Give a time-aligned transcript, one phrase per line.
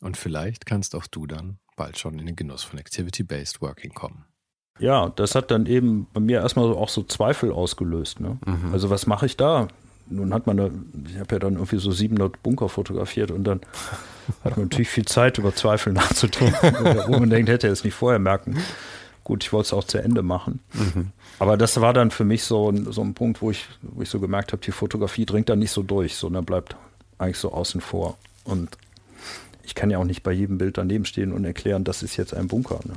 [0.00, 4.24] Und vielleicht kannst auch du dann bald schon in den Genuss von Activity-Based Working kommen.
[4.78, 8.20] Ja, das hat dann eben bei mir erstmal auch so Zweifel ausgelöst.
[8.20, 8.38] Ne?
[8.46, 8.72] Mhm.
[8.72, 9.68] Also was mache ich da?
[10.08, 10.70] Nun hat man, da,
[11.08, 13.60] ich habe ja dann irgendwie so 700 Bunker fotografiert und dann
[14.44, 16.62] hat man natürlich viel Zeit, über Zweifel nachzudenken,
[17.06, 18.56] wo man denkt, hätte er es nicht vorher merken
[19.30, 20.60] Gut, ich wollte es auch zu Ende machen.
[20.72, 21.12] Mhm.
[21.38, 24.08] Aber das war dann für mich so, ein, so ein Punkt, wo ich, wo ich
[24.08, 26.74] so gemerkt habe, die Fotografie dringt da nicht so durch, sondern bleibt
[27.18, 28.18] eigentlich so außen vor.
[28.42, 28.76] Und
[29.70, 32.34] ich kann ja auch nicht bei jedem Bild daneben stehen und erklären, das ist jetzt
[32.34, 32.80] ein Bunker.
[32.84, 32.94] Ne?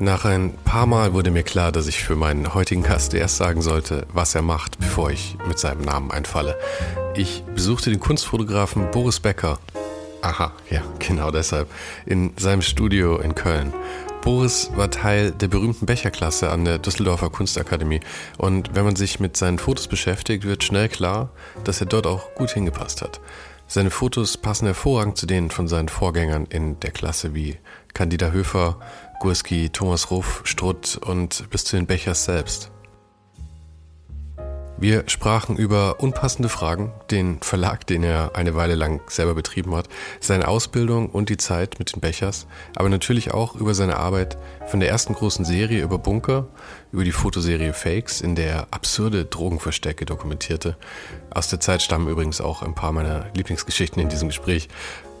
[0.00, 3.62] Nach ein paar Mal wurde mir klar, dass ich für meinen heutigen Gast erst sagen
[3.62, 6.56] sollte, was er macht, bevor ich mit seinem Namen einfalle.
[7.14, 9.60] Ich besuchte den Kunstfotografen Boris Becker
[10.22, 11.70] Aha, ja, genau deshalb.
[12.04, 13.72] In seinem Studio in Köln.
[14.22, 18.00] Boris war Teil der berühmten Becherklasse an der Düsseldorfer Kunstakademie.
[18.36, 21.30] Und wenn man sich mit seinen Fotos beschäftigt, wird schnell klar,
[21.64, 23.20] dass er dort auch gut hingepasst hat.
[23.66, 27.56] Seine Fotos passen hervorragend zu denen von seinen Vorgängern in der Klasse wie
[27.94, 28.78] Candida Höfer,
[29.20, 32.70] Gurski, Thomas Ruff, Strutt und bis zu den Bechers selbst.
[34.80, 39.90] Wir sprachen über unpassende Fragen, den Verlag, den er eine Weile lang selber betrieben hat,
[40.20, 42.46] seine Ausbildung und die Zeit mit den Bechers,
[42.76, 46.46] aber natürlich auch über seine Arbeit von der ersten großen Serie über Bunker,
[46.92, 50.78] über die Fotoserie Fakes, in der er absurde Drogenverstecke dokumentierte.
[51.30, 54.68] Aus der Zeit stammen übrigens auch ein paar meiner Lieblingsgeschichten in diesem Gespräch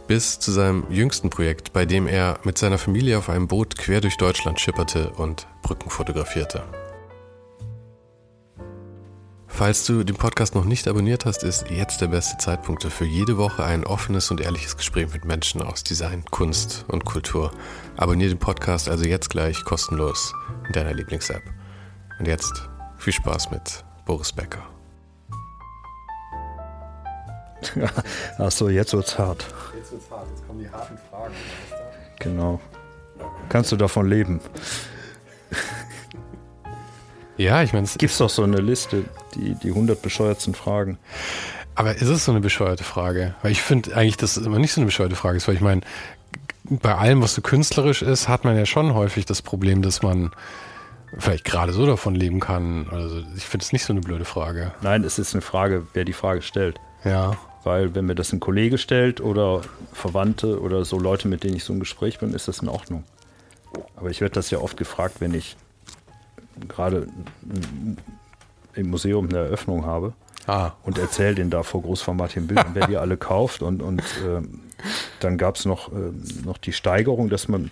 [0.06, 4.00] bis zu seinem jüngsten Projekt, bei dem er mit seiner Familie auf einem Boot quer
[4.00, 6.62] durch Deutschland schipperte und Brücken fotografierte.
[9.60, 13.36] Falls du den Podcast noch nicht abonniert hast, ist jetzt der beste Zeitpunkt für jede
[13.36, 17.50] Woche ein offenes und ehrliches Gespräch mit Menschen aus Design, Kunst und Kultur.
[17.98, 20.32] Abonnier den Podcast also jetzt gleich kostenlos
[20.66, 21.42] in deiner Lieblings-App.
[22.18, 24.66] Und jetzt viel Spaß mit Boris Becker.
[28.38, 29.44] Achso, jetzt wird's hart.
[29.76, 31.34] Jetzt wird's hart, jetzt kommen die harten Fragen.
[32.18, 32.58] Genau.
[33.50, 34.40] Kannst du davon leben?
[37.40, 39.04] Ja, ich meine, es gibt doch so eine Liste,
[39.34, 40.98] die, die 100 bescheuertsten Fragen.
[41.74, 43.34] Aber ist es so eine bescheuerte Frage?
[43.42, 45.60] Weil ich finde eigentlich, dass es immer nicht so eine bescheuerte Frage ist, weil ich
[45.60, 45.82] meine,
[46.64, 50.30] bei allem, was so künstlerisch ist, hat man ja schon häufig das Problem, dass man
[51.18, 52.86] vielleicht gerade so davon leben kann.
[52.90, 54.72] Also ich finde es nicht so eine blöde Frage.
[54.82, 56.78] Nein, es ist eine Frage, wer die Frage stellt.
[57.04, 57.36] Ja.
[57.64, 59.62] Weil wenn mir das ein Kollege stellt oder
[59.92, 63.04] Verwandte oder so Leute, mit denen ich so im Gespräch bin, ist das in Ordnung.
[63.96, 65.56] Aber ich werde das ja oft gefragt, wenn ich
[66.68, 67.06] gerade
[68.74, 70.12] im Museum eine Eröffnung habe
[70.46, 70.72] ah.
[70.82, 73.62] und erzähle den da vor großformatigen Bildern, wer die alle kauft.
[73.62, 74.42] Und, und äh,
[75.20, 76.12] dann gab es noch, äh,
[76.44, 77.70] noch die Steigerung, dass man,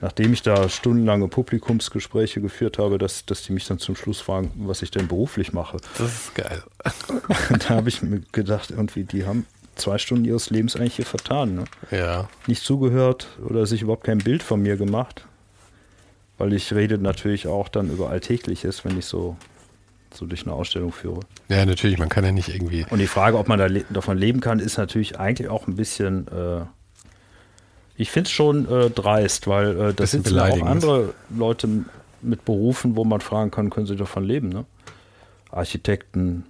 [0.00, 4.52] nachdem ich da stundenlange Publikumsgespräche geführt habe, dass, dass die mich dann zum Schluss fragen,
[4.56, 5.78] was ich denn beruflich mache.
[5.98, 6.62] Das ist geil.
[7.58, 11.54] da habe ich mir gedacht, irgendwie, die haben zwei Stunden ihres Lebens eigentlich hier vertan.
[11.54, 11.64] Ne?
[11.90, 12.28] Ja.
[12.46, 15.26] Nicht zugehört oder sich überhaupt kein Bild von mir gemacht
[16.38, 19.36] weil ich rede natürlich auch dann über Alltägliches, wenn ich so,
[20.16, 21.20] so durch eine Ausstellung führe.
[21.48, 22.86] Ja, natürlich, man kann ja nicht irgendwie.
[22.90, 25.76] Und die Frage, ob man da le davon leben kann, ist natürlich eigentlich auch ein
[25.76, 26.62] bisschen, äh,
[27.96, 31.68] ich finde es schon äh, dreist, weil äh, das sind ja auch andere Leute
[32.22, 34.64] mit Berufen, wo man fragen kann, können sie davon leben, ne?
[35.50, 36.44] Architekten,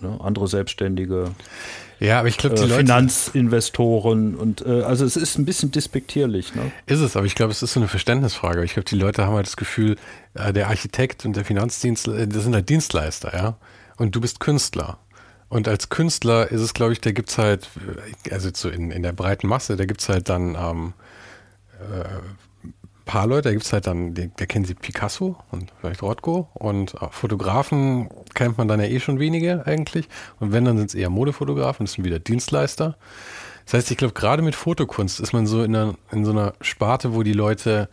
[0.00, 0.18] ne?
[0.22, 1.30] andere Selbstständige.
[2.02, 2.80] Ja, aber ich glaube, die äh, Leute.
[2.80, 6.52] Finanzinvestoren und äh, also es ist ein bisschen despektierlich.
[6.52, 6.72] Ne?
[6.86, 8.64] Ist es, aber ich glaube, es ist so eine Verständnisfrage.
[8.64, 9.96] Ich glaube, die Leute haben halt das Gefühl,
[10.34, 13.56] äh, der Architekt und der Finanzdienstler, äh, das sind halt Dienstleister, ja.
[13.98, 14.98] Und du bist Künstler.
[15.48, 17.68] Und als Künstler ist es, glaube ich, da gibt es halt,
[18.32, 20.94] also so in, in der breiten Masse, da gibt es halt dann ähm,
[21.78, 22.04] äh,
[23.12, 26.94] paar Leute, da gibt es halt dann, da kennen sie Picasso und vielleicht Rothko und
[26.94, 30.08] äh, Fotografen kennt man dann ja eh schon wenige eigentlich.
[30.40, 32.96] Und wenn, dann sind es eher Modefotografen, das sind wieder Dienstleister.
[33.66, 36.54] Das heißt, ich glaube, gerade mit Fotokunst ist man so in, einer, in so einer
[36.62, 37.90] Sparte, wo die Leute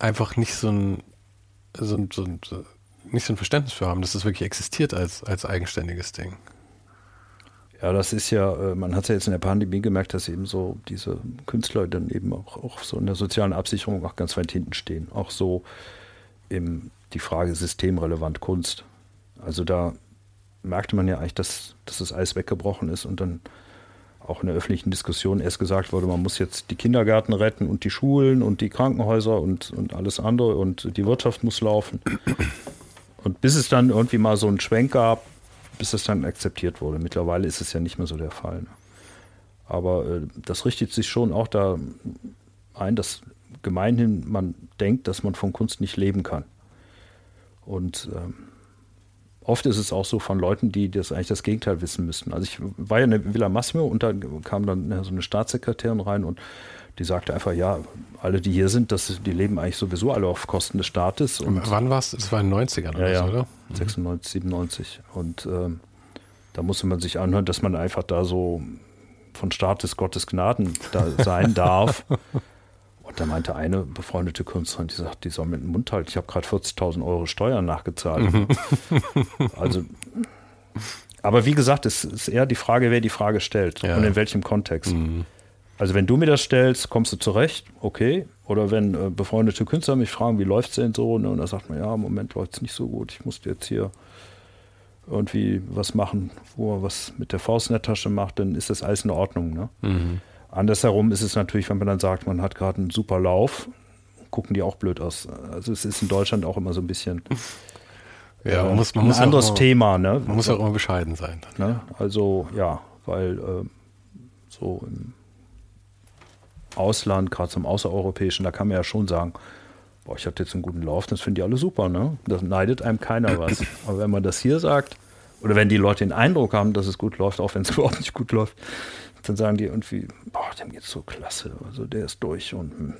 [0.00, 1.04] einfach nicht so ein,
[1.78, 2.40] so, ein, so, ein,
[3.12, 6.36] nicht so ein Verständnis für haben, dass das wirklich existiert als, als eigenständiges Ding.
[7.82, 10.28] Ja, das ist ja, äh, man hat es ja jetzt in der Pandemie gemerkt, dass
[10.28, 14.36] eben so diese Künstler dann eben auch, auch so in der sozialen Absicherung auch ganz
[14.36, 15.08] weit hinten stehen.
[15.12, 15.62] Auch so
[16.48, 18.84] im, die Frage systemrelevant Kunst.
[19.42, 19.94] Also da
[20.62, 23.40] merkte man ja eigentlich, dass, dass das alles weggebrochen ist und dann
[24.20, 27.84] auch in der öffentlichen Diskussion erst gesagt wurde, man muss jetzt die Kindergärten retten und
[27.84, 32.00] die Schulen und die Krankenhäuser und, und alles andere und die Wirtschaft muss laufen.
[33.24, 35.24] Und bis es dann irgendwie mal so einen Schwenk gab,
[35.80, 36.98] bis es dann akzeptiert wurde.
[36.98, 38.60] Mittlerweile ist es ja nicht mehr so der Fall.
[38.60, 38.68] Ne?
[39.66, 41.78] Aber äh, das richtet sich schon auch da
[42.74, 43.22] ein, dass
[43.62, 46.44] gemeinhin man denkt, dass man von Kunst nicht leben kann.
[47.64, 48.34] Und ähm,
[49.40, 52.34] oft ist es auch so von Leuten, die das eigentlich das Gegenteil wissen müssten.
[52.34, 54.12] Also ich war ja in der Villa Massimo und da
[54.44, 56.38] kam dann so eine Staatssekretärin rein und
[56.98, 57.78] die sagte einfach, ja,
[58.20, 61.40] alle, die hier sind, das, die leben eigentlich sowieso alle auf Kosten des Staates.
[61.40, 62.12] Und Wann war es?
[62.12, 63.46] Es war in den 90ern ja, ja, so, oder?
[63.74, 65.00] 96, 97.
[65.14, 65.80] Und ähm,
[66.52, 68.62] da musste man sich anhören, dass man einfach da so
[69.32, 72.04] von Staat des Gottes Gnaden da sein darf.
[73.02, 76.08] Und da meinte eine befreundete Künstlerin, die sagt, die soll mit dem Mund halten.
[76.10, 78.32] Ich habe gerade 40.000 Euro Steuern nachgezahlt.
[78.32, 78.46] Mhm.
[79.56, 79.84] also,
[81.22, 83.96] aber wie gesagt, es ist eher die Frage, wer die Frage stellt ja.
[83.96, 84.92] und in welchem Kontext.
[84.92, 85.24] Mhm.
[85.80, 88.26] Also wenn du mir das stellst, kommst du zurecht, okay.
[88.46, 91.16] Oder wenn äh, befreundete Künstler mich fragen, wie läuft es denn so?
[91.16, 91.30] Ne?
[91.30, 93.12] Und da sagt man, ja, im Moment läuft es nicht so gut.
[93.12, 93.90] Ich musste jetzt hier
[95.10, 98.68] irgendwie was machen, wo er was mit der Faust in der Tasche macht, dann ist
[98.68, 99.54] das alles in Ordnung.
[99.54, 99.70] Ne?
[99.80, 100.20] Mhm.
[100.50, 103.66] Andersherum ist es natürlich, wenn man dann sagt, man hat gerade einen super Lauf,
[104.30, 105.28] gucken die auch blöd aus.
[105.50, 107.22] Also es ist in Deutschland auch immer so ein bisschen
[108.44, 109.96] ja, man muss, man ein muss anderes immer, Thema.
[109.96, 110.20] Ne?
[110.26, 111.40] Man muss auch immer bescheiden sein.
[111.56, 111.80] Ne?
[111.98, 113.64] Also ja, weil äh,
[114.50, 115.14] so im
[116.76, 119.32] Ausland, gerade zum Außereuropäischen, da kann man ja schon sagen,
[120.04, 122.16] boah, ich hatte jetzt einen guten Lauf, das finden die alle super, ne?
[122.26, 123.62] Das neidet einem keiner was.
[123.86, 124.96] Aber wenn man das hier sagt,
[125.42, 127.98] oder wenn die Leute den Eindruck haben, dass es gut läuft, auch wenn es überhaupt
[127.98, 128.54] nicht gut läuft,
[129.22, 132.94] dann sagen die irgendwie, boah, dem geht's so klasse, also der ist durch und hm.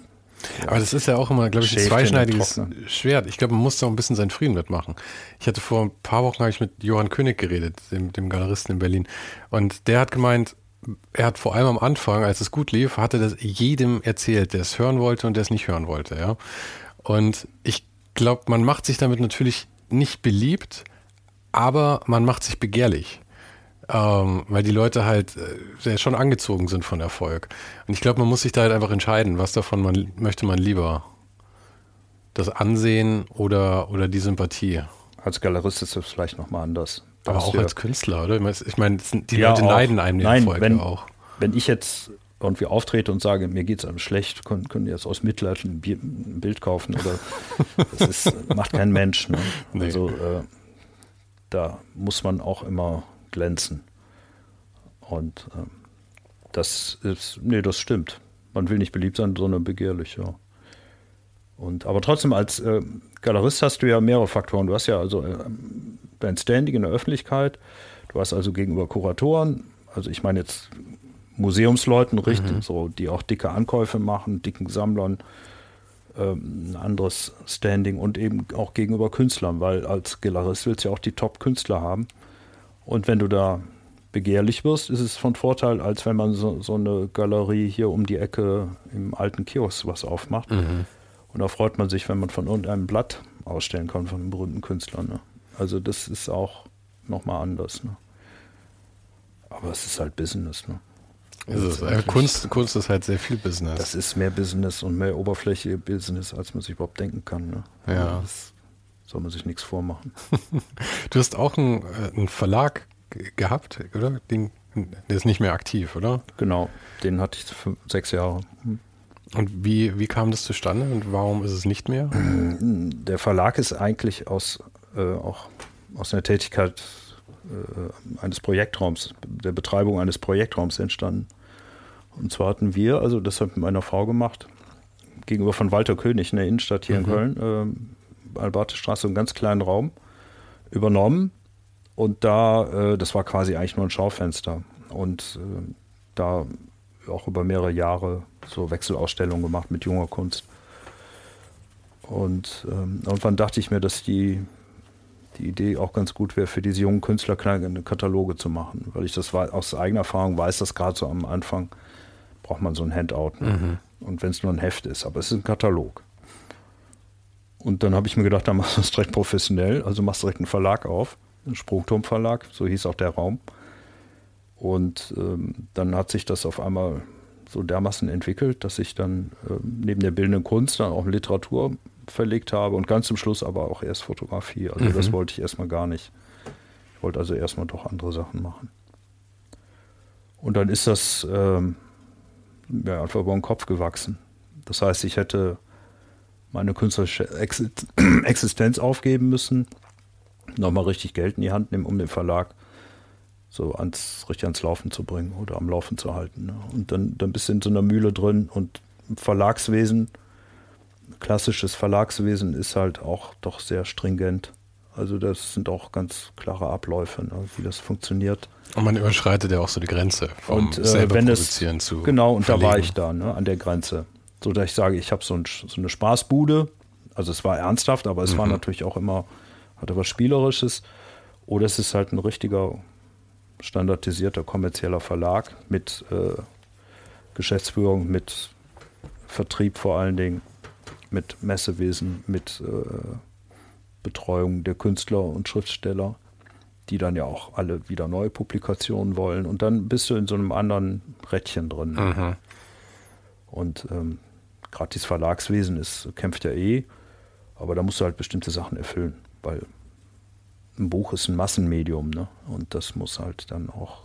[0.61, 0.69] ja.
[0.69, 3.26] Aber das ist ja auch immer, glaube ich, ein zweischneidiges Schwert.
[3.26, 4.94] Ich glaube, man muss da auch ein bisschen seinen Frieden mitmachen.
[5.38, 8.75] Ich hatte vor ein paar Wochen habe ich mit Johann König geredet, dem, dem Galeristen
[8.75, 9.08] in Berlin.
[9.49, 10.56] Und der hat gemeint,
[11.12, 14.62] er hat vor allem am Anfang, als es gut lief, hatte das jedem erzählt, der
[14.62, 16.37] es hören wollte und der es nicht hören wollte, ja.
[17.03, 20.85] Und ich glaube, man macht sich damit natürlich nicht beliebt,
[21.53, 23.21] aber man macht sich begehrlich.
[23.88, 25.37] Ähm, weil die Leute halt
[25.85, 27.49] äh, schon angezogen sind von Erfolg.
[27.88, 30.59] Und ich glaube, man muss sich da halt einfach entscheiden, was davon man möchte man
[30.59, 31.05] lieber.
[32.35, 34.83] Das Ansehen oder, oder die Sympathie.
[35.17, 37.03] Als Galerist ist das vielleicht nochmal anders.
[37.26, 38.40] Aber auch als Künstler, oder?
[38.50, 41.06] Ich meine, die ja, Leute neiden einem den Nein, Erfolg wenn, auch.
[41.38, 44.90] Wenn ich jetzt irgendwie auftrete und sage, mir geht es einem schlecht, können, können die
[44.90, 47.19] jetzt aus Mitleid ein, Bier, ein Bild kaufen oder
[47.99, 49.28] das ist, macht kein Mensch.
[49.28, 49.38] Ne?
[49.75, 49.84] Nee.
[49.84, 50.43] Also äh,
[51.50, 53.82] da muss man auch immer glänzen.
[55.00, 55.66] Und äh,
[56.52, 58.20] das ist, nee, das stimmt.
[58.55, 60.34] Man will nicht beliebt sein, sondern begehrlich, ja.
[61.61, 62.81] Und, aber trotzdem, als äh,
[63.21, 64.67] Galerist hast du ja mehrere Faktoren.
[64.67, 65.37] Du hast ja also äh,
[66.19, 67.59] dein Standing in der Öffentlichkeit,
[68.09, 69.65] du hast also gegenüber Kuratoren,
[69.95, 70.71] also ich meine jetzt
[71.37, 72.62] Museumsleuten richtig, mhm.
[72.62, 75.19] so, die auch dicke Ankäufe machen, dicken Sammlern,
[76.19, 80.95] ähm, ein anderes Standing und eben auch gegenüber Künstlern, weil als Galerist willst du ja
[80.95, 82.09] auch die Top-Künstler haben.
[82.87, 83.61] Und wenn du da
[84.12, 88.07] begehrlich wirst, ist es von Vorteil, als wenn man so, so eine Galerie hier um
[88.07, 90.50] die Ecke im alten Kiosk was aufmacht.
[90.50, 90.87] Mhm.
[91.32, 94.60] Und da freut man sich, wenn man von irgendeinem Blatt ausstellen kann von einem berühmten
[94.60, 95.02] Künstler.
[95.02, 95.20] Ne?
[95.58, 96.66] Also das ist auch
[97.06, 97.84] nochmal anders.
[97.84, 97.96] Ne?
[99.49, 100.66] Aber es ist halt Business.
[100.68, 100.80] Ne?
[101.46, 103.78] Ist es, Kunst, Kunst ist halt sehr viel Business.
[103.78, 107.50] Das ist mehr Business und mehr oberflächliche Business, als man sich überhaupt denken kann.
[107.50, 107.64] Ne?
[107.87, 108.20] Ja.
[108.20, 108.52] Das
[109.06, 110.12] soll man sich nichts vormachen.
[111.10, 112.87] du hast auch einen, äh, einen Verlag
[113.37, 114.20] gehabt, oder?
[114.30, 116.22] Den, der ist nicht mehr aktiv, oder?
[116.37, 116.70] Genau,
[117.02, 118.40] den hatte ich für sechs Jahre.
[118.62, 118.78] Hm.
[119.34, 122.10] Und wie, wie kam das zustande und warum ist es nicht mehr?
[122.60, 124.62] Der Verlag ist eigentlich aus,
[124.96, 125.49] äh, auch
[125.94, 126.82] aus einer Tätigkeit
[127.44, 131.26] äh, eines Projektraums, der Betreibung eines Projektraums entstanden.
[132.16, 134.46] Und zwar hatten wir, also das habe ich mit meiner Frau gemacht,
[135.26, 137.04] gegenüber von Walter König in der Innenstadt hier mhm.
[137.04, 137.76] in Köln,
[138.37, 139.92] äh, Albertestraße, einen ganz kleinen Raum
[140.70, 141.30] übernommen.
[141.94, 144.62] Und da, äh, das war quasi eigentlich nur ein Schaufenster.
[144.88, 145.72] Und äh,
[146.14, 146.46] da
[147.11, 150.45] auch über mehrere Jahre so Wechselausstellungen gemacht mit junger Kunst.
[152.02, 154.40] Und ähm, irgendwann dachte ich mir, dass die,
[155.38, 159.05] die Idee auch ganz gut wäre, für diese jungen Künstler kleine Kataloge zu machen, weil
[159.05, 161.69] ich das aus eigener Erfahrung weiß, dass gerade so am Anfang
[162.43, 163.33] braucht man so ein Handout.
[163.38, 163.79] Ne?
[164.00, 164.07] Mhm.
[164.07, 166.02] Und wenn es nur ein Heft ist, aber es ist ein Katalog.
[167.59, 170.38] Und dann habe ich mir gedacht, dann machst du es direkt professionell, also machst direkt
[170.38, 173.38] einen Verlag auf, einen Sprungturmverlag, so hieß auch der Raum.
[174.61, 177.00] Und ähm, dann hat sich das auf einmal
[177.49, 181.73] so dermaßen entwickelt, dass ich dann ähm, neben der bildenden Kunst dann auch Literatur
[182.07, 184.69] verlegt habe und ganz zum Schluss aber auch erst Fotografie.
[184.69, 184.93] Also mhm.
[184.93, 186.12] das wollte ich erstmal gar nicht.
[186.95, 188.69] Ich wollte also erstmal doch andere Sachen machen.
[190.37, 191.76] Und dann ist das ähm,
[192.69, 194.19] ja, einfach über den Kopf gewachsen.
[194.67, 195.57] Das heißt, ich hätte
[196.52, 197.31] meine künstlerische
[198.25, 199.67] Existenz aufgeben müssen,
[200.59, 202.55] nochmal richtig Geld in die Hand nehmen, um den Verlag
[203.50, 206.47] so ans, richtig ans Laufen zu bringen oder am Laufen zu halten.
[206.47, 206.54] Ne?
[206.73, 208.80] Und dann, dann bist du in so einer Mühle drin und
[209.16, 210.09] Verlagswesen,
[211.19, 214.52] klassisches Verlagswesen ist halt auch doch sehr stringent.
[214.95, 218.49] Also das sind auch ganz klare Abläufe, ne, wie das funktioniert.
[218.76, 221.87] Und man überschreitet ja auch so die Grenze vom und, äh, selber wenn produzieren es,
[221.87, 222.62] zu Genau, und verlegen.
[222.62, 224.07] da war ich da, ne, an der Grenze.
[224.42, 226.69] So dass ich sage, ich habe so, ein, so, eine Spaßbude.
[227.14, 228.38] Also es war ernsthaft, aber es mhm.
[228.38, 229.25] war natürlich auch immer,
[229.76, 230.83] hatte was Spielerisches.
[231.47, 232.78] Oder es ist halt ein richtiger
[233.61, 236.40] standardisierter kommerzieller Verlag mit äh,
[237.35, 238.50] Geschäftsführung, mit
[239.26, 240.43] Vertrieb vor allen Dingen,
[241.11, 243.17] mit Messewesen, mit äh,
[244.02, 246.17] Betreuung der Künstler und Schriftsteller,
[246.88, 249.47] die dann ja auch alle wieder neue Publikationen wollen.
[249.47, 251.93] Und dann bist du in so einem anderen Rädchen drin.
[251.93, 252.37] Mhm.
[253.47, 254.19] Und ähm,
[254.71, 256.85] gerade dieses Verlagswesen ist, kämpft ja eh,
[257.57, 259.61] aber da musst du halt bestimmte Sachen erfüllen, weil
[260.79, 262.29] ein Buch ist ein Massenmedium, ne?
[262.49, 264.05] Und das muss halt dann auch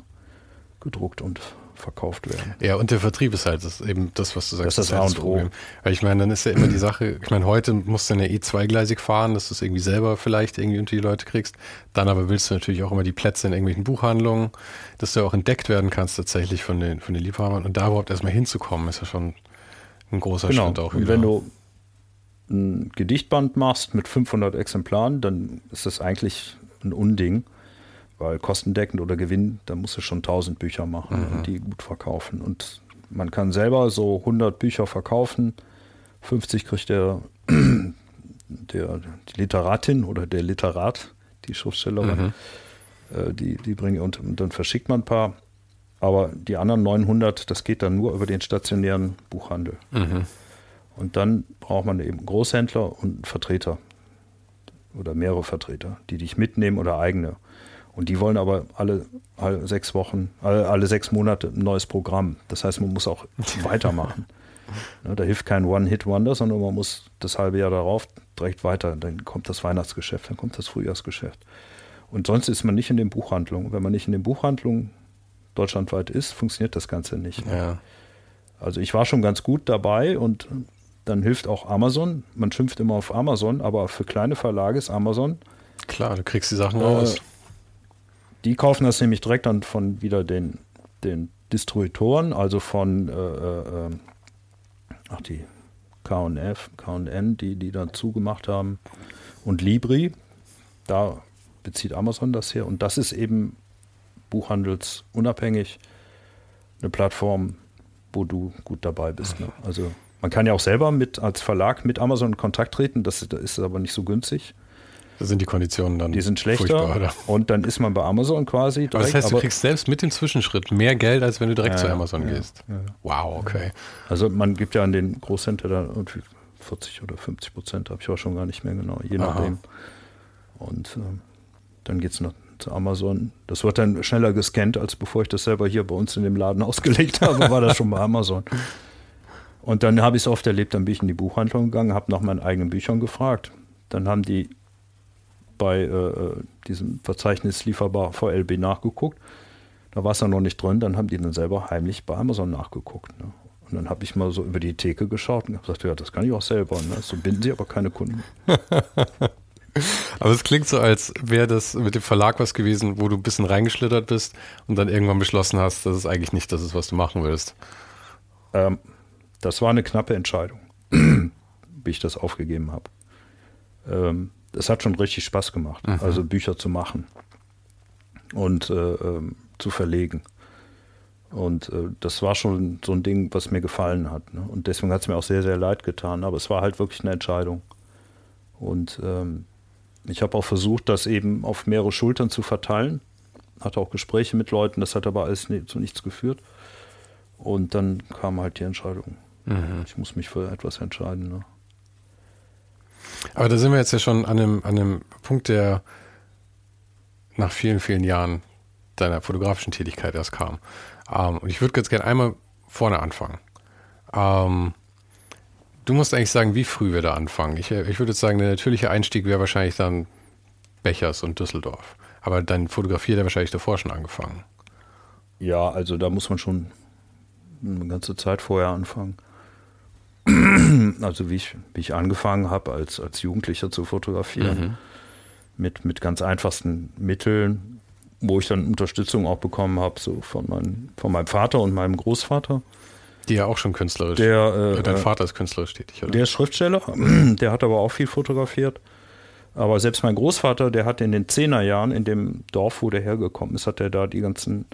[0.80, 1.40] gedruckt und
[1.76, 2.56] verkauft werden.
[2.62, 4.78] Ja, und der Vertrieb ist halt das eben das, was du sagst.
[4.78, 5.50] Das ist das, das, das Problem.
[5.84, 8.24] Weil ich meine, dann ist ja immer die Sache, ich meine, heute musst du dann
[8.24, 11.56] ja eh zweigleisig fahren, dass du es irgendwie selber vielleicht irgendwie unter die Leute kriegst.
[11.94, 14.52] Dann aber willst du natürlich auch immer die Plätze in irgendwelchen Buchhandlungen,
[14.98, 17.66] dass du auch entdeckt werden kannst tatsächlich von den, von den Liebhabern.
[17.66, 19.36] Und da überhaupt erstmal hinzukommen, ist ja schon
[20.12, 20.68] ein großer genau.
[20.68, 20.94] Schritt auch.
[20.94, 21.02] Wieder.
[21.02, 21.52] Und wenn du
[22.50, 27.44] ein Gedichtband machst mit 500 Exemplaren, dann ist das eigentlich ein Unding
[28.18, 31.38] weil kostendeckend oder Gewinn, da musst du schon 1000 Bücher machen mhm.
[31.38, 32.42] und die gut verkaufen.
[32.42, 35.54] Und man kann selber so 100 Bücher verkaufen,
[36.22, 41.14] 50 kriegt der, der die Literatin oder der Literat,
[41.48, 42.34] die Schriftstellerin, mhm.
[43.16, 45.34] äh, die, die bringen und, und dann verschickt man ein paar.
[46.00, 49.78] Aber die anderen 900, das geht dann nur über den stationären Buchhandel.
[49.92, 50.25] Mhm.
[50.98, 53.78] Und dann braucht man eben Großhändler und Vertreter
[54.98, 57.36] oder mehrere Vertreter, die dich mitnehmen oder eigene.
[57.94, 59.06] Und die wollen aber alle,
[59.38, 62.38] alle sechs Wochen, alle, alle, sechs Monate ein neues Programm.
[62.48, 63.25] Das heißt, man muss auch
[63.64, 64.25] weitermachen.
[65.04, 68.96] Ne, da hilft kein One-Hit-Wonder, sondern man muss das halbe Jahr darauf direkt weiter.
[68.96, 71.40] Dann kommt das Weihnachtsgeschäft, dann kommt das Frühjahrsgeschäft.
[72.12, 73.72] Und sonst ist man nicht in den Buchhandlungen.
[73.72, 74.92] Wenn man nicht in den Buchhandlungen
[75.56, 77.46] deutschlandweit ist, funktioniert das Ganze nicht.
[77.48, 77.80] Ja.
[78.60, 80.48] Also ich war schon ganz gut dabei und
[81.06, 82.24] dann hilft auch Amazon.
[82.34, 85.38] Man schimpft immer auf Amazon, aber für kleine Verlage ist Amazon.
[85.88, 87.16] Klar, du kriegst die Sachen raus.
[87.16, 87.20] Äh,
[88.44, 90.60] die kaufen das nämlich direkt dann von wieder den,
[91.04, 93.90] den Distributoren, also von äh, äh, äh
[95.10, 95.44] ach die
[96.04, 98.80] KF, KN, die, die dann zugemacht haben,
[99.44, 100.12] und Libri.
[100.88, 101.22] Da
[101.64, 102.66] bezieht Amazon das her.
[102.66, 103.56] Und das ist eben
[104.30, 105.80] buchhandelsunabhängig
[106.82, 107.56] eine Plattform,
[108.14, 109.40] wo du gut dabei bist.
[109.40, 109.52] Ne?
[109.64, 109.92] Also
[110.25, 113.39] man kann ja auch selber mit als Verlag mit Amazon in Kontakt treten, das, das
[113.39, 114.55] ist aber nicht so günstig.
[115.20, 116.13] Da sind die Konditionen dann.
[116.13, 117.13] Die sind schlechter.
[117.27, 118.88] Und dann ist man bei Amazon quasi.
[118.88, 121.53] Direkt, aber das heißt, du kriegst selbst mit dem Zwischenschritt mehr Geld, als wenn du
[121.53, 122.63] direkt ja, zu Amazon ja, gehst.
[122.67, 122.82] Ja.
[123.03, 123.72] Wow, okay.
[124.10, 126.22] Also man gibt ja an den Großhändler da irgendwie
[126.62, 129.60] 40 oder 50 Prozent, habe ich auch schon gar nicht mehr genau, je nachdem.
[130.58, 131.22] Und ähm,
[131.84, 133.32] dann geht es noch zu Amazon.
[133.46, 136.36] Das wird dann schneller gescannt, als bevor ich das selber hier bei uns in dem
[136.36, 138.44] Laden ausgelegt habe, war das schon bei Amazon.
[139.66, 142.12] Und dann habe ich es oft erlebt, dann bin ich in die Buchhandlung gegangen, habe
[142.12, 143.52] nach meinen eigenen Büchern gefragt.
[143.90, 144.48] Dann haben die
[145.58, 146.36] bei äh, äh,
[146.68, 149.18] diesem Verzeichnis lieferbar VLB nachgeguckt.
[149.90, 152.52] Da war es dann noch nicht drin, dann haben die dann selber heimlich bei Amazon
[152.52, 153.18] nachgeguckt.
[153.20, 153.32] Ne?
[153.68, 156.26] Und dann habe ich mal so über die Theke geschaut und gesagt, ja, das kann
[156.26, 156.76] ich auch selber.
[156.76, 156.98] Ne?
[157.02, 158.24] So binden sie aber keine Kunden.
[160.20, 163.24] aber es klingt so, als wäre das mit dem Verlag was gewesen, wo du ein
[163.24, 164.36] bisschen reingeschlittert bist
[164.68, 167.56] und dann irgendwann beschlossen hast, dass es eigentlich nicht das ist, was du machen willst.
[168.54, 168.78] Ähm,
[169.46, 170.60] das war eine knappe Entscheidung,
[170.90, 171.32] wie
[171.90, 172.90] ich das aufgegeben habe.
[173.88, 176.00] Ähm, es hat schon richtig Spaß gemacht, mhm.
[176.02, 177.06] also Bücher zu machen
[178.34, 180.24] und äh, ähm, zu verlegen.
[181.30, 184.34] Und äh, das war schon so ein Ding, was mir gefallen hat.
[184.34, 184.42] Ne?
[184.48, 186.24] Und deswegen hat es mir auch sehr, sehr leid getan.
[186.24, 187.62] Aber es war halt wirklich eine Entscheidung.
[188.60, 189.46] Und ähm,
[190.06, 193.02] ich habe auch versucht, das eben auf mehrere Schultern zu verteilen.
[193.60, 196.40] Hatte auch Gespräche mit Leuten, das hat aber alles zu nichts geführt.
[197.38, 199.18] Und dann kam halt die Entscheidung.
[199.46, 199.84] Mhm.
[199.86, 201.30] Ich muss mich für etwas entscheiden.
[201.30, 201.46] Ne?
[203.34, 205.84] Aber da sind wir jetzt ja schon an einem, an einem Punkt, der
[207.38, 208.42] nach vielen, vielen Jahren
[208.96, 210.60] deiner fotografischen Tätigkeit erst kam.
[211.14, 212.36] Ähm, und ich würde jetzt gerne einmal
[212.68, 213.40] vorne anfangen.
[214.14, 214.74] Ähm,
[215.86, 217.58] du musst eigentlich sagen, wie früh wir da anfangen.
[217.58, 220.08] Ich, ich würde sagen, der natürliche Einstieg wäre wahrscheinlich dann
[220.84, 221.98] Bechers und Düsseldorf.
[222.22, 224.44] Aber dein Fotografier, der wahrscheinlich davor schon angefangen.
[225.40, 226.72] Ja, also da muss man schon
[227.64, 229.18] eine ganze Zeit vorher anfangen.
[231.01, 234.77] Also wie ich, wie ich angefangen habe, als, als Jugendlicher zu fotografieren, mhm.
[235.58, 237.79] mit, mit ganz einfachsten Mitteln,
[238.22, 241.98] wo ich dann Unterstützung auch bekommen habe, so von, mein, von meinem Vater und meinem
[241.98, 242.62] Großvater.
[243.29, 244.17] Die ja auch schon künstlerisch.
[244.17, 246.12] Der, äh, Dein Vater ist künstlerisch tätig, oder?
[246.12, 246.82] Der ist Schriftsteller,
[247.39, 248.79] der hat aber auch viel fotografiert.
[249.53, 253.55] Aber selbst mein Großvater, der hat in den Zehnerjahren in dem Dorf, wo der hergekommen
[253.55, 254.65] ist, hat er da die ganzen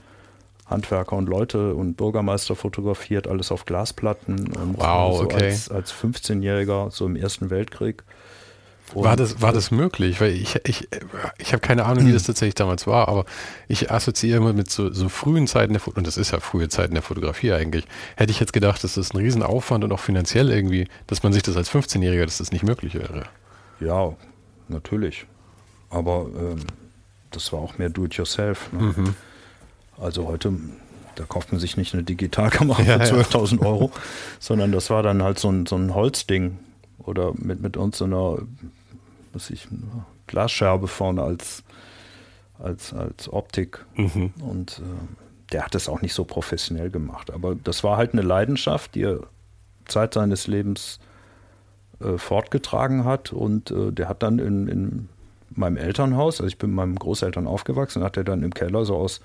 [0.72, 4.48] Handwerker und Leute und Bürgermeister fotografiert, alles auf Glasplatten.
[4.48, 5.46] Und wow, so okay.
[5.46, 8.04] Als, als 15-Jähriger, so im Ersten Weltkrieg.
[8.94, 10.20] Und war das, war das möglich?
[10.20, 10.90] Weil ich, ich,
[11.38, 13.26] ich habe keine Ahnung, wie das tatsächlich damals war, aber
[13.68, 16.70] ich assoziiere immer mit so, so frühen Zeiten der Fotografie, und das ist ja frühe
[16.70, 17.86] Zeiten der Fotografie eigentlich,
[18.16, 21.44] hätte ich jetzt gedacht, dass das ein Riesenaufwand und auch finanziell irgendwie, dass man sich
[21.44, 23.24] das als 15-Jähriger, dass das nicht möglich wäre.
[23.80, 24.14] Ja,
[24.68, 25.26] natürlich.
[25.90, 26.60] Aber ähm,
[27.32, 28.72] das war auch mehr Do-it-yourself.
[28.74, 28.94] Ne?
[28.96, 29.16] Mhm.
[30.00, 30.54] Also heute,
[31.16, 33.68] da kauft man sich nicht eine Digitalkamera ja, für 12.000 ja.
[33.68, 33.92] Euro,
[34.40, 36.60] sondern das war dann halt so ein, so ein Holzding
[37.00, 38.40] oder mit, mit uns so einer
[39.34, 39.68] was ich,
[40.28, 41.64] Glasscherbe vorne als,
[42.60, 43.86] als, als Optik.
[43.96, 44.34] Mhm.
[44.42, 47.32] Und äh, der hat das auch nicht so professionell gemacht.
[47.32, 49.20] Aber das war halt eine Leidenschaft, die er
[49.86, 51.00] Zeit seines Lebens
[52.00, 53.34] äh, fortgetragen hat.
[53.34, 55.10] Und äh, der hat dann in, in
[55.50, 58.96] meinem Elternhaus, also ich bin mit meinen Großeltern aufgewachsen, hat er dann im Keller so
[58.96, 59.22] aus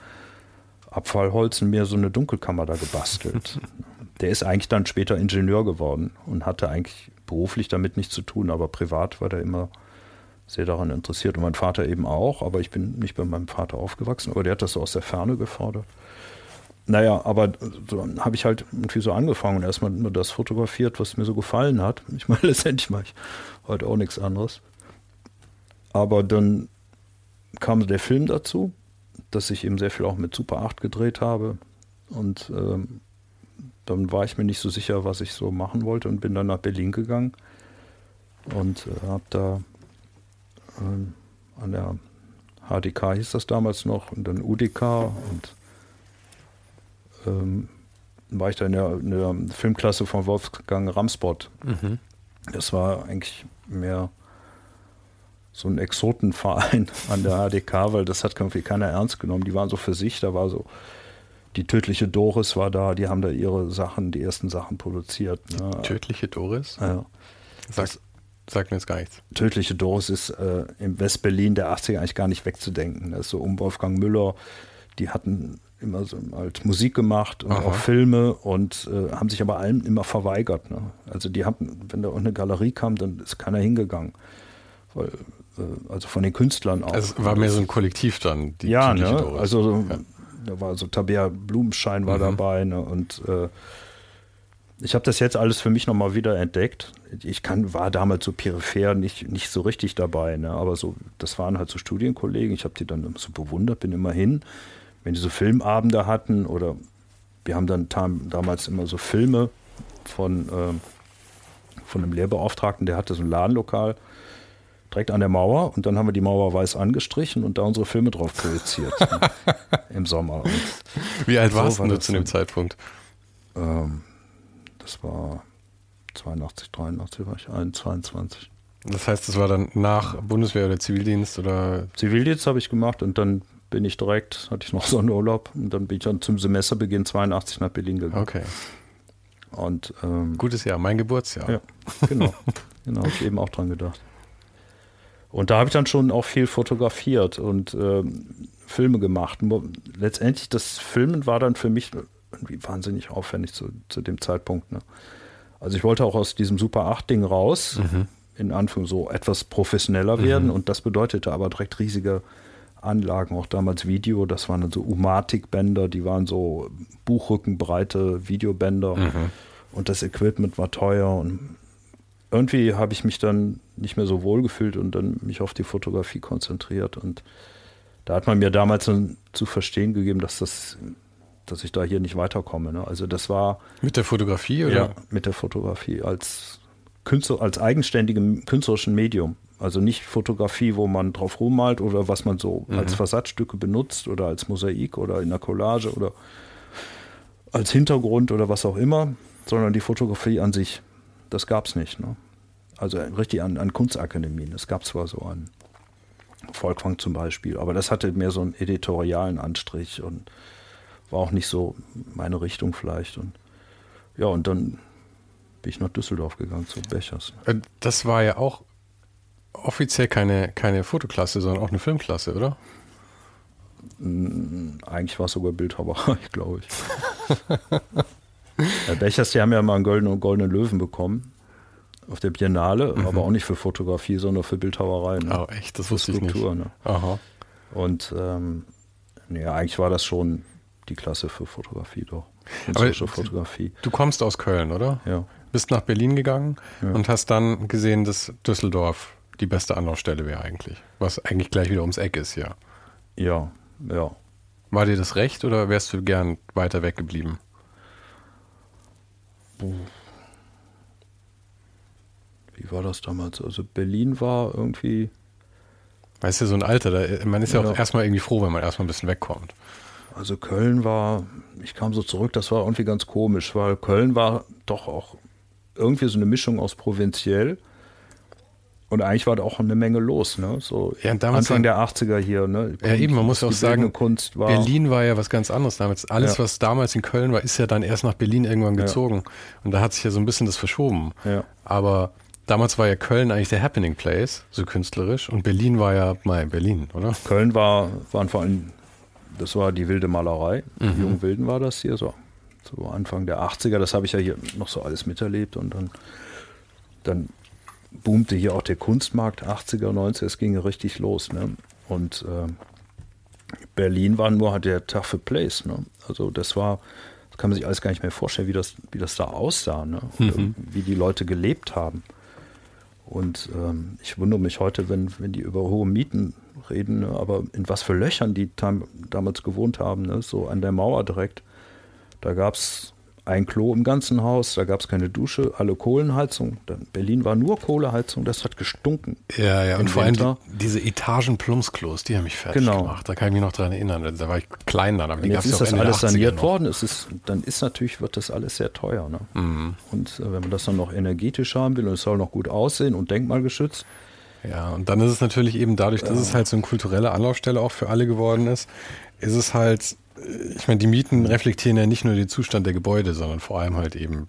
[0.97, 3.61] Abfallholzen mir so eine Dunkelkammer da gebastelt.
[4.21, 8.51] der ist eigentlich dann später Ingenieur geworden und hatte eigentlich beruflich damit nichts zu tun,
[8.51, 9.69] aber privat war der immer
[10.47, 13.79] sehr daran interessiert und mein Vater eben auch, aber ich bin nicht bei meinem Vater
[13.79, 15.85] aufgewachsen, aber der hat das so aus der Ferne gefordert.
[16.87, 17.53] Naja, aber
[17.91, 21.35] so habe ich halt irgendwie so angefangen und erstmal nur das fotografiert, was mir so
[21.35, 22.03] gefallen hat.
[22.17, 23.15] Ich meine, letztendlich mache ich
[23.67, 24.61] heute auch nichts anderes.
[25.93, 26.69] Aber dann
[27.59, 28.73] kam der Film dazu,
[29.31, 31.59] dass ich eben sehr viel auch mit Super 8 gedreht habe.
[32.09, 33.01] Und ähm,
[33.85, 36.49] dann war ich mir nicht so sicher, was ich so machen wollte und bin dann
[36.49, 37.33] nach Berlin gegangen
[38.55, 39.61] und äh, habe da
[40.81, 41.15] ähm,
[41.61, 41.97] an der
[42.69, 44.83] HDK hieß das damals noch und dann UDK
[45.31, 45.55] und
[47.27, 47.69] ähm,
[48.31, 51.51] war ich da in der, in der, Filmklasse von Wolfgang Ramsport.
[51.65, 51.99] Mhm.
[52.53, 54.11] Das war eigentlich mehr
[55.57, 59.45] so ein Exotenverein an der HDK, weil das hat irgendwie keiner ernst genommen.
[59.45, 60.67] Die waren so für sich, da war so
[61.57, 65.41] die tödliche Doris war da, die haben da ihre Sachen, die ersten Sachen produziert.
[65.59, 65.71] Ne?
[65.83, 66.77] Tödliche Doris?
[66.79, 67.07] Ja.
[67.71, 67.89] Sag,
[68.51, 69.23] sagt mir jetzt gar nichts.
[69.35, 73.13] Tödliche Doris ist äh, im Westberlin der 80er eigentlich gar nicht wegzudenken.
[73.13, 74.35] Das ist so um Wolfgang Müller,
[74.99, 77.63] die hatten immer so halt Musik gemacht und Aha.
[77.63, 80.71] auch Filme und äh, haben sich aber allem immer verweigert.
[80.71, 80.91] Ne?
[81.11, 84.13] Also die haben, wenn da eine Galerie kam, dann ist keiner hingegangen.
[84.93, 85.11] Weil,
[85.89, 86.93] also von den Künstlern auch.
[86.93, 89.17] Also es war mehr so ein Kollektiv dann, die Ja, ne?
[89.17, 89.41] Doris.
[89.41, 89.99] also ja
[90.47, 92.23] da war so Tabea Blumenschein war mhm.
[92.23, 92.81] dabei ne?
[92.81, 93.49] und äh,
[94.79, 96.93] ich habe das jetzt alles für mich nochmal wieder entdeckt.
[97.23, 100.51] Ich kann, war damals so peripher nicht, nicht so richtig dabei, ne?
[100.51, 102.53] aber so, das waren halt so Studienkollegen.
[102.53, 104.43] Ich habe die dann so bewundert, bin immer hin,
[105.03, 106.77] wenn die so Filmabende hatten oder
[107.47, 109.49] wir haben dann damals immer so Filme
[110.05, 113.97] von, äh, von einem Lehrbeauftragten, der hatte so ein Ladenlokal
[114.93, 117.87] direkt an der Mauer und dann haben wir die Mauer weiß angestrichen und da unsere
[117.87, 118.93] Filme drauf projiziert
[119.91, 120.45] im Sommer.
[120.45, 120.53] Und
[121.27, 122.77] Wie alt so warst war du zu dem Zeitpunkt?
[123.55, 124.03] Ähm,
[124.79, 125.43] das war
[126.15, 128.51] 82, 83 war ich, 22.
[128.85, 131.89] Das heißt, das war dann nach Bundeswehr oder Zivildienst oder?
[131.97, 135.51] Zivildienst habe ich gemacht und dann bin ich direkt, hatte ich noch so einen Urlaub
[135.55, 138.23] und dann bin ich dann zum Semesterbeginn 82 nach Berlin gegangen.
[138.23, 138.43] Okay.
[139.51, 141.51] Und, ähm, Gutes Jahr, mein Geburtsjahr.
[141.51, 141.61] Ja,
[142.09, 142.35] genau.
[142.85, 144.01] genau, habe ich eben auch dran gedacht.
[145.31, 148.27] Und da habe ich dann schon auch viel fotografiert und ähm,
[148.67, 149.41] Filme gemacht.
[149.99, 151.91] letztendlich, das Filmen war dann für mich
[152.33, 154.73] irgendwie wahnsinnig aufwendig zu, zu dem Zeitpunkt.
[154.73, 154.81] Ne?
[155.61, 158.07] Also ich wollte auch aus diesem Super 8-Ding raus, mhm.
[158.37, 160.49] in Anführung so etwas professioneller werden.
[160.49, 160.55] Mhm.
[160.55, 162.23] Und das bedeutete aber direkt riesige
[162.81, 164.27] Anlagen, auch damals Video.
[164.27, 166.71] Das waren dann so Umatic-Bänder, die waren so
[167.05, 168.97] buchrückenbreite Videobänder.
[168.97, 169.31] Mhm.
[169.73, 171.57] Und das Equipment war teuer und
[172.31, 175.63] irgendwie habe ich mich dann nicht mehr so wohl gefühlt und dann mich auf die
[175.63, 176.97] Fotografie konzentriert.
[176.97, 177.23] Und
[178.05, 178.91] da hat man mir damals
[179.33, 180.77] zu verstehen gegeben, dass das,
[181.47, 182.73] dass ich da hier nicht weiterkomme.
[182.73, 182.87] Ne?
[182.87, 183.61] Also das war.
[183.83, 184.75] Mit der Fotografie oder?
[184.75, 186.61] Ja, mit der Fotografie als
[187.05, 189.37] Künstler, als eigenständigem künstlerischen Medium.
[189.59, 192.79] Also nicht Fotografie, wo man drauf rummalt oder was man so mhm.
[192.79, 196.13] als Versatzstücke benutzt oder als Mosaik oder in der Collage oder
[197.53, 199.15] als Hintergrund oder was auch immer,
[199.47, 200.83] sondern die Fotografie an sich.
[201.31, 202.01] Das gab es nicht.
[202.01, 202.17] Ne?
[202.77, 204.53] Also richtig an, an Kunstakademien.
[204.53, 205.51] Es gab zwar so an
[206.53, 210.31] Volkwang zum Beispiel, aber das hatte mehr so einen editorialen Anstrich und
[211.11, 211.75] war auch nicht so
[212.15, 213.19] meine Richtung vielleicht.
[213.19, 213.33] Und
[214.17, 214.79] ja, und dann
[215.63, 217.33] bin ich nach Düsseldorf gegangen zu Bechers.
[217.47, 218.63] Äh, das war ja auch
[219.53, 222.57] offiziell keine, keine Fotoklasse, sondern auch eine Filmklasse, oder?
[223.99, 226.69] Hm, eigentlich war es sogar Bildhauerei, glaube ich.
[228.99, 231.33] Bechers, die haben ja mal einen goldenen, goldenen Löwen bekommen
[232.11, 233.07] auf der Biennale, mhm.
[233.07, 235.19] aber auch nicht für Fotografie, sondern für Bildhauerei.
[235.19, 235.47] Ne?
[235.49, 235.79] Oh, echt?
[235.79, 236.67] Das wusste Skulptur, ich nicht.
[236.67, 236.73] Ne?
[236.85, 237.19] Aha.
[237.73, 238.65] Und ähm,
[239.29, 240.43] ja, eigentlich war das schon
[240.89, 242.27] die Klasse für Fotografie doch.
[242.75, 243.73] Aber Fotografie.
[243.83, 245.01] Du kommst aus Köln, oder?
[245.05, 245.25] Ja.
[245.51, 246.93] Bist nach Berlin gegangen ja.
[246.93, 250.81] und hast dann gesehen, dass Düsseldorf die beste Anlaufstelle wäre eigentlich.
[250.99, 252.55] Was eigentlich gleich wieder ums Eck ist, ja.
[253.17, 253.51] Ja,
[253.89, 254.15] ja.
[254.71, 257.39] War dir das recht oder wärst du gern weiter weggeblieben?
[262.55, 263.41] Wie war das damals?
[263.41, 265.11] Also Berlin war irgendwie.
[266.21, 268.53] Weißt du, so ein Alter, da, man ist ja, ja auch erstmal irgendwie froh, wenn
[268.53, 269.55] man erstmal ein bisschen wegkommt.
[270.15, 271.27] Also Köln war,
[271.63, 275.17] ich kam so zurück, das war irgendwie ganz komisch, weil Köln war doch auch
[275.75, 277.59] irgendwie so eine Mischung aus provinziell
[278.89, 280.59] und eigentlich war da auch eine Menge los, ne?
[280.61, 282.79] So ja, Anfang der 80er hier, ne?
[282.83, 286.09] Ja, eben, man muss auch sagen, Kunst war Berlin war ja was ganz anderes damals.
[286.09, 286.45] Alles, ja.
[286.45, 289.23] was damals in Köln war, ist ja dann erst nach Berlin irgendwann gezogen.
[289.25, 289.33] Ja.
[289.65, 291.13] Und da hat sich ja so ein bisschen das verschoben.
[291.25, 291.43] Ja.
[291.65, 292.13] Aber
[292.47, 295.29] damals war ja Köln eigentlich der Happening Place, so künstlerisch.
[295.29, 297.13] Und Berlin war ja mal Berlin, oder?
[297.25, 298.71] Köln war, waren vor allem,
[299.39, 300.63] das war die wilde Malerei.
[300.79, 301.01] Mhm.
[301.01, 302.15] Jungen Wilden war das hier so.
[302.63, 305.91] So Anfang der 80er, das habe ich ja hier noch so alles miterlebt und dann,
[307.03, 307.29] dann
[308.03, 311.33] boomte hier auch der Kunstmarkt 80er, 90er, es ging richtig los.
[311.33, 311.57] Ne?
[311.89, 312.51] Und äh,
[313.75, 315.65] Berlin war nur der taffe Place.
[315.65, 315.85] Ne?
[316.09, 316.81] Also das war,
[317.31, 319.85] das kann man sich alles gar nicht mehr vorstellen, wie das, wie das da aussah,
[319.85, 320.01] ne?
[320.19, 320.55] Mhm.
[320.57, 322.03] wie die Leute gelebt haben.
[323.05, 326.35] Und ähm, ich wundere mich heute, wenn, wenn die über hohe Mieten
[326.69, 327.09] reden, ne?
[327.09, 330.23] aber in was für Löchern die damals gewohnt haben, ne?
[330.23, 331.43] so an der Mauer direkt.
[332.21, 332.95] Da gab es
[333.27, 336.59] ein Klo im ganzen Haus, da gab es keine Dusche, alle Kohlenheizung.
[336.67, 339.17] Dann Berlin war nur Kohleheizung, das hat gestunken.
[339.37, 342.83] Ja, ja, und vor allem die, diese Etagen-Plumpsklos, die haben mich fertig genau.
[342.83, 343.09] gemacht.
[343.09, 344.17] Da kann ich mich noch dran erinnern.
[344.17, 346.67] Da war ich klein dann, aber die jetzt ist das alles saniert worden.
[346.67, 349.09] Es ist, dann ist natürlich, wird das alles sehr teuer.
[349.09, 349.19] Ne?
[349.35, 349.75] Mhm.
[349.91, 352.49] Und äh, wenn man das dann noch energetisch haben will und es soll noch gut
[352.49, 353.85] aussehen und denkmalgeschützt,
[354.49, 357.61] ja, und dann ist es natürlich eben dadurch, dass es halt so eine kulturelle Anlaufstelle
[357.61, 358.69] auch für alle geworden ist,
[359.19, 359.97] ist es halt
[360.57, 363.77] ich meine, die Mieten reflektieren ja nicht nur den Zustand der Gebäude, sondern vor allem
[363.77, 364.29] halt eben,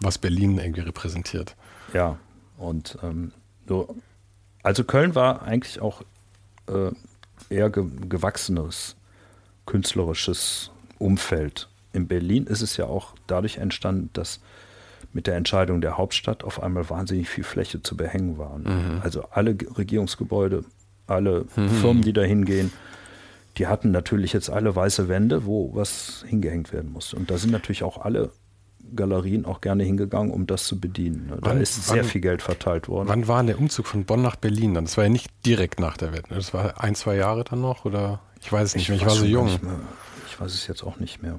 [0.00, 1.56] was Berlin irgendwie repräsentiert.
[1.92, 2.18] Ja,
[2.58, 3.32] und ähm,
[3.66, 3.96] so,
[4.62, 6.02] also Köln war eigentlich auch
[6.68, 6.90] äh,
[7.48, 8.96] eher ge gewachsenes
[9.66, 11.68] künstlerisches Umfeld.
[11.92, 14.40] In Berlin ist es ja auch dadurch entstanden, dass
[15.12, 18.58] mit der Entscheidung der Hauptstadt auf einmal wahnsinnig viel Fläche zu behängen war.
[18.58, 19.00] Mhm.
[19.02, 20.64] Also alle Regierungsgebäude,
[21.06, 21.68] alle mhm.
[21.68, 22.72] Firmen, die da hingehen,
[23.58, 27.16] die hatten natürlich jetzt alle weiße Wände, wo was hingehängt werden musste.
[27.16, 28.30] Und da sind natürlich auch alle
[28.94, 31.32] Galerien auch gerne hingegangen, um das zu bedienen.
[31.40, 33.08] Da wann, ist sehr wann, viel Geld verteilt worden.
[33.08, 34.84] Wann war der Umzug von Bonn nach Berlin dann?
[34.84, 36.34] Das war ja nicht direkt nach der Wende.
[36.34, 38.98] Das war ein, zwei Jahre dann noch oder ich weiß es nicht ich mehr.
[38.98, 39.48] Ich war so jung.
[40.28, 41.38] Ich weiß es jetzt auch nicht mehr.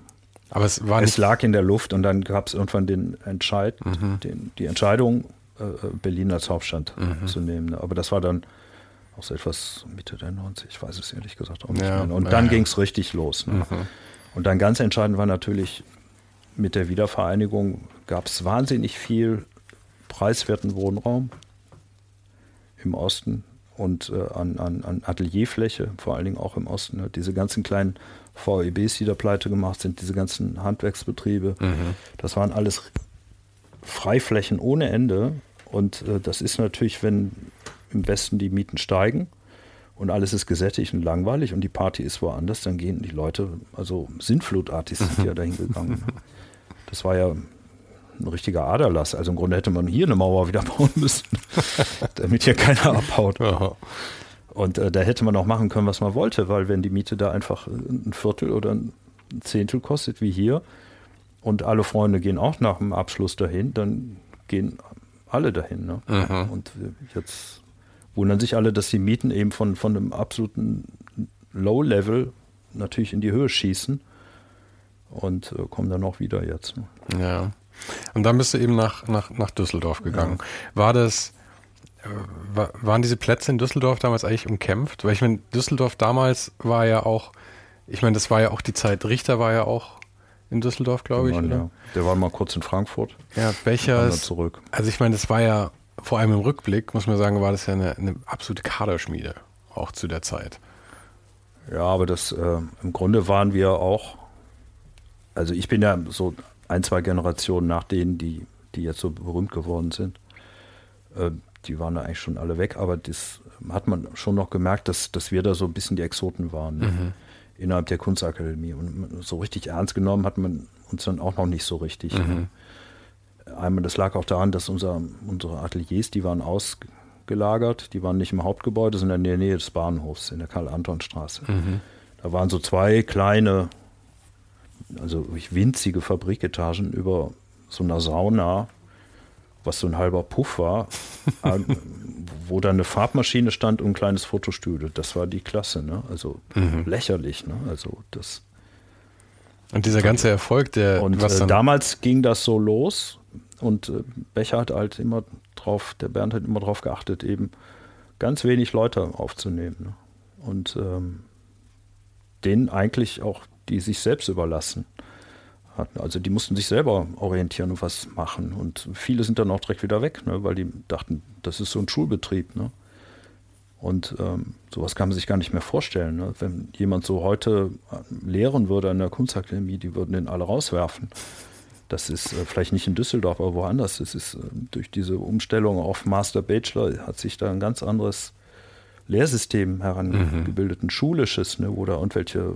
[0.50, 3.84] Aber es war Es lag in der Luft und dann gab es irgendwann den Entscheid,
[3.86, 4.20] mhm.
[4.22, 5.26] den, die Entscheidung,
[5.60, 7.28] äh, Berlin als Hauptstadt mhm.
[7.28, 7.74] zu nehmen.
[7.76, 8.46] Aber das war dann
[9.18, 12.16] auch so etwas Mitte der 90, ich weiß es ehrlich gesagt auch nicht ja, mehr.
[12.16, 12.52] Und dann ja.
[12.52, 13.48] ging es richtig los.
[13.48, 13.66] Ne?
[13.70, 13.88] Mhm.
[14.36, 15.84] Und dann ganz entscheidend war natürlich,
[16.56, 19.46] mit der Wiedervereinigung gab es wahnsinnig viel
[20.08, 21.30] preiswerten Wohnraum
[22.84, 23.44] im Osten
[23.76, 26.98] und äh, an, an, an, Atelierfläche, vor allen Dingen auch im Osten.
[26.98, 27.10] Ne?
[27.14, 27.96] Diese ganzen kleinen
[28.36, 31.96] VEBs, die da pleite gemacht sind, diese ganzen Handwerksbetriebe, mhm.
[32.18, 32.92] das waren alles
[33.82, 35.34] Freiflächen ohne Ende.
[35.66, 37.32] Und äh, das ist natürlich, wenn
[37.96, 39.28] im Westen die Mieten steigen
[39.96, 43.50] und alles ist gesättigt und langweilig und die Party ist woanders, dann gehen die Leute,
[43.74, 46.04] also Sintflutartig sind ja dahin gegangen.
[46.88, 49.16] Das war ja ein richtiger Aderlass.
[49.16, 51.26] Also im Grunde hätte man hier eine Mauer wieder bauen müssen,
[52.16, 53.42] damit hier keiner abhaut.
[53.42, 53.76] Aha.
[54.50, 57.18] Und äh, da hätte man auch machen können, was man wollte, weil wenn die Miete
[57.18, 58.94] da einfach ein Viertel oder ein
[59.42, 60.62] Zehntel kostet wie hier
[61.42, 64.78] und alle Freunde gehen auch nach dem Abschluss dahin, dann gehen
[65.28, 65.88] alle dahin.
[65.88, 66.02] Ne?
[66.52, 66.72] Und
[67.16, 67.62] jetzt
[68.16, 70.86] wundern sich alle, dass die Mieten eben von, von einem absoluten
[71.54, 72.32] Low-Level
[72.74, 74.02] natürlich in die Höhe schießen
[75.10, 76.76] und äh, kommen dann auch wieder jetzt.
[76.78, 76.86] Ne?
[77.20, 77.52] Ja.
[78.14, 80.38] Und dann bist du eben nach, nach, nach Düsseldorf gegangen.
[80.40, 80.46] Ja.
[80.76, 81.34] War das,
[82.04, 82.08] äh,
[82.54, 85.04] war, waren diese Plätze in Düsseldorf damals eigentlich umkämpft?
[85.04, 87.32] Weil ich meine, Düsseldorf damals war ja auch,
[87.88, 90.00] ich meine, das war ja auch die Zeit, Richter war ja auch
[90.50, 91.36] in Düsseldorf, glaube ich.
[91.36, 91.70] Ja.
[91.96, 93.16] Der war mal kurz in Frankfurt.
[93.36, 94.10] Ja, Becher.
[94.12, 94.62] zurück.
[94.72, 97.66] Also ich meine, das war ja, vor allem im Rückblick, muss man sagen, war das
[97.66, 99.36] ja eine, eine absolute Kaderschmiede,
[99.74, 100.60] auch zu der Zeit.
[101.72, 104.18] Ja, aber das äh, im Grunde waren wir auch,
[105.34, 106.36] also ich bin ja so
[106.68, 110.20] ein, zwei Generationen nach denen, die, die jetzt so berühmt geworden sind.
[111.16, 111.32] Äh,
[111.66, 115.12] die waren da eigentlich schon alle weg, aber das hat man schon noch gemerkt, dass,
[115.12, 116.78] dass wir da so ein bisschen die Exoten waren.
[116.78, 116.88] Ne?
[116.88, 117.14] Mhm
[117.58, 118.74] innerhalb der Kunstakademie.
[118.74, 122.18] Und so richtig ernst genommen hat man uns dann auch noch nicht so richtig.
[122.18, 122.48] Mhm.
[123.46, 128.34] Einmal, das lag auch daran, dass unser, unsere Ateliers, die waren ausgelagert, die waren nicht
[128.34, 131.44] im Hauptgebäude, sondern in der Nähe des Bahnhofs, in der Karl-Anton-Straße.
[131.48, 131.82] Mhm.
[132.22, 133.70] Da waren so zwei kleine,
[135.00, 137.32] also winzige Fabriketagen über
[137.70, 138.68] so einer Sauna,
[139.64, 140.88] was so ein halber Puff war,
[142.48, 144.90] wo dann eine Farbmaschine stand und ein kleines Fotostudio.
[144.94, 146.04] Das war die Klasse, ne?
[146.10, 146.84] Also mhm.
[146.86, 147.56] lächerlich, ne?
[147.70, 148.42] Also das.
[149.72, 151.04] Und dieser ganze Erfolg, der.
[151.04, 153.20] Und äh, damals ging das so los
[153.62, 155.24] und äh, Becher hat halt immer
[155.56, 157.52] drauf, der Bernd hat immer drauf geachtet, eben
[158.20, 159.76] ganz wenig Leute aufzunehmen.
[159.80, 159.94] Ne?
[160.46, 161.22] Und ähm,
[162.44, 164.86] denen eigentlich auch, die sich selbst überlassen
[165.78, 166.00] hatten.
[166.00, 168.54] Also die mussten sich selber orientieren und was machen.
[168.54, 171.80] Und viele sind dann auch direkt wieder weg, ne, weil die dachten, das ist so
[171.80, 172.56] ein Schulbetrieb.
[172.56, 172.72] Ne?
[173.80, 176.18] Und ähm, sowas kann man sich gar nicht mehr vorstellen.
[176.18, 176.34] Ne?
[176.40, 181.10] Wenn jemand so heute äh, lehren würde an der Kunstakademie, die würden den alle rauswerfen.
[181.90, 184.00] Das ist äh, vielleicht nicht in Düsseldorf, aber woanders.
[184.00, 184.40] Es ist äh,
[184.72, 188.34] durch diese Umstellung auf Master Bachelor hat sich da ein ganz anderes
[189.08, 190.88] Lehrsystem herangebildet, mhm.
[190.88, 192.56] ein schulisches, ne, wo da irgendwelche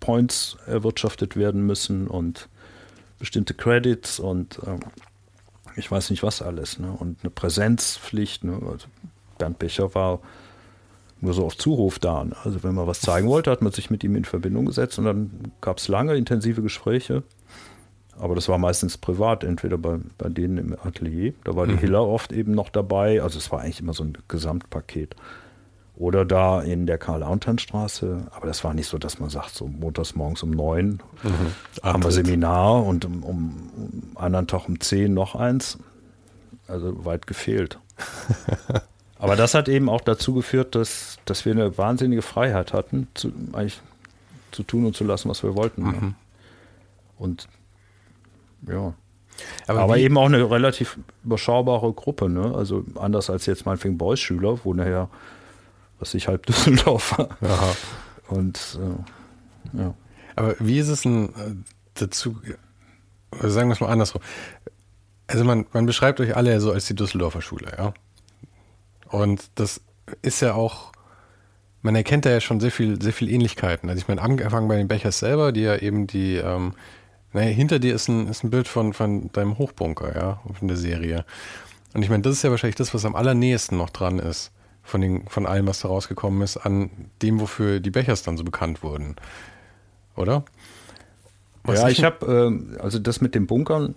[0.00, 2.48] Points erwirtschaftet werden müssen und
[3.18, 4.80] bestimmte Credits und ähm,
[5.76, 6.78] ich weiß nicht was alles.
[6.78, 6.90] Ne?
[6.90, 8.44] Und eine Präsenzpflicht.
[8.44, 8.60] Ne?
[8.70, 8.86] Also
[9.38, 10.20] Bernd Becher war
[11.20, 12.24] nur so auf Zuruf da.
[12.24, 12.36] Ne?
[12.44, 15.04] Also wenn man was zeigen wollte, hat man sich mit ihm in Verbindung gesetzt und
[15.04, 17.22] dann gab es lange intensive Gespräche.
[18.18, 21.32] Aber das war meistens privat, entweder bei, bei denen im Atelier.
[21.44, 21.78] Da war die mhm.
[21.78, 23.22] Hiller oft eben noch dabei.
[23.22, 25.14] Also es war eigentlich immer so ein Gesamtpaket.
[25.96, 28.28] Oder da in der Karl-Auntan-Straße.
[28.30, 31.82] Aber das war nicht so, dass man sagt, so montags morgens um neun mhm.
[31.82, 35.78] haben wir Seminar und um, um, um anderen Tag um zehn noch eins.
[36.68, 37.78] Also weit gefehlt.
[39.18, 43.32] Aber das hat eben auch dazu geführt, dass, dass wir eine wahnsinnige Freiheit hatten, zu,
[43.52, 43.80] eigentlich
[44.52, 45.82] zu tun und zu lassen, was wir wollten.
[45.82, 46.14] Mhm.
[47.18, 47.48] Und
[48.66, 48.94] ja.
[49.66, 52.54] Aber, Aber eben auch eine relativ überschaubare Gruppe, ne?
[52.54, 55.08] Also anders als jetzt meinetwegen Boys-Schüler, wo nachher
[56.00, 57.28] was ich halb Düsseldorf war.
[57.42, 57.76] Aha.
[58.28, 59.94] Und äh, ja.
[60.36, 61.54] Aber wie ist es denn äh,
[61.94, 62.36] dazu,
[63.30, 64.22] also sagen wir es mal andersrum.
[65.26, 67.92] Also man, man beschreibt euch alle so als die Düsseldorfer Schule, ja.
[69.08, 69.80] Und das
[70.22, 70.92] ist ja auch,
[71.82, 73.88] man erkennt da ja schon sehr viel, sehr viel Ähnlichkeiten.
[73.88, 76.74] Also ich meine, angefangen bei den Bechers selber, die ja eben die, ähm,
[77.32, 80.76] naja, hinter dir ist ein, ist ein Bild von, von deinem Hochbunker, ja, von der
[80.76, 81.24] Serie.
[81.94, 85.00] Und ich meine, das ist ja wahrscheinlich das, was am allernächsten noch dran ist von,
[85.00, 86.90] den, von allem, was da rausgekommen ist, an
[87.22, 89.16] dem, wofür die Bechers dann so bekannt wurden.
[90.16, 90.44] Oder?
[91.62, 93.94] Was ja, ich habe, äh, also das mit den Bunkern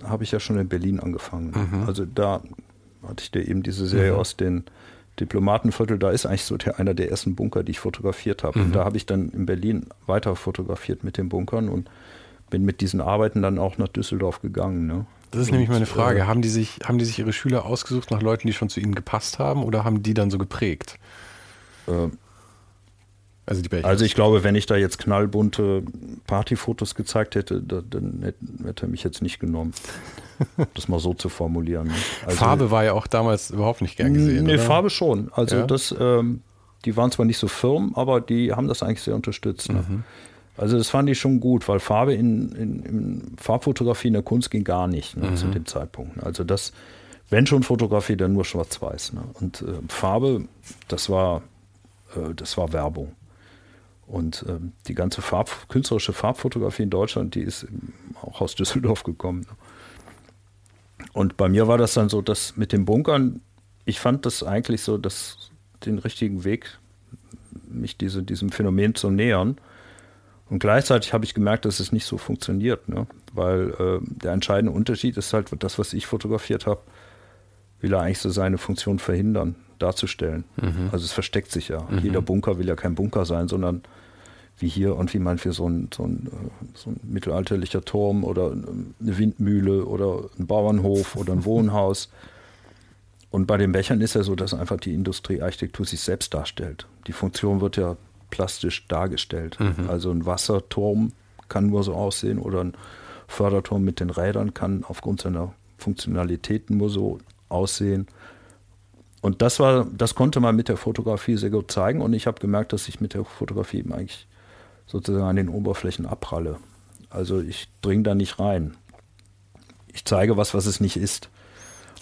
[0.00, 1.52] äh, habe ich ja schon in Berlin angefangen.
[1.70, 1.84] Mhm.
[1.86, 2.42] Also da
[3.06, 4.18] hatte ich dir eben diese Serie mhm.
[4.18, 4.64] aus den
[5.18, 8.58] Diplomatenviertel, da ist eigentlich so der, einer der ersten Bunker, die ich fotografiert habe.
[8.58, 8.64] Mhm.
[8.66, 11.90] Und da habe ich dann in Berlin weiter fotografiert mit den Bunkern und
[12.50, 14.86] bin mit diesen Arbeiten dann auch nach Düsseldorf gegangen.
[14.86, 15.06] Ne?
[15.30, 16.20] Das ist und, nämlich meine Frage.
[16.20, 18.80] Äh, haben, die sich, haben die sich ihre Schüler ausgesucht nach Leuten, die schon zu
[18.80, 20.98] ihnen gepasst haben oder haben die dann so geprägt?
[21.86, 22.08] Äh,
[23.46, 25.82] also, also ich glaube, wenn ich da jetzt knallbunte
[26.26, 28.32] Partyfotos gezeigt hätte, da, dann
[28.64, 29.72] hätte er mich jetzt nicht genommen.
[30.74, 31.88] das mal so zu formulieren.
[31.88, 31.94] Ne?
[32.24, 34.44] Also, Farbe war ja auch damals überhaupt nicht gern gesehen.
[34.44, 34.62] Nee, oder?
[34.62, 35.30] Farbe schon.
[35.32, 35.66] Also ja?
[35.66, 36.42] das, ähm,
[36.84, 39.70] die waren zwar nicht so firm, aber die haben das eigentlich sehr unterstützt.
[39.70, 39.84] Ne?
[39.86, 40.04] Mhm.
[40.56, 44.50] Also das fand ich schon gut, weil Farbe in, in, in Farbfotografie in der Kunst
[44.50, 45.36] ging gar nicht ne, mhm.
[45.36, 46.22] zu dem Zeitpunkt.
[46.22, 46.72] Also das,
[47.30, 49.14] wenn schon Fotografie, dann nur Schwarz-Weiß.
[49.14, 49.22] Ne?
[49.34, 50.44] Und äh, Farbe,
[50.88, 51.42] das war,
[52.14, 53.12] äh, das war Werbung.
[54.06, 54.58] Und äh,
[54.88, 57.66] die ganze Farb, künstlerische Farbfotografie in Deutschland, die ist
[58.20, 59.40] auch aus Düsseldorf gekommen.
[59.40, 59.56] Ne?
[61.12, 63.40] Und bei mir war das dann so, dass mit den Bunkern,
[63.84, 65.50] ich fand das eigentlich so, dass
[65.84, 66.78] den richtigen Weg,
[67.68, 69.56] mich diese, diesem Phänomen zu nähern.
[70.50, 73.06] Und gleichzeitig habe ich gemerkt, dass es nicht so funktioniert, ne?
[73.32, 76.80] weil äh, der entscheidende Unterschied ist halt, das, was ich fotografiert habe,
[77.80, 80.44] will er eigentlich so seine Funktion verhindern, darzustellen.
[80.60, 80.90] Mhm.
[80.90, 81.86] Also es versteckt sich ja.
[81.88, 82.00] Mhm.
[82.00, 83.82] Jeder Bunker will ja kein Bunker sein, sondern
[84.58, 88.24] wie hier und wie man für so ein, so ein, äh, so ein mittelalterlicher Turm
[88.24, 92.10] oder eine Windmühle oder ein Bauernhof oder ein Wohnhaus.
[93.30, 96.88] Und bei den Bechern ist ja so, dass einfach die Industriearchitektur sich selbst darstellt.
[97.06, 97.96] Die Funktion wird ja
[98.30, 99.58] plastisch dargestellt.
[99.60, 99.88] Mhm.
[99.88, 101.12] Also ein Wasserturm
[101.48, 102.74] kann nur so aussehen oder ein
[103.26, 108.06] Förderturm mit den Rädern kann aufgrund seiner Funktionalitäten nur so aussehen.
[109.20, 112.00] Und das war, das konnte man mit der Fotografie sehr gut zeigen.
[112.00, 114.26] Und ich habe gemerkt, dass ich mit der Fotografie eben eigentlich
[114.86, 116.56] sozusagen an den Oberflächen abpralle.
[117.10, 118.76] Also ich dringe da nicht rein.
[119.92, 121.28] Ich zeige was, was es nicht ist.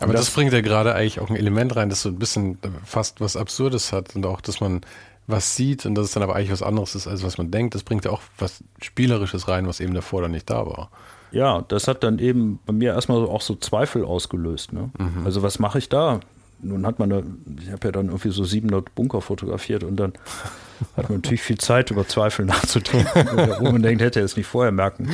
[0.00, 2.58] Aber das, das, bringt ja gerade eigentlich auch ein Element rein, das so ein bisschen
[2.84, 4.82] fast was Absurdes hat und auch, dass man
[5.28, 7.74] was sieht und dass es dann aber eigentlich was anderes ist, als was man denkt.
[7.74, 10.90] Das bringt ja auch was Spielerisches rein, was eben davor dann nicht da war.
[11.30, 14.72] Ja, das hat dann eben bei mir erstmal auch so Zweifel ausgelöst.
[14.72, 14.90] Ne?
[14.98, 15.26] Mhm.
[15.26, 16.20] Also was mache ich da?
[16.60, 17.22] Nun hat man, da,
[17.60, 20.14] ich habe ja dann irgendwie so 700 Bunker fotografiert und dann
[20.96, 23.26] hat man natürlich viel Zeit, über Zweifel nachzudenken,
[23.60, 25.10] wo man denkt, hätte er es nicht vorher merken.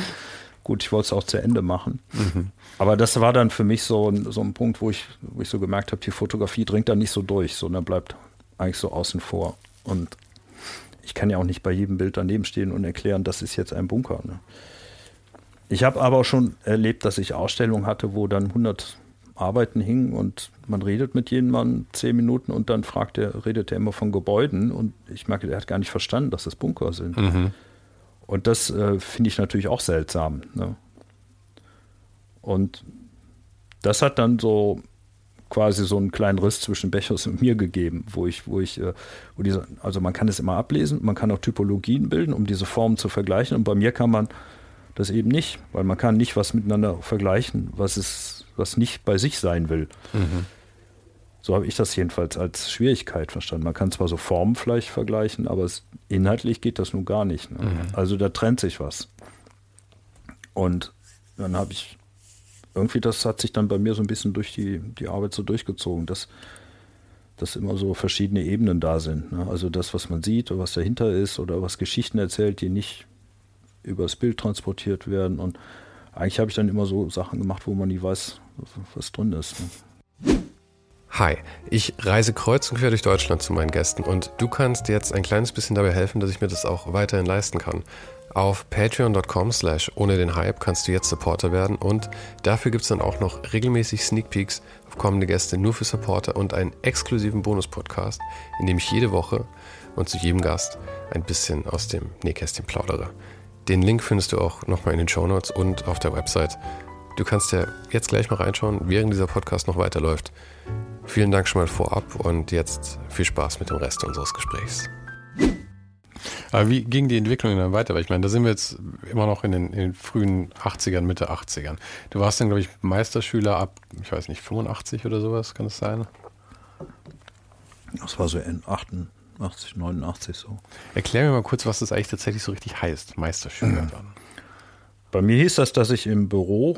[0.63, 1.99] Gut, ich wollte es auch zu Ende machen.
[2.13, 2.51] Mhm.
[2.79, 5.49] Aber das war dann für mich so ein, so ein Punkt, wo ich, wo ich
[5.49, 8.15] so gemerkt habe, die Fotografie dringt da nicht so durch, sondern bleibt
[8.57, 9.57] eigentlich so außen vor.
[9.85, 10.17] Und
[11.03, 13.71] ich kann ja auch nicht bei jedem Bild daneben stehen und erklären, das ist jetzt
[13.71, 14.19] ein Bunker.
[14.23, 14.39] Ne?
[15.69, 18.97] Ich habe aber auch schon erlebt, dass ich Ausstellungen hatte, wo dann 100
[19.35, 23.77] Arbeiten hingen und man redet mit jemandem zehn Minuten und dann fragt er, redet er
[23.77, 27.17] immer von Gebäuden und ich merke, er hat gar nicht verstanden, dass das Bunker sind.
[27.17, 27.51] Mhm.
[28.27, 30.41] Und das äh, finde ich natürlich auch seltsam.
[30.53, 30.75] Ne?
[32.41, 32.83] Und
[33.81, 34.81] das hat dann so
[35.55, 38.91] quasi so einen kleinen Riss zwischen Bechers und mir gegeben, wo ich, wo ich, äh,
[39.37, 42.65] wo diese, also man kann es immer ablesen, man kann auch Typologien bilden, um diese
[42.65, 43.55] Formen zu vergleichen.
[43.55, 44.27] Und bei mir kann man
[44.95, 49.17] das eben nicht, weil man kann nicht was miteinander vergleichen, was es, was nicht bei
[49.17, 49.87] sich sein will.
[50.11, 50.45] Mhm.
[51.41, 53.63] So habe ich das jedenfalls als Schwierigkeit verstanden.
[53.63, 57.49] Man kann zwar so Formen vielleicht vergleichen, aber es, inhaltlich geht das nun gar nicht.
[57.49, 57.63] Ne?
[57.63, 57.79] Mhm.
[57.93, 59.07] Also da trennt sich was.
[60.53, 60.91] Und
[61.37, 61.97] dann habe ich
[62.75, 65.43] irgendwie, das hat sich dann bei mir so ein bisschen durch die, die Arbeit so
[65.43, 66.27] durchgezogen, dass,
[67.37, 69.31] dass immer so verschiedene Ebenen da sind.
[69.31, 69.47] Ne?
[69.49, 73.07] Also das, was man sieht oder was dahinter ist oder was Geschichten erzählt, die nicht
[73.83, 75.39] übers Bild transportiert werden.
[75.39, 75.57] Und
[76.13, 78.39] eigentlich habe ich dann immer so Sachen gemacht, wo man nie weiß,
[78.93, 79.55] was drin ist.
[80.21, 80.35] Ne?
[81.11, 81.37] Hi,
[81.69, 85.23] ich reise kreuz und quer durch Deutschland zu meinen Gästen und du kannst jetzt ein
[85.23, 87.83] kleines bisschen dabei helfen, dass ich mir das auch weiterhin leisten kann.
[88.35, 92.09] Auf patreon.com slash ohne den Hype kannst du jetzt Supporter werden und
[92.43, 96.35] dafür gibt es dann auch noch regelmäßig Sneak Peeks auf kommende Gäste nur für Supporter
[96.35, 98.19] und einen exklusiven Bonus-Podcast,
[98.59, 99.45] in dem ich jede Woche
[99.95, 100.77] und zu jedem Gast
[101.11, 103.09] ein bisschen aus dem Nähkästchen plaudere.
[103.69, 106.57] Den Link findest du auch nochmal in den Show Notes und auf der Website.
[107.15, 110.33] Du kannst ja jetzt gleich mal reinschauen, während dieser Podcast noch weiterläuft.
[111.05, 114.89] Vielen Dank schon mal vorab und jetzt viel Spaß mit dem Rest unseres Gesprächs.
[116.51, 117.93] Aber wie ging die Entwicklung dann weiter?
[117.93, 118.77] Weil ich meine, da sind wir jetzt
[119.11, 121.77] immer noch in den, in den frühen 80ern, Mitte 80ern.
[122.09, 125.77] Du warst dann, glaube ich, Meisterschüler ab, ich weiß nicht, 85 oder sowas, kann das
[125.77, 126.07] sein?
[127.99, 129.15] Das war so in 88.
[129.39, 130.57] 80, 89 so.
[130.93, 133.91] Erklär mir mal kurz, was das eigentlich tatsächlich so richtig heißt, Meisterschüler mhm.
[133.91, 134.07] dann.
[135.11, 136.77] Bei mir hieß das, dass ich im Büro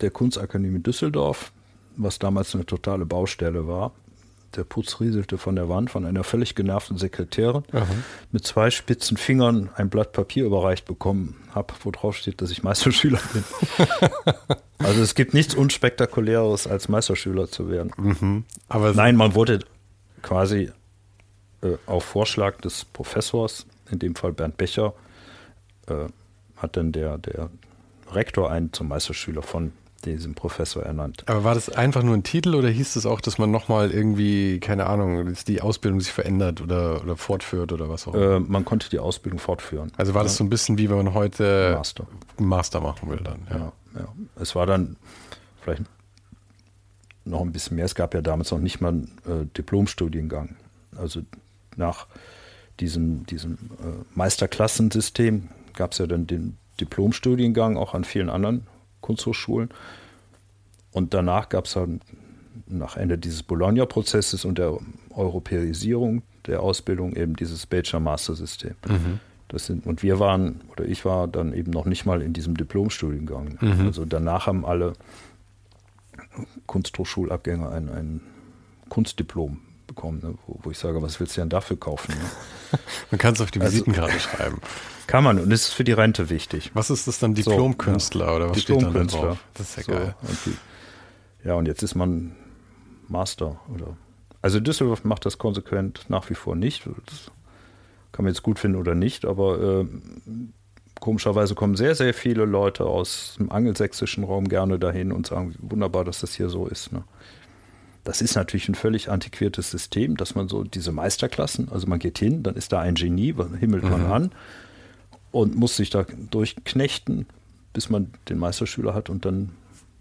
[0.00, 1.52] der Kunstakademie Düsseldorf,
[1.96, 3.92] was damals eine totale Baustelle war,
[4.56, 7.86] der Putz rieselte von der Wand von einer völlig genervten Sekretärin Aha.
[8.32, 12.62] mit zwei spitzen Fingern ein Blatt Papier überreicht bekommen habe, wo drauf steht, dass ich
[12.62, 13.44] Meisterschüler bin.
[14.78, 17.92] also es gibt nichts unspektakuläres als Meisterschüler zu werden.
[17.96, 18.44] Mhm.
[18.68, 19.60] Aber Nein, man wurde
[20.22, 20.70] quasi
[21.62, 24.94] äh, auf Vorschlag des Professors, in dem Fall Bernd Becher,
[25.86, 26.06] äh,
[26.56, 27.50] hat dann der, der
[28.10, 29.72] Rektor einen zum Meisterschüler von
[30.04, 31.24] diesem Professor ernannt.
[31.26, 33.90] Aber war das einfach nur ein Titel oder hieß es das auch, dass man nochmal
[33.90, 38.36] irgendwie, keine Ahnung, dass die Ausbildung sich verändert oder, oder fortführt oder was auch immer?
[38.36, 39.90] Äh, man konnte die Ausbildung fortführen.
[39.96, 42.06] Also war das so ein bisschen wie wenn man heute Master,
[42.38, 43.46] Master machen will dann.
[43.50, 43.56] Ja.
[43.56, 44.08] ja, ja.
[44.40, 44.96] Es war dann
[45.62, 45.82] vielleicht
[47.24, 47.84] noch ein bisschen mehr.
[47.84, 50.56] Es gab ja damals noch nicht mal einen äh, Diplomstudiengang.
[50.96, 51.22] Also
[51.76, 52.06] nach
[52.80, 58.66] diesem, diesem äh, Meisterklassensystem gab es ja dann den Diplomstudiengang auch an vielen anderen
[59.00, 59.70] Kunsthochschulen.
[60.92, 62.00] Und danach gab es dann
[62.66, 64.78] nach Ende dieses Bologna-Prozesses und der
[65.10, 68.74] Europäisierung der Ausbildung eben dieses Bachelor-Master-System.
[68.86, 69.20] Mhm.
[69.48, 72.56] Das sind, und wir waren, oder ich war dann eben noch nicht mal in diesem
[72.56, 73.58] Diplomstudiengang.
[73.60, 73.86] Mhm.
[73.86, 74.92] Also danach haben alle
[76.66, 78.20] Kunsthochschulabgänger ein, ein
[78.88, 80.34] Kunstdiplom bekommen, ne?
[80.46, 82.14] wo, wo, ich sage, was willst du denn dafür kaufen?
[82.14, 82.78] Ne?
[83.10, 84.60] man kann es auf die Visitenkarte also, schreiben.
[85.06, 86.70] Kann man und das ist für die Rente wichtig.
[86.74, 88.36] Was ist das dann, Diplomkünstler so, ja.
[88.36, 89.38] oder was Diplomkünstler.
[89.54, 90.14] Das ist ja so, geil.
[91.44, 92.34] Ja, und jetzt ist man
[93.08, 93.96] Master oder
[94.40, 96.86] also Düsseldorf macht das konsequent nach wie vor nicht.
[97.06, 97.30] Das
[98.12, 99.86] kann man jetzt gut finden oder nicht, aber äh,
[101.00, 106.04] komischerweise kommen sehr, sehr viele Leute aus dem angelsächsischen Raum gerne dahin und sagen, wunderbar,
[106.04, 106.92] dass das hier so ist.
[106.92, 107.04] Ne?
[108.04, 112.18] Das ist natürlich ein völlig antiquiertes System, dass man so diese Meisterklassen, also man geht
[112.18, 114.12] hin, dann ist da ein Genie, himmelt man mhm.
[114.12, 114.30] an
[115.32, 117.26] und muss sich da durchknechten,
[117.72, 119.50] bis man den Meisterschüler hat und dann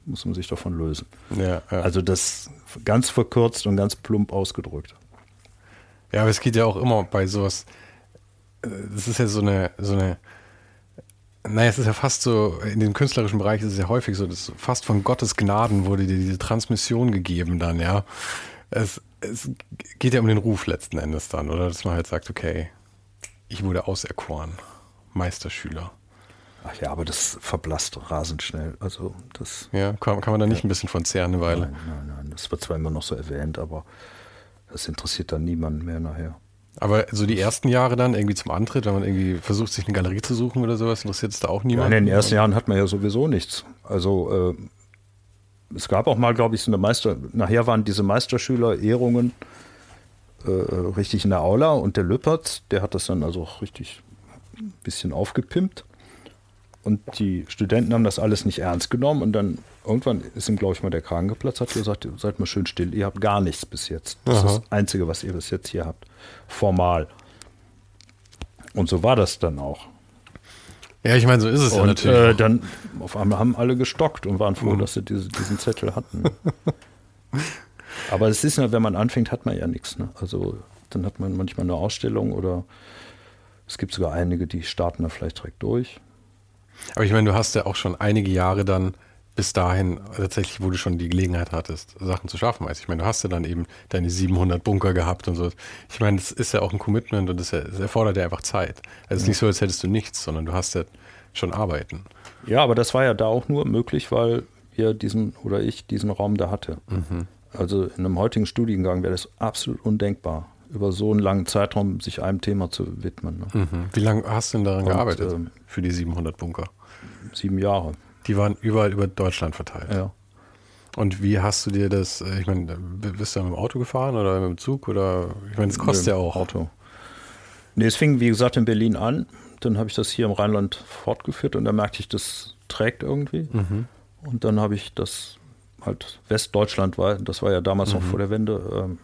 [0.08, 1.06] muss man sich davon lösen.
[1.36, 1.82] Ja, ja.
[1.82, 2.50] Also das
[2.86, 4.96] ganz verkürzt und ganz plump ausgedrückt.
[6.12, 7.66] Ja, aber es geht ja auch immer bei sowas,
[8.62, 10.18] äh, das ist ja so eine, so eine,
[11.48, 14.26] naja, es ist ja fast so, in dem künstlerischen Bereich ist es ja häufig so,
[14.26, 18.06] dass fast von Gottes Gnaden wurde dir diese Transmission gegeben dann, ja.
[18.70, 19.50] Es, es
[20.00, 21.68] geht ja um den Ruf letzten Endes dann, oder?
[21.68, 22.70] Dass man halt sagt, okay,
[23.48, 24.52] ich wurde auserkoren,
[25.14, 25.92] Meisterschüler.
[26.68, 28.76] Ach ja, aber das verblasst rasend schnell.
[28.80, 29.70] Also das.
[29.72, 30.66] Ja, kann, kann man da nicht ja.
[30.66, 31.62] ein bisschen von zehren eine Weile?
[31.62, 32.30] Nein, nein, nein.
[32.32, 33.86] Das wird zwar immer noch so erwähnt, aber
[34.72, 36.36] das interessiert dann niemanden mehr nachher.
[36.80, 39.94] Aber so die ersten Jahre dann irgendwie zum Antritt, wenn man irgendwie versucht, sich eine
[39.94, 41.92] Galerie zu suchen oder sowas, interessiert es da auch niemand?
[41.92, 43.66] Ja, in den ersten Jahren hat man ja sowieso nichts.
[43.84, 49.32] Also äh, es gab auch mal, glaube ich, so eine Meister, nachher waren diese Meisterschüler-Ehrungen
[50.46, 54.04] äh, richtig in der Aula und der Lüppert, der hat das dann also auch richtig
[54.60, 55.84] ein bisschen aufgepimpt.
[56.88, 60.74] Und die Studenten haben das alles nicht ernst genommen und dann irgendwann ist ihm, glaube
[60.74, 63.66] ich, mal der Kragen geplatzt, hat gesagt, seid mal schön still, ihr habt gar nichts
[63.66, 64.20] bis jetzt.
[64.24, 64.46] Das Aha.
[64.46, 66.06] ist das Einzige, was ihr bis jetzt hier habt.
[66.48, 67.10] Formal.
[68.74, 69.88] Und so war das dann auch.
[71.04, 72.18] Ja, ich meine, so ist es und, ja natürlich.
[72.18, 72.64] Äh, dann
[73.02, 74.80] auf einmal haben alle gestockt und waren froh, mhm.
[74.80, 76.24] dass sie diese, diesen Zettel hatten.
[78.12, 80.00] Aber es ist ja, wenn man anfängt, hat man ja nichts.
[80.00, 80.08] Ne?
[80.22, 80.58] Also
[80.92, 82.64] dann hat man manchmal eine Ausstellung oder
[83.68, 86.00] es gibt sogar einige, die starten da vielleicht direkt durch.
[86.96, 88.94] Aber ich meine, du hast ja auch schon einige Jahre dann
[89.38, 92.68] bis dahin tatsächlich, wo du schon die Gelegenheit hattest, Sachen zu schaffen.
[92.68, 95.52] Also ich meine, du hast ja dann eben deine 700 Bunker gehabt und so.
[95.90, 98.82] Ich meine, das ist ja auch ein Commitment und das, erfordert ja einfach Zeit.
[99.04, 100.84] Also es ist nicht so, als hättest du nichts, sondern du hast ja
[101.34, 102.04] schon Arbeiten.
[102.48, 106.10] Ja, aber das war ja da auch nur möglich, weil wir diesen oder ich diesen
[106.10, 106.78] Raum da hatte.
[106.90, 107.28] Mhm.
[107.54, 112.22] Also in einem heutigen Studiengang wäre das absolut undenkbar über so einen langen Zeitraum sich
[112.22, 113.40] einem Thema zu widmen.
[113.40, 113.48] Ne?
[113.54, 113.86] Mhm.
[113.94, 116.70] Wie lange hast du denn daran Und, gearbeitet ähm, für die 700 Bunker?
[117.34, 117.94] Sieben Jahre.
[118.28, 119.92] Die waren überall über Deutschland verteilt.
[119.92, 120.12] Ja.
[120.96, 124.16] Und wie hast du dir das, äh, ich meine, bist du mit dem Auto gefahren
[124.16, 126.36] oder mit dem Zug oder, ich meine, das kostet nee, ja auch.
[126.36, 126.70] Auto.
[127.76, 129.28] Nee, es fing, wie gesagt, in Berlin an.
[129.60, 133.48] Dann habe ich das hier im Rheinland fortgeführt und da merkte ich, das trägt irgendwie.
[133.52, 133.88] Mhm.
[134.24, 135.38] Und dann habe ich das
[135.86, 138.00] halt Westdeutschland war, das war ja damals mhm.
[138.00, 138.98] noch vor der Wende, ähm,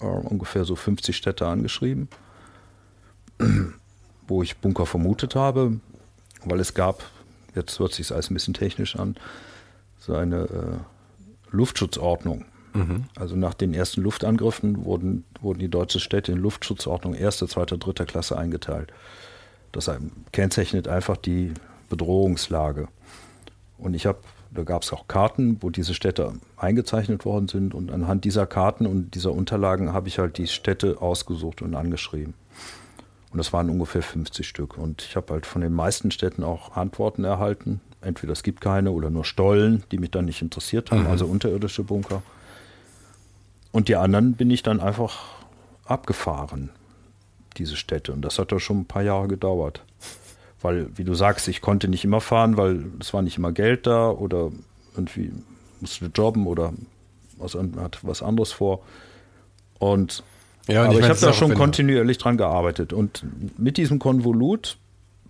[0.00, 2.08] äh, ungefähr so 50 Städte angeschrieben,
[4.26, 5.80] wo ich Bunker vermutet habe,
[6.44, 7.04] weil es gab,
[7.54, 9.16] jetzt hört sich alles ein bisschen technisch an,
[9.98, 10.78] so eine äh,
[11.50, 12.44] Luftschutzordnung.
[12.74, 13.04] Mhm.
[13.16, 18.04] Also nach den ersten Luftangriffen wurden, wurden die deutschen Städte in Luftschutzordnung erste, zweite, dritte
[18.04, 18.92] Klasse eingeteilt.
[19.72, 19.90] Das
[20.32, 21.52] kennzeichnet einfach die
[21.88, 22.88] Bedrohungslage.
[23.76, 24.18] Und ich habe
[24.58, 27.74] da gab es auch Karten, wo diese Städte eingezeichnet worden sind.
[27.74, 32.34] Und anhand dieser Karten und dieser Unterlagen habe ich halt die Städte ausgesucht und angeschrieben.
[33.30, 34.76] Und das waren ungefähr 50 Stück.
[34.76, 37.80] Und ich habe halt von den meisten Städten auch Antworten erhalten.
[38.00, 41.10] Entweder es gibt keine oder nur Stollen, die mich dann nicht interessiert haben, mhm.
[41.10, 42.22] also unterirdische Bunker.
[43.70, 45.20] Und die anderen bin ich dann einfach
[45.84, 46.70] abgefahren,
[47.58, 48.12] diese Städte.
[48.12, 49.84] Und das hat da schon ein paar Jahre gedauert
[50.60, 53.86] weil, wie du sagst, ich konnte nicht immer fahren, weil es war nicht immer Geld
[53.86, 54.50] da oder
[54.94, 55.32] irgendwie
[55.80, 56.72] musste jobben oder
[57.36, 58.82] was, hat was anderes vor.
[59.78, 60.24] Und
[60.66, 62.92] ja, aber ich, ich habe da schon kontinuierlich dran gearbeitet.
[62.92, 63.24] Und
[63.56, 64.76] mit diesem Konvolut,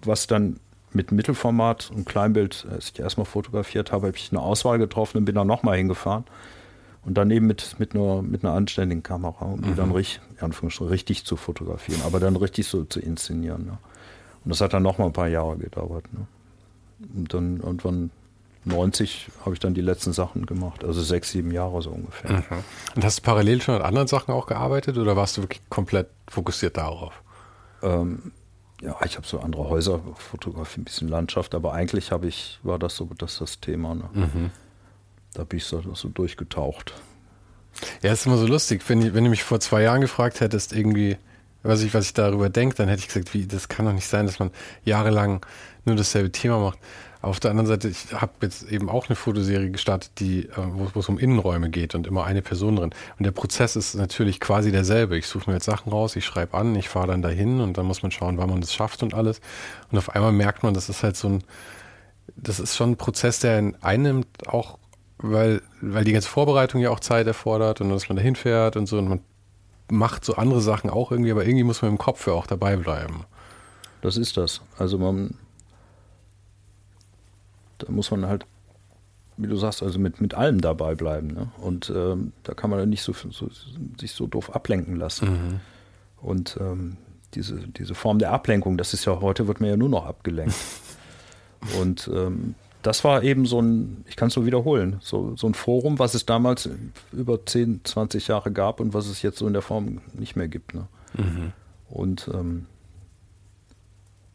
[0.03, 0.59] was dann
[0.93, 5.25] mit Mittelformat und Kleinbild, als ich erstmal fotografiert habe, habe ich eine Auswahl getroffen und
[5.27, 6.25] bin dann nochmal hingefahren.
[7.05, 9.77] Und dann eben mit, mit, nur, mit einer anständigen Kamera, um die mhm.
[9.77, 10.21] dann richtig,
[10.81, 13.67] richtig zu fotografieren, aber dann richtig so zu inszenieren.
[13.67, 13.79] Ne?
[14.45, 16.05] Und das hat dann noch mal ein paar Jahre gedauert.
[16.13, 16.27] Ne?
[17.15, 18.11] Und dann irgendwann
[18.65, 22.33] 90 habe ich dann die letzten Sachen gemacht, also sechs, sieben Jahre so ungefähr.
[22.33, 22.45] Mhm.
[22.97, 26.09] Und hast du parallel schon an anderen Sachen auch gearbeitet oder warst du wirklich komplett
[26.29, 27.23] fokussiert darauf?
[27.83, 28.33] Ähm,
[28.81, 32.79] ja, ich habe so andere Häuser fotografiert, ein bisschen Landschaft, aber eigentlich habe ich, war
[32.79, 33.95] das so das, das Thema.
[33.95, 34.09] Ne?
[34.13, 34.51] Mhm.
[35.35, 36.95] Da bin ich so, so durchgetaucht.
[38.03, 41.17] Ja, ist immer so lustig, wenn, wenn du mich vor zwei Jahren gefragt hättest, irgendwie,
[41.63, 44.07] was ich, was ich darüber denke, dann hätte ich gesagt, wie, das kann doch nicht
[44.07, 44.51] sein, dass man
[44.85, 45.45] jahrelang
[45.85, 46.79] nur dasselbe Thema macht.
[47.21, 51.01] Auf der anderen Seite, ich habe jetzt eben auch eine Fotoserie gestartet, die, äh, wo,
[51.01, 52.91] es um Innenräume geht und immer eine Person drin.
[53.19, 55.19] Und der Prozess ist natürlich quasi derselbe.
[55.19, 57.87] Ich suche mir jetzt Sachen raus, ich schreibe an, ich fahre dann dahin und dann
[57.87, 59.41] muss man schauen, wann man das schafft und alles.
[59.91, 61.45] Und auf einmal merkt man, das ist halt so ein,
[62.37, 64.79] das ist schon ein Prozess, der in einem auch
[65.21, 68.87] weil, weil die ganze Vorbereitung ja auch Zeit erfordert und dass man da hinfährt und
[68.87, 69.21] so und man
[69.91, 72.77] macht so andere Sachen auch irgendwie, aber irgendwie muss man im Kopf ja auch dabei
[72.77, 73.25] bleiben.
[74.03, 74.61] Das ist das.
[74.79, 75.35] Also man,
[77.79, 78.47] da muss man halt,
[79.37, 81.29] wie du sagst, also mit, mit allem dabei bleiben.
[81.29, 81.49] Ne?
[81.59, 83.49] Und ähm, da kann man dann nicht so, so,
[83.99, 85.31] sich so doof ablenken lassen.
[85.31, 85.61] Mhm.
[86.21, 86.97] Und ähm,
[87.35, 90.55] diese, diese Form der Ablenkung, das ist ja heute, wird man ja nur noch abgelenkt.
[91.81, 92.55] Und ähm,
[92.89, 96.15] das war eben so ein, ich kann es nur wiederholen, so, so ein Forum, was
[96.15, 96.71] es damals
[97.13, 100.49] über 10, 20 Jahre gab und was es jetzt so in der Form nicht mehr
[100.49, 100.73] gibt.
[100.73, 100.89] Ne?
[101.13, 101.53] Mhm.
[101.91, 102.65] Und ähm,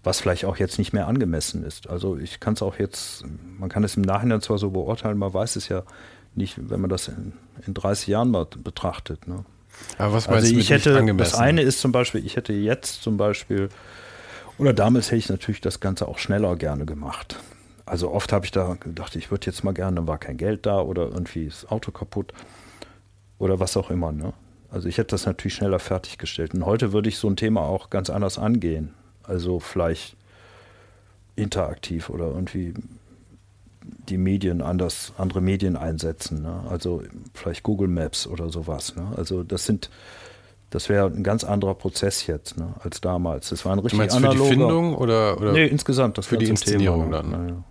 [0.03, 1.89] was vielleicht auch jetzt nicht mehr angemessen ist.
[1.89, 3.25] Also ich kann es auch jetzt,
[3.57, 5.81] man kann es im Nachhinein zwar so beurteilen, man weiß es ja
[6.35, 7.33] nicht, wenn man das in,
[7.65, 9.27] in 30 Jahren mal betrachtet.
[9.27, 9.45] Ne?
[9.97, 13.17] Aber was meinst also ich hätte, das eine ist zum Beispiel, ich hätte jetzt zum
[13.17, 13.69] Beispiel,
[14.59, 17.39] oder damals hätte ich natürlich das Ganze auch schneller gerne gemacht.
[17.85, 20.65] Also oft habe ich da gedacht, ich würde jetzt mal gerne, dann war kein Geld
[20.65, 22.33] da oder irgendwie ist das Auto kaputt
[23.39, 24.11] oder was auch immer.
[24.11, 24.33] Ne?
[24.71, 26.53] Also ich hätte das natürlich schneller fertiggestellt.
[26.53, 28.93] Und heute würde ich so ein Thema auch ganz anders angehen.
[29.23, 30.15] Also vielleicht
[31.35, 32.73] interaktiv oder irgendwie
[34.09, 36.41] die Medien anders, andere Medien einsetzen.
[36.41, 36.63] Ne?
[36.69, 37.03] Also
[37.33, 38.95] vielleicht Google Maps oder sowas.
[38.95, 39.11] Ne?
[39.17, 39.89] Also das sind,
[40.69, 43.49] das wäre ein ganz anderer Prozess jetzt ne, als damals.
[43.49, 44.37] Das war ein richtig du analoger.
[44.37, 47.21] Für die Findung oder, oder nee, insgesamt das für die Inszenierung Thema.
[47.21, 47.31] dann.
[47.31, 47.63] Naja.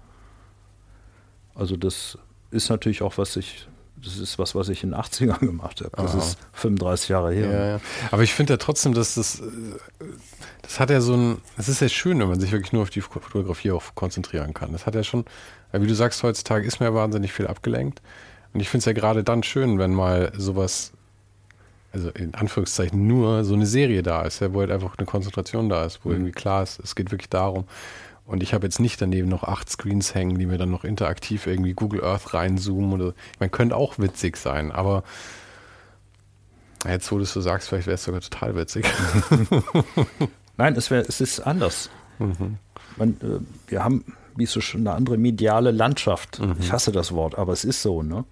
[1.55, 2.19] Also das
[2.51, 3.67] ist natürlich auch was ich
[4.05, 5.91] das ist was, was ich in den 80ern gemacht habe.
[5.97, 6.19] Das Aha.
[6.19, 7.51] ist 35 Jahre her.
[7.51, 7.81] Ja, ja.
[8.11, 9.45] Aber ich finde ja trotzdem, dass das, äh,
[10.63, 12.91] das hat ja so ein, es ist ja schön, wenn man sich wirklich nur auf
[12.91, 14.73] die Fotografie auch konzentrieren kann.
[14.73, 15.25] Das hat ja schon,
[15.73, 18.03] wie du sagst, heutzutage ist mir ja wahnsinnig viel abgelenkt.
[18.53, 20.93] Und ich finde es ja gerade dann schön, wenn mal sowas,
[21.93, 25.69] also in Anführungszeichen nur so eine Serie da ist, ja, wo halt einfach eine Konzentration
[25.69, 26.17] da ist, wo mhm.
[26.17, 27.65] irgendwie klar ist, es geht wirklich darum.
[28.25, 31.47] Und ich habe jetzt nicht daneben noch acht Screens hängen, die mir dann noch interaktiv
[31.47, 33.15] irgendwie Google Earth reinzoomen oder.
[33.41, 35.03] Man könnte auch witzig sein, aber
[36.87, 38.87] jetzt, wo du es so sagst, vielleicht wäre es sogar total witzig.
[40.57, 41.91] Nein, es, wär, es ist anders.
[42.19, 42.59] Mhm.
[42.97, 44.05] Man, äh, wir haben,
[44.37, 46.39] wie so schon, eine andere mediale Landschaft.
[46.41, 46.57] Mhm.
[46.61, 48.25] Ich hasse das Wort, aber es ist so, ne?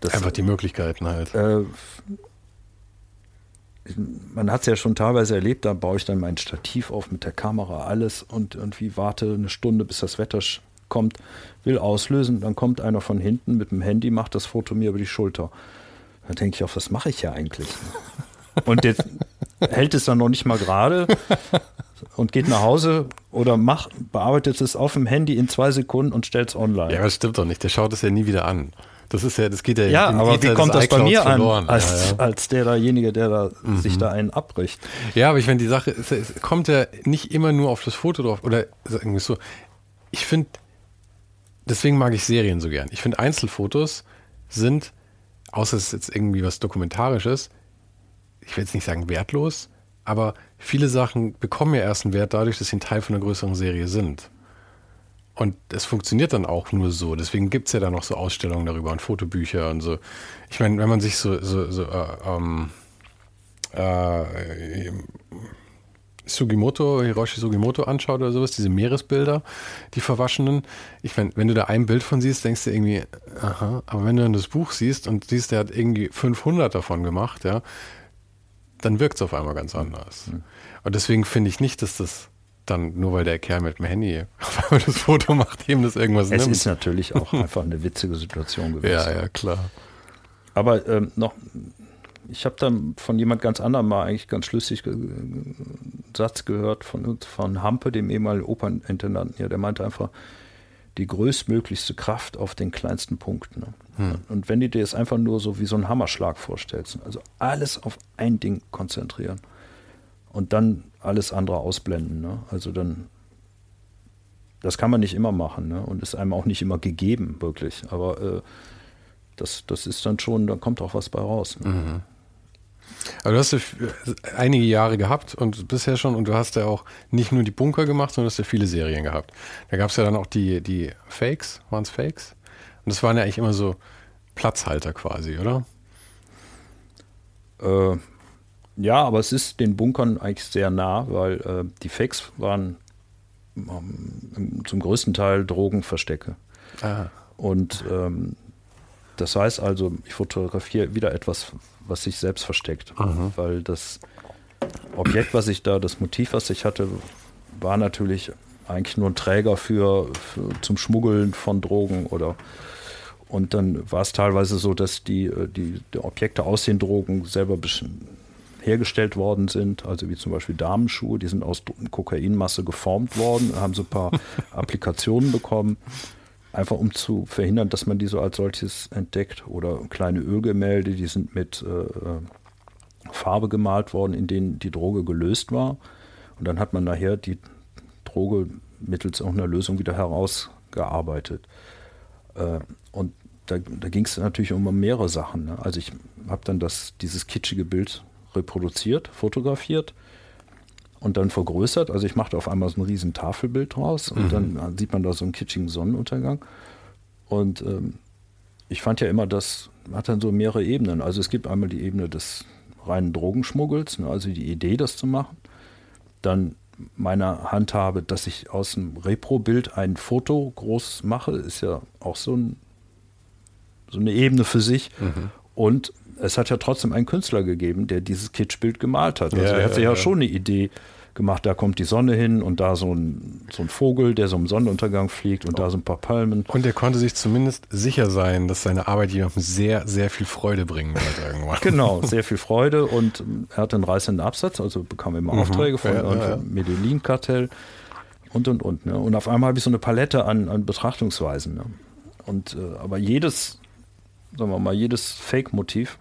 [0.00, 1.34] Das, Einfach die Möglichkeiten halt.
[1.34, 1.64] Äh,
[4.34, 7.24] man hat es ja schon teilweise erlebt, da baue ich dann mein Stativ auf mit
[7.24, 10.38] der Kamera, alles und irgendwie warte eine Stunde, bis das Wetter
[10.88, 11.16] kommt,
[11.64, 14.98] will auslösen, dann kommt einer von hinten mit dem Handy, macht das Foto mir über
[14.98, 15.50] die Schulter.
[16.26, 17.68] Dann denke ich auch, was mache ich ja eigentlich?
[18.64, 19.04] Und jetzt
[19.60, 21.08] hält es dann noch nicht mal gerade
[22.16, 26.26] und geht nach Hause oder macht, bearbeitet es auf dem Handy in zwei Sekunden und
[26.26, 26.92] stellt es online.
[26.92, 27.62] Ja, das stimmt doch nicht.
[27.62, 28.72] Der schaut es ja nie wieder an.
[29.12, 29.86] Das ist ja, das geht ja.
[29.86, 31.64] Ja, aber wie kommt das bei mir verloren.
[31.64, 32.18] an, als, ja, ja.
[32.18, 33.76] als derjenige, der da mhm.
[33.76, 34.80] sich da einen abbricht?
[35.14, 38.22] Ja, aber ich finde, die Sache, es kommt ja nicht immer nur auf das Foto
[38.22, 39.36] drauf oder irgendwie so.
[40.12, 40.48] Ich finde,
[41.66, 42.88] deswegen mag ich Serien so gern.
[42.90, 44.04] Ich finde, Einzelfotos
[44.48, 44.94] sind,
[45.50, 47.50] außer es ist jetzt irgendwie was Dokumentarisches,
[48.40, 49.68] ich will jetzt nicht sagen wertlos,
[50.04, 53.22] aber viele Sachen bekommen ja erst einen Wert dadurch, dass sie ein Teil von einer
[53.22, 54.30] größeren Serie sind.
[55.42, 57.16] Und es funktioniert dann auch nur so.
[57.16, 59.98] Deswegen gibt es ja dann noch so Ausstellungen darüber und Fotobücher und so.
[60.48, 62.70] Ich meine, wenn man sich so, so, so äh, ähm,
[63.72, 64.92] äh,
[66.24, 69.42] Sugimoto, Hiroshi Sugimoto anschaut oder sowas, diese Meeresbilder,
[69.94, 70.62] die verwaschenen.
[71.02, 73.02] Ich meine, wenn du da ein Bild von siehst, denkst du irgendwie,
[73.40, 77.02] aha, aber wenn du dann das Buch siehst und siehst, der hat irgendwie 500 davon
[77.02, 77.62] gemacht, ja,
[78.80, 80.28] dann wirkt es auf einmal ganz anders.
[80.28, 80.44] Mhm.
[80.84, 82.28] Und deswegen finde ich nicht, dass das
[82.66, 84.24] dann nur weil der Kerl mit dem Handy
[84.70, 86.42] das Foto macht, ihm das irgendwas es nimmt.
[86.42, 88.92] Es ist natürlich auch einfach eine witzige Situation gewesen.
[88.92, 89.70] Ja, ja, klar.
[90.54, 91.34] Aber ähm, noch,
[92.28, 97.18] ich habe dann von jemand ganz anderem mal eigentlich ganz schlüssig einen Satz gehört von,
[97.20, 99.36] von Hampe, dem ehemaligen Opernintendanten.
[99.38, 100.10] Ja, der meinte einfach,
[100.98, 103.56] die größtmöglichste Kraft auf den kleinsten Punkt.
[103.56, 103.68] Ne?
[103.96, 104.14] Hm.
[104.28, 107.82] Und wenn du dir das einfach nur so wie so einen Hammerschlag vorstellst, also alles
[107.82, 109.40] auf ein Ding konzentrieren
[110.32, 112.20] und dann alles andere ausblenden.
[112.20, 112.40] Ne?
[112.50, 113.08] Also dann,
[114.60, 115.82] das kann man nicht immer machen ne?
[115.82, 117.82] und ist einem auch nicht immer gegeben, wirklich.
[117.90, 118.42] Aber äh,
[119.36, 121.58] das, das ist dann schon, da kommt auch was bei raus.
[121.60, 121.68] Ne?
[121.68, 122.00] Mhm.
[123.22, 123.58] Aber du hast ja
[124.36, 127.86] einige Jahre gehabt und bisher schon und du hast ja auch nicht nur die Bunker
[127.86, 129.32] gemacht, sondern hast ja viele Serien gehabt.
[129.70, 132.34] Da gab es ja dann auch die, die Fakes, waren es Fakes?
[132.84, 133.76] Und das waren ja eigentlich immer so
[134.34, 135.64] Platzhalter quasi, oder?
[137.60, 137.96] Äh,
[138.76, 142.76] ja, aber es ist den Bunkern eigentlich sehr nah, weil äh, die Fakes waren
[143.56, 146.36] ähm, zum größten Teil Drogenverstecke.
[146.80, 147.10] Aha.
[147.36, 148.36] Und ähm,
[149.16, 151.52] das heißt also, ich fotografiere wieder etwas,
[151.86, 153.32] was sich selbst versteckt, Aha.
[153.36, 154.00] weil das
[154.96, 156.88] Objekt, was ich da, das Motiv, was ich hatte,
[157.60, 158.32] war natürlich
[158.68, 162.36] eigentlich nur ein Träger für, für zum Schmuggeln von Drogen oder
[163.28, 167.24] Und dann war es teilweise so, dass die, äh, die, die Objekte aus den Drogen
[167.24, 167.56] selber
[168.64, 173.74] hergestellt worden sind, also wie zum Beispiel Damenschuhe, die sind aus Kokainmasse geformt worden, haben
[173.74, 174.12] so ein paar
[174.52, 175.76] Applikationen bekommen,
[176.52, 179.46] einfach um zu verhindern, dass man die so als solches entdeckt.
[179.46, 182.20] Oder kleine Ölgemälde, die sind mit äh, äh
[183.10, 185.76] Farbe gemalt worden, in denen die Droge gelöst war.
[186.38, 187.38] Und dann hat man nachher die
[188.04, 188.48] Droge
[188.80, 191.46] mittels irgendeiner Lösung wieder herausgearbeitet.
[192.34, 192.60] Äh,
[192.92, 193.12] und
[193.46, 195.46] da, da ging es natürlich um mehrere Sachen.
[195.46, 195.58] Ne?
[195.60, 195.92] Also ich
[196.28, 198.04] habe dann das, dieses kitschige Bild
[198.34, 199.94] reproduziert, fotografiert
[201.00, 201.90] und dann vergrößert.
[201.90, 204.54] Also ich machte auf einmal so ein riesen Tafelbild draus und mhm.
[204.54, 206.44] dann sieht man da so einen kitschigen Sonnenuntergang.
[207.28, 207.94] Und ähm,
[208.68, 211.02] ich fand ja immer, das hat dann so mehrere Ebenen.
[211.02, 212.44] Also es gibt einmal die Ebene des
[212.86, 215.36] reinen Drogenschmuggels, ne, also die Idee, das zu machen.
[216.20, 216.56] Dann
[216.96, 222.36] meine Handhabe, dass ich aus dem Repro-Bild ein Foto groß mache, ist ja auch so,
[222.36, 222.56] ein,
[223.90, 224.90] so eine Ebene für sich.
[224.98, 225.30] Mhm.
[225.54, 229.34] Und es hat ja trotzdem einen Künstler gegeben, der dieses Kitschbild gemalt hat.
[229.34, 230.70] Also ja, er hat sich ja, ja, schon eine Idee
[231.14, 234.36] gemacht, da kommt die Sonne hin und da so ein, so ein Vogel, der so
[234.36, 235.62] im Sonnenuntergang fliegt und oh.
[235.62, 236.44] da so ein paar Palmen.
[236.48, 240.64] Und er konnte sich zumindest sicher sein, dass seine Arbeit jemandem sehr, sehr viel Freude
[240.66, 241.58] bringen wird irgendwann.
[241.62, 245.40] Genau, sehr viel Freude und er hatte einen reißenden Absatz, also bekam immer mhm.
[245.40, 247.50] Aufträge von ja, ja, Medellin-Kartell
[248.32, 248.86] und und und.
[248.86, 248.96] Ne?
[248.96, 251.54] Und auf einmal habe ich so eine Palette an, an Betrachtungsweisen.
[251.54, 251.64] Ne?
[252.26, 253.58] Und äh, aber jedes,
[254.36, 255.98] sagen wir mal, jedes Fake-Motiv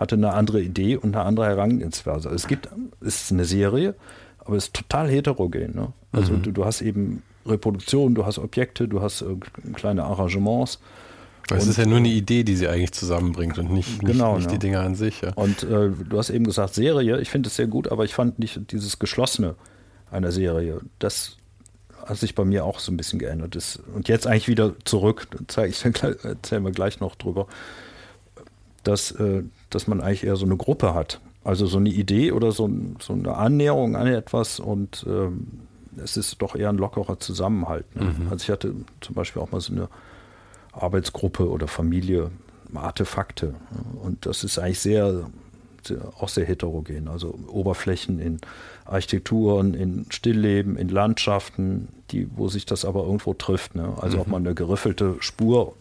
[0.00, 2.30] hatte eine andere Idee und eine andere Herangehensweise.
[2.30, 2.70] Also es gibt,
[3.02, 3.94] es ist eine Serie,
[4.38, 5.74] aber es ist total heterogen.
[5.74, 5.92] Ne?
[6.10, 6.42] Also mhm.
[6.42, 9.36] du, du, hast eben Reproduktion, du hast Objekte, du hast äh,
[9.74, 10.80] kleine Arrangements.
[11.52, 14.46] Es ist ja nur eine Idee, die sie eigentlich zusammenbringt und nicht, genau, nicht, nicht
[14.46, 14.52] ne?
[14.52, 15.20] die Dinge an sich.
[15.20, 15.32] Ja.
[15.34, 18.38] Und äh, du hast eben gesagt Serie, ich finde es sehr gut, aber ich fand
[18.38, 19.56] nicht dieses Geschlossene
[20.12, 20.80] einer Serie.
[21.00, 21.36] Das
[22.06, 23.56] hat sich bei mir auch so ein bisschen geändert.
[23.56, 27.48] Das, und jetzt eigentlich wieder zurück, zeige ich erzählen wir gleich noch drüber,
[28.84, 31.20] dass, äh, dass man eigentlich eher so eine Gruppe hat.
[31.42, 35.46] Also so eine Idee oder so, so eine Annäherung an etwas und ähm,
[35.96, 37.96] es ist doch eher ein lockerer Zusammenhalt.
[37.96, 38.14] Ne?
[38.18, 38.28] Mhm.
[38.30, 39.88] Also ich hatte zum Beispiel auch mal so eine
[40.72, 42.30] Arbeitsgruppe oder Familie,
[42.74, 43.54] Artefakte.
[44.02, 45.28] Und das ist eigentlich sehr,
[45.82, 47.08] sehr, auch sehr heterogen.
[47.08, 48.38] Also Oberflächen in
[48.84, 53.74] Architekturen, in Stillleben, in Landschaften, die, wo sich das aber irgendwo trifft.
[53.74, 53.92] Ne?
[54.00, 54.20] Also mhm.
[54.22, 55.74] ob man eine geriffelte Spur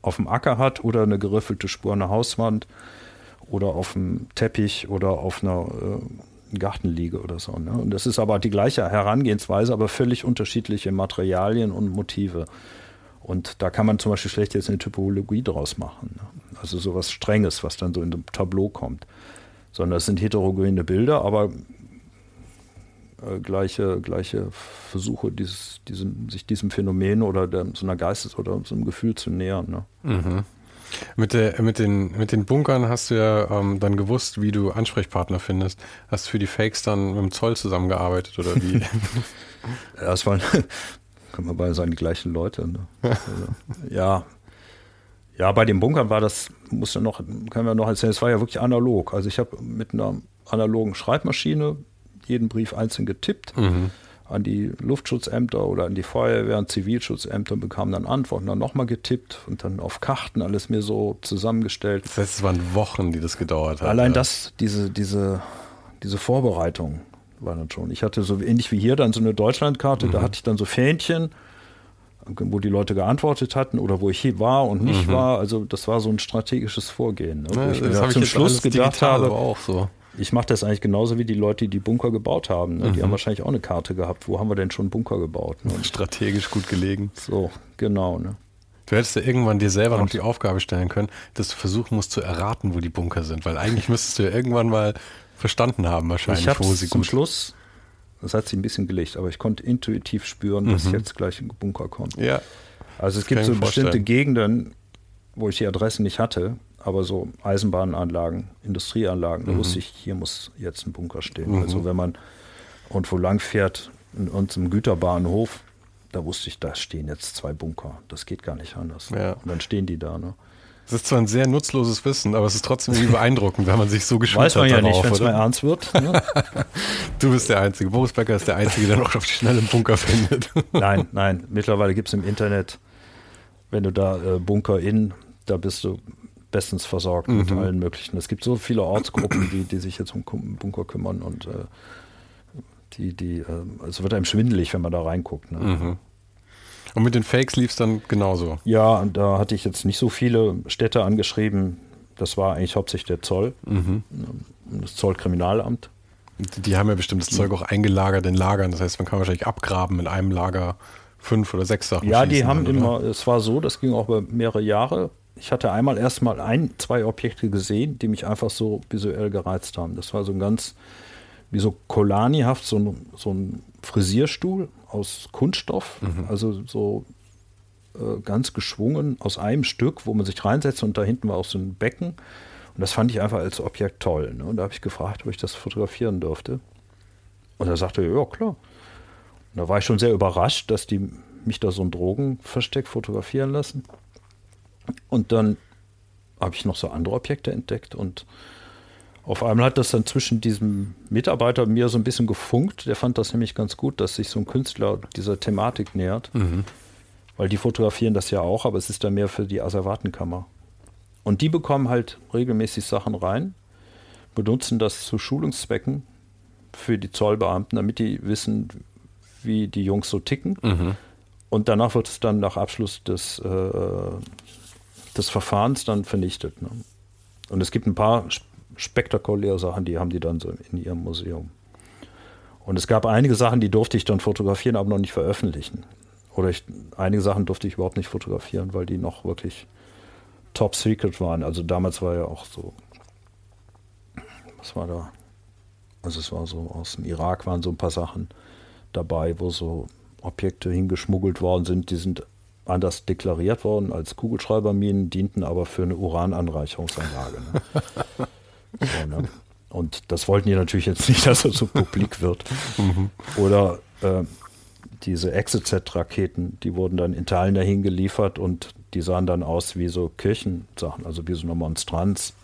[0.00, 2.66] auf dem Acker hat oder eine geriffelte Spur an der Hauswand
[3.48, 5.66] oder auf dem Teppich oder auf einer
[6.52, 7.52] äh, Gartenliege oder so.
[7.58, 7.72] Ne?
[7.72, 12.46] Und das ist aber die gleiche Herangehensweise, aber völlig unterschiedliche Materialien und Motive.
[13.20, 16.16] Und da kann man zum Beispiel schlecht jetzt eine Typologie draus machen.
[16.16, 16.26] Ne?
[16.60, 19.06] Also sowas Strenges, was dann so in einem Tableau kommt.
[19.72, 21.50] Sondern es sind heterogene Bilder, aber
[23.22, 28.60] äh, gleiche, gleiche Versuche, dieses, diesem, sich diesem Phänomen oder der, so einer Geistes- oder
[28.64, 29.70] so einem Gefühl zu nähern.
[29.70, 29.84] Ne?
[30.02, 30.44] Mhm.
[31.16, 34.70] Mit, der, mit, den, mit den Bunkern hast du ja ähm, dann gewusst, wie du
[34.70, 35.80] Ansprechpartner findest.
[36.08, 38.80] Hast du für die Fakes dann mit dem Zoll zusammengearbeitet oder wie?
[39.96, 40.40] ja, es waren,
[41.32, 42.66] kann man beide sagen, die gleichen Leute.
[42.66, 42.86] Ne?
[43.02, 44.24] Also, ja.
[45.38, 48.30] Ja, bei den Bunkern war das, muss ja noch, können wir noch erzählen, es war
[48.30, 49.14] ja wirklich analog.
[49.14, 50.16] Also ich habe mit einer
[50.46, 51.76] analogen Schreibmaschine
[52.26, 53.56] jeden Brief einzeln getippt.
[53.56, 53.90] Mhm
[54.32, 58.86] an die Luftschutzämter oder an die Feuerwehr und Zivilschutzämter und bekam dann Antworten, dann nochmal
[58.86, 62.04] getippt und dann auf Karten alles mir so zusammengestellt.
[62.04, 63.88] Das heißt, es waren Wochen, die das gedauert hat.
[63.88, 64.14] Allein ja.
[64.14, 65.42] das, diese, diese,
[66.02, 67.00] diese Vorbereitung
[67.40, 67.90] war dann schon.
[67.90, 70.12] Ich hatte so ähnlich wie hier dann so eine Deutschlandkarte, mhm.
[70.12, 71.30] da hatte ich dann so Fähnchen,
[72.26, 75.12] wo die Leute geantwortet hatten oder wo ich hier war und nicht mhm.
[75.12, 75.38] war.
[75.38, 77.42] Also das war so ein strategisches Vorgehen.
[77.42, 77.48] Ne?
[77.54, 79.88] Ja, ich das habe ich zum Schluss gedacht habe, auch so.
[80.18, 82.78] Ich mache das eigentlich genauso wie die Leute, die die Bunker gebaut haben.
[82.78, 82.92] Ne?
[82.92, 83.04] Die mhm.
[83.04, 84.28] haben wahrscheinlich auch eine Karte gehabt.
[84.28, 85.64] Wo haben wir denn schon Bunker gebaut?
[85.64, 85.72] Ne?
[85.82, 87.10] Strategisch gut gelegen.
[87.14, 88.18] So, genau.
[88.18, 88.36] Ne?
[88.86, 92.12] Du hättest ja irgendwann dir selber noch die Aufgabe stellen können, dass du versuchen musst
[92.12, 93.44] zu erraten, wo die Bunker sind.
[93.46, 94.94] Weil eigentlich müsstest du ja irgendwann mal
[95.36, 97.06] verstanden haben, wahrscheinlich, ich wo sie zum gut.
[97.06, 97.54] Schluss,
[98.20, 100.94] das hat sie ein bisschen gelegt, aber ich konnte intuitiv spüren, dass mhm.
[100.94, 102.16] jetzt gleich ein Bunker kommt.
[102.16, 102.40] Ja.
[102.98, 104.74] Also es gibt so bestimmte Gegenden,
[105.34, 109.58] wo ich die Adressen nicht hatte, aber so Eisenbahnanlagen, Industrieanlagen, da mhm.
[109.58, 111.56] wusste ich, hier muss jetzt ein Bunker stehen.
[111.56, 111.62] Mhm.
[111.62, 112.16] Also wenn man
[112.90, 115.60] irgendwo lang fährt, in unserem Güterbahnhof,
[116.12, 117.98] da wusste ich, da stehen jetzt zwei Bunker.
[118.08, 119.10] Das geht gar nicht anders.
[119.10, 119.32] Ja.
[119.32, 120.18] Und dann stehen die da.
[120.18, 120.34] Ne?
[120.84, 123.88] Das ist zwar ein sehr nutzloses Wissen, aber es ist trotzdem irgendwie beeindruckend, wenn man
[123.88, 125.94] sich so geschult Weiß man ja darauf, nicht, wenn es mal ernst wird.
[125.94, 126.22] Ne?
[127.18, 127.90] du bist der Einzige.
[127.90, 130.50] Boris Becker ist der Einzige, der noch auf die schnelle Bunker findet.
[130.72, 131.44] nein, nein.
[131.48, 132.78] Mittlerweile gibt es im Internet,
[133.70, 135.14] wenn du da äh, Bunker in,
[135.46, 135.98] da bist du
[136.52, 137.38] bestens versorgt mhm.
[137.38, 138.16] mit allen möglichen.
[138.16, 141.64] Es gibt so viele Ortsgruppen, die, die sich jetzt um Bunker kümmern und äh,
[142.92, 145.50] die, die, äh, es wird einem schwindelig, wenn man da reinguckt.
[145.50, 145.58] Ne?
[145.58, 145.96] Mhm.
[146.94, 148.58] Und mit den Fakes lief es dann genauso?
[148.64, 151.78] Ja, und da hatte ich jetzt nicht so viele Städte angeschrieben.
[152.16, 154.04] Das war eigentlich hauptsächlich der Zoll, mhm.
[154.70, 155.88] das Zollkriminalamt.
[156.58, 158.70] Die haben ja bestimmt das Zeug auch eingelagert in Lagern.
[158.72, 160.76] Das heißt, man kann wahrscheinlich abgraben in einem Lager
[161.18, 162.08] fünf oder sechs Sachen.
[162.08, 165.10] Ja, die haben dann, immer, es war so, das ging auch über mehrere Jahre.
[165.42, 169.96] Ich hatte einmal erstmal ein, zwei Objekte gesehen, die mich einfach so visuell gereizt haben.
[169.96, 170.76] Das war so ein ganz,
[171.50, 176.26] wie so Kolani-haft, so ein, so ein Frisierstuhl aus Kunststoff, mhm.
[176.28, 177.04] also so
[177.96, 181.44] äh, ganz geschwungen aus einem Stück, wo man sich reinsetzt und da hinten war auch
[181.44, 182.10] so ein Becken.
[182.10, 184.34] Und das fand ich einfach als Objekt toll.
[184.34, 184.44] Ne?
[184.44, 186.60] Und da habe ich gefragt, ob ich das fotografieren durfte.
[187.58, 188.50] Und er sagte, ja klar.
[188.50, 191.10] Und da war ich schon sehr überrascht, dass die
[191.44, 193.82] mich da so ein Drogenversteck fotografieren lassen.
[195.08, 195.56] Und dann
[196.40, 198.26] habe ich noch so andere Objekte entdeckt und
[199.24, 202.86] auf einmal hat das dann zwischen diesem Mitarbeiter und mir so ein bisschen gefunkt.
[202.86, 206.34] Der fand das nämlich ganz gut, dass sich so ein Künstler dieser Thematik nähert.
[206.34, 206.64] Mhm.
[207.36, 210.46] Weil die fotografieren das ja auch, aber es ist dann mehr für die Asservatenkammer.
[211.22, 213.54] Und die bekommen halt regelmäßig Sachen rein,
[214.34, 216.02] benutzen das zu Schulungszwecken
[216.72, 218.68] für die Zollbeamten, damit die wissen,
[219.44, 220.58] wie die Jungs so ticken.
[220.62, 220.96] Mhm.
[221.48, 223.70] Und danach wird es dann nach Abschluss des, äh,
[225.18, 226.60] des Verfahrens dann vernichtet.
[226.62, 226.70] Ne?
[227.50, 228.26] Und es gibt ein paar
[228.76, 231.50] spektakuläre Sachen, die haben die dann so in ihrem Museum.
[232.64, 235.84] Und es gab einige Sachen, die durfte ich dann fotografieren, aber noch nicht veröffentlichen.
[236.34, 236.64] Oder ich,
[236.96, 239.66] einige Sachen durfte ich überhaupt nicht fotografieren, weil die noch wirklich
[240.54, 241.42] top secret waren.
[241.42, 242.72] Also damals war ja auch so,
[244.58, 245.12] was war da?
[246.02, 248.28] Also es war so, aus dem Irak waren so ein paar Sachen
[248.92, 249.86] dabei, wo so
[250.20, 252.24] Objekte hingeschmuggelt worden sind, die sind
[252.64, 257.38] anders deklariert worden als Kugelschreiberminen, dienten aber für eine Urananreicherungsanlage.
[257.40, 257.62] Ne?
[258.80, 259.28] so, ne?
[259.68, 262.44] Und das wollten die natürlich jetzt nicht, dass es so publik wird.
[262.76, 263.10] Mhm.
[263.36, 264.24] Oder äh,
[265.02, 269.88] diese Exocet-Raketen, die wurden dann in Teilen dahin geliefert und die sahen dann aus wie
[269.88, 272.34] so Kirchensachen, also wie so eine Monstranz.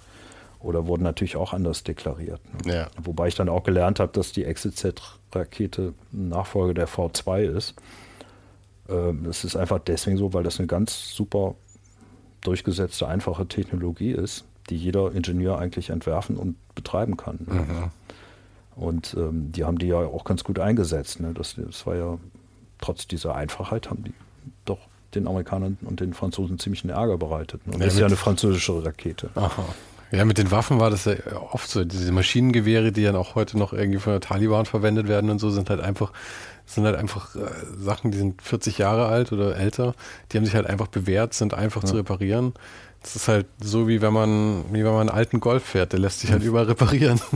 [0.60, 2.40] Oder wurden natürlich auch anders deklariert.
[2.64, 2.74] Ne?
[2.74, 2.86] Ja.
[3.00, 7.74] Wobei ich dann auch gelernt habe, dass die Exocet-Rakete Nachfolger der V2 ist.
[8.88, 11.54] Ähm, das ist einfach deswegen so, weil das eine ganz super
[12.42, 17.38] durchgesetzte, einfache Technologie ist, die jeder Ingenieur eigentlich entwerfen und betreiben kann.
[17.46, 17.90] Mhm.
[18.76, 21.20] Und ähm, die haben die ja auch ganz gut eingesetzt.
[21.20, 21.34] Ne?
[21.34, 22.18] Das, das war ja
[22.80, 24.14] trotz dieser Einfachheit haben die
[24.64, 24.78] doch
[25.14, 27.66] den Amerikanern und den Franzosen ziemlich einen Ärger bereitet.
[27.66, 27.74] Ne?
[27.74, 29.30] Und das ist ja eine französische Rakete.
[29.34, 29.64] Aha.
[30.10, 31.14] Ja, mit den Waffen war das ja
[31.52, 31.84] oft so.
[31.84, 35.50] Diese Maschinengewehre, die dann auch heute noch irgendwie von der Taliban verwendet werden und so,
[35.50, 36.12] sind halt einfach,
[36.64, 37.40] sind halt einfach äh,
[37.78, 39.94] Sachen, die sind 40 Jahre alt oder älter.
[40.32, 41.88] Die haben sich halt einfach bewährt, sind einfach ja.
[41.88, 42.54] zu reparieren.
[43.02, 46.00] Das ist halt so, wie wenn man, wie wenn man einen alten Golf fährt, der
[46.00, 47.20] lässt sich halt überall reparieren.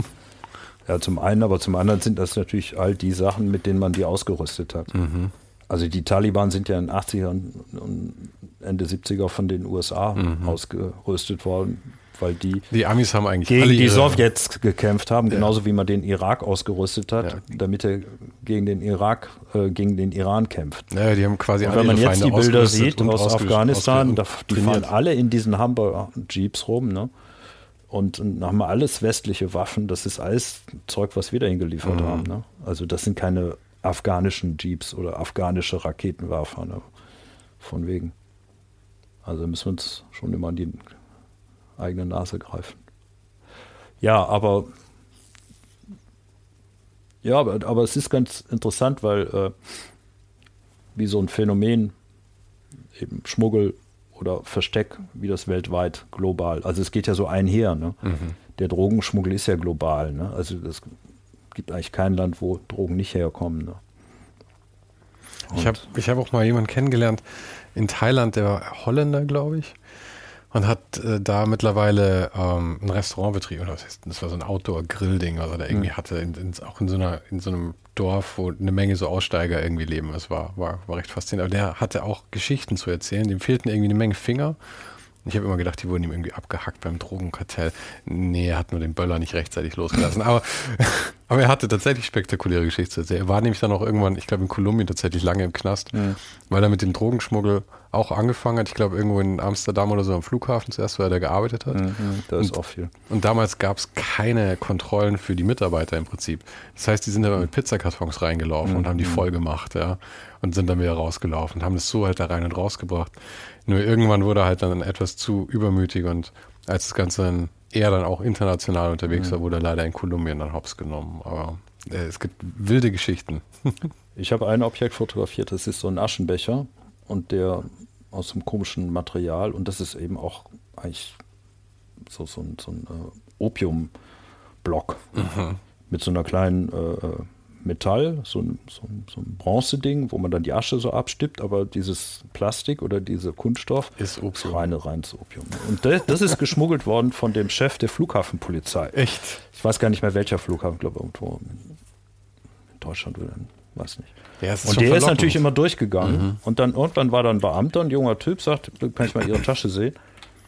[0.85, 3.93] Ja, zum einen, aber zum anderen sind das natürlich all die Sachen, mit denen man
[3.93, 4.93] die ausgerüstet hat.
[4.93, 5.31] Mhm.
[5.69, 7.41] Also die Taliban sind ja in den 80ern
[7.79, 8.13] und
[8.59, 10.45] Ende 70er von den USA mhm.
[10.47, 11.81] ausgerüstet worden,
[12.19, 15.35] weil die, die Amis haben eigentlich gegen die Sowjets gekämpft haben, ja.
[15.35, 17.39] genauso wie man den Irak ausgerüstet hat, ja.
[17.55, 17.99] damit er
[18.43, 20.93] gegen den Irak, äh, gegen den Iran kämpft.
[20.93, 24.25] Ja, die haben quasi und wenn man jetzt Feinde die Bilder sieht aus Afghanistan, da,
[24.49, 27.09] die fahren alle in diesen Humber-Jeeps rum, ne?
[27.87, 29.87] Und, und haben alles westliche Waffen.
[29.87, 32.05] Das ist alles Zeug, was wir da hingeliefert mhm.
[32.07, 32.23] haben.
[32.23, 32.43] Ne?
[32.65, 36.65] Also das sind keine afghanischen Jeeps oder afghanische Raketenwerfer.
[36.65, 36.81] Ne?
[37.59, 38.13] Von wegen.
[39.21, 40.69] Also müssen wir uns schon immer an die
[41.77, 42.77] eigene Nase greifen.
[44.01, 44.65] Ja, aber
[47.21, 49.51] ja, aber, aber es ist ganz interessant, weil äh,
[50.95, 51.93] wie so ein Phänomen,
[52.99, 53.73] eben Schmuggel
[54.19, 56.63] oder Versteck, wie das weltweit global.
[56.63, 57.75] Also es geht ja so einher.
[57.75, 57.95] Ne?
[58.01, 58.35] Mhm.
[58.59, 60.11] Der Drogenschmuggel ist ja global.
[60.11, 60.31] Ne?
[60.35, 60.81] Also es
[61.55, 63.65] gibt eigentlich kein Land, wo Drogen nicht herkommen.
[63.65, 63.75] Ne?
[65.55, 67.23] Ich habe ich hab auch mal jemanden kennengelernt
[67.75, 69.73] in Thailand, der war Holländer, glaube ich
[70.53, 73.65] und hat äh, da mittlerweile ähm, ein Restaurant betrieben.
[73.65, 75.97] Das, heißt, das war so ein Outdoor-Grill-Ding, was er da irgendwie mhm.
[75.97, 79.07] hatte, in, in, auch in so, einer, in so einem Dorf, wo eine Menge so
[79.07, 80.11] Aussteiger irgendwie leben.
[80.13, 81.53] Das war, war, war recht faszinierend.
[81.53, 83.27] Aber der hatte auch Geschichten zu erzählen.
[83.27, 84.55] Dem fehlten irgendwie eine Menge Finger.
[85.25, 87.71] Ich habe immer gedacht, die wurden ihm irgendwie abgehackt beim Drogenkartell.
[88.05, 90.21] Nee, er hat nur den Böller nicht rechtzeitig losgelassen.
[90.21, 90.43] Aber,
[91.29, 93.21] aber er hatte tatsächlich spektakuläre Geschichten zu erzählen.
[93.21, 96.15] Er war nämlich dann auch irgendwann, ich glaube in Kolumbien tatsächlich lange im Knast, ja.
[96.49, 98.67] weil er mit dem Drogenschmuggel auch angefangen hat.
[98.67, 101.75] Ich glaube irgendwo in Amsterdam oder so am Flughafen zuerst, weil er da gearbeitet hat.
[101.75, 102.89] Mhm, da ist auch viel.
[103.09, 106.41] Und damals gab es keine Kontrollen für die Mitarbeiter im Prinzip.
[106.73, 108.77] Das heißt, die sind aber mit Pizzakartons reingelaufen mhm.
[108.77, 109.97] und haben die voll gemacht, ja.
[110.41, 113.11] Und sind dann wieder rausgelaufen und haben das so halt da rein und rausgebracht.
[113.65, 116.33] Nur irgendwann wurde er halt dann etwas zu übermütig und
[116.67, 119.31] als das Ganze dann eher dann auch international unterwegs mhm.
[119.33, 121.21] war, wurde er leider in Kolumbien dann hops genommen.
[121.23, 121.57] Aber
[121.89, 123.41] äh, es gibt wilde Geschichten.
[124.15, 126.65] ich habe ein Objekt fotografiert, das ist so ein Aschenbecher
[127.07, 127.63] und der
[128.13, 130.45] aus einem komischen Material und das ist eben auch
[130.75, 131.15] eigentlich
[132.09, 135.55] so, so, ein, so ein äh, Opiumblock mhm.
[135.89, 137.17] mit so einer kleinen äh, äh
[137.65, 141.39] Metall, so ein, so ein, so ein Bronzeding, wo man dann die Asche so abstippt,
[141.39, 144.53] aber dieses Plastik oder dieser Kunststoff ist, Opium.
[144.53, 145.45] reine, reines Opium.
[145.69, 148.89] Und das, das ist geschmuggelt worden von dem Chef der Flughafenpolizei.
[148.89, 149.21] Echt?
[149.53, 151.39] Ich weiß gar nicht mehr welcher Flughafen, ich glaube irgendwo
[152.73, 153.33] in Deutschland oder
[153.75, 154.11] weiß nicht.
[154.41, 156.21] Ja, und der ist natürlich immer durchgegangen.
[156.21, 156.37] Mhm.
[156.43, 159.41] Und dann irgendwann war dann ein Beamter, ein junger Typ, sagt, kann ich mal Ihre
[159.41, 159.95] Tasche sehen?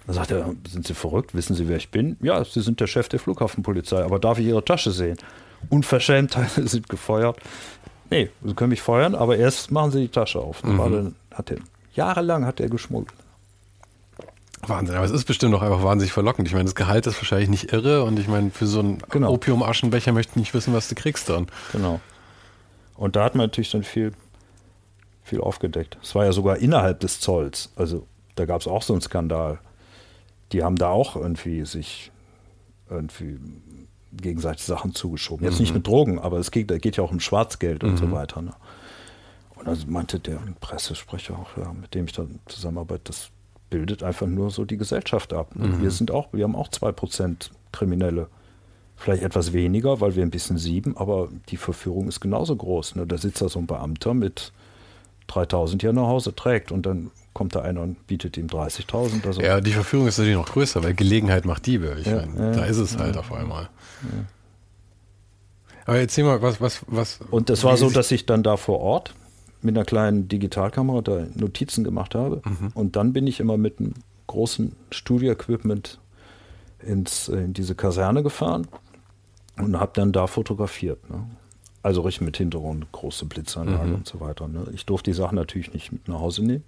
[0.06, 1.34] Dann sagt er, sind Sie verrückt?
[1.34, 2.18] Wissen Sie, wer ich bin?
[2.22, 5.18] Ja, Sie sind der Chef der Flughafenpolizei, aber darf ich Ihre Tasche sehen?
[5.70, 7.38] Unverschämtheiten sind gefeuert.
[8.10, 10.64] Nee, Sie können mich feuern, aber erst machen Sie die Tasche auf.
[10.64, 10.78] Mhm.
[10.78, 11.58] Dann hat er,
[11.94, 13.18] jahrelang hat er geschmuggelt.
[14.68, 16.48] Wahnsinn, aber es ist bestimmt auch einfach wahnsinnig verlockend.
[16.48, 19.32] Ich meine, das Gehalt ist wahrscheinlich nicht irre und ich meine, für so einen genau.
[19.32, 21.48] Opium-Aschenbecher möchte ich nicht wissen, was du kriegst dann.
[21.72, 22.00] Genau.
[22.96, 24.14] Und da hat man natürlich dann viel,
[25.24, 25.98] viel aufgedeckt.
[26.02, 27.72] Es war ja sogar innerhalb des Zolls.
[27.76, 29.60] Also da gab es auch so einen Skandal.
[30.52, 32.12] Die haben da auch irgendwie sich
[32.90, 33.40] irgendwie
[34.14, 35.46] gegenseitig Sachen zugeschoben.
[35.46, 35.62] Jetzt mhm.
[35.62, 37.98] nicht mit Drogen, aber es geht, geht ja auch um Schwarzgeld und mhm.
[37.98, 38.42] so weiter.
[38.42, 38.54] Ne?
[39.56, 43.30] Und also meinte der Pressesprecher auch, ja, mit dem ich dann zusammenarbeite, das
[43.70, 45.56] bildet einfach nur so die Gesellschaft ab.
[45.56, 45.68] Ne?
[45.68, 45.82] Mhm.
[45.82, 48.28] Wir sind auch, wir haben auch zwei Prozent Kriminelle.
[48.98, 52.96] Vielleicht etwas weniger, weil wir ein bisschen sieben, aber die Verführung ist genauso groß.
[52.96, 53.06] Ne?
[53.06, 54.54] Da sitzt da so ein Beamter mit
[55.28, 59.28] 3000 hier nach Hause, trägt und dann kommt da einer und bietet ihm 30.000.
[59.28, 61.98] Also ja, die Verführung ist natürlich noch größer, weil Gelegenheit macht Diebe.
[62.00, 63.70] Ich ja, meine, ja, da ist es halt auf einmal.
[65.86, 67.20] Aber erzähl mal, was, was, was.
[67.30, 69.14] Und das war so, dass ich dann da vor Ort
[69.62, 72.42] mit einer kleinen Digitalkamera da Notizen gemacht habe.
[72.46, 72.72] Mhm.
[72.74, 73.94] Und dann bin ich immer mit einem
[74.28, 76.00] großen Studio-Equipment
[76.80, 78.68] ins, in diese Kaserne gefahren
[79.58, 81.10] und habe dann da fotografiert.
[81.10, 81.26] Ne?
[81.84, 83.96] Also richtig mit Hintergrund, große Blitzanlage mhm.
[83.96, 84.48] und so weiter.
[84.48, 84.66] Ne?
[84.74, 86.64] Ich durfte die Sachen natürlich nicht mit nach Hause nehmen.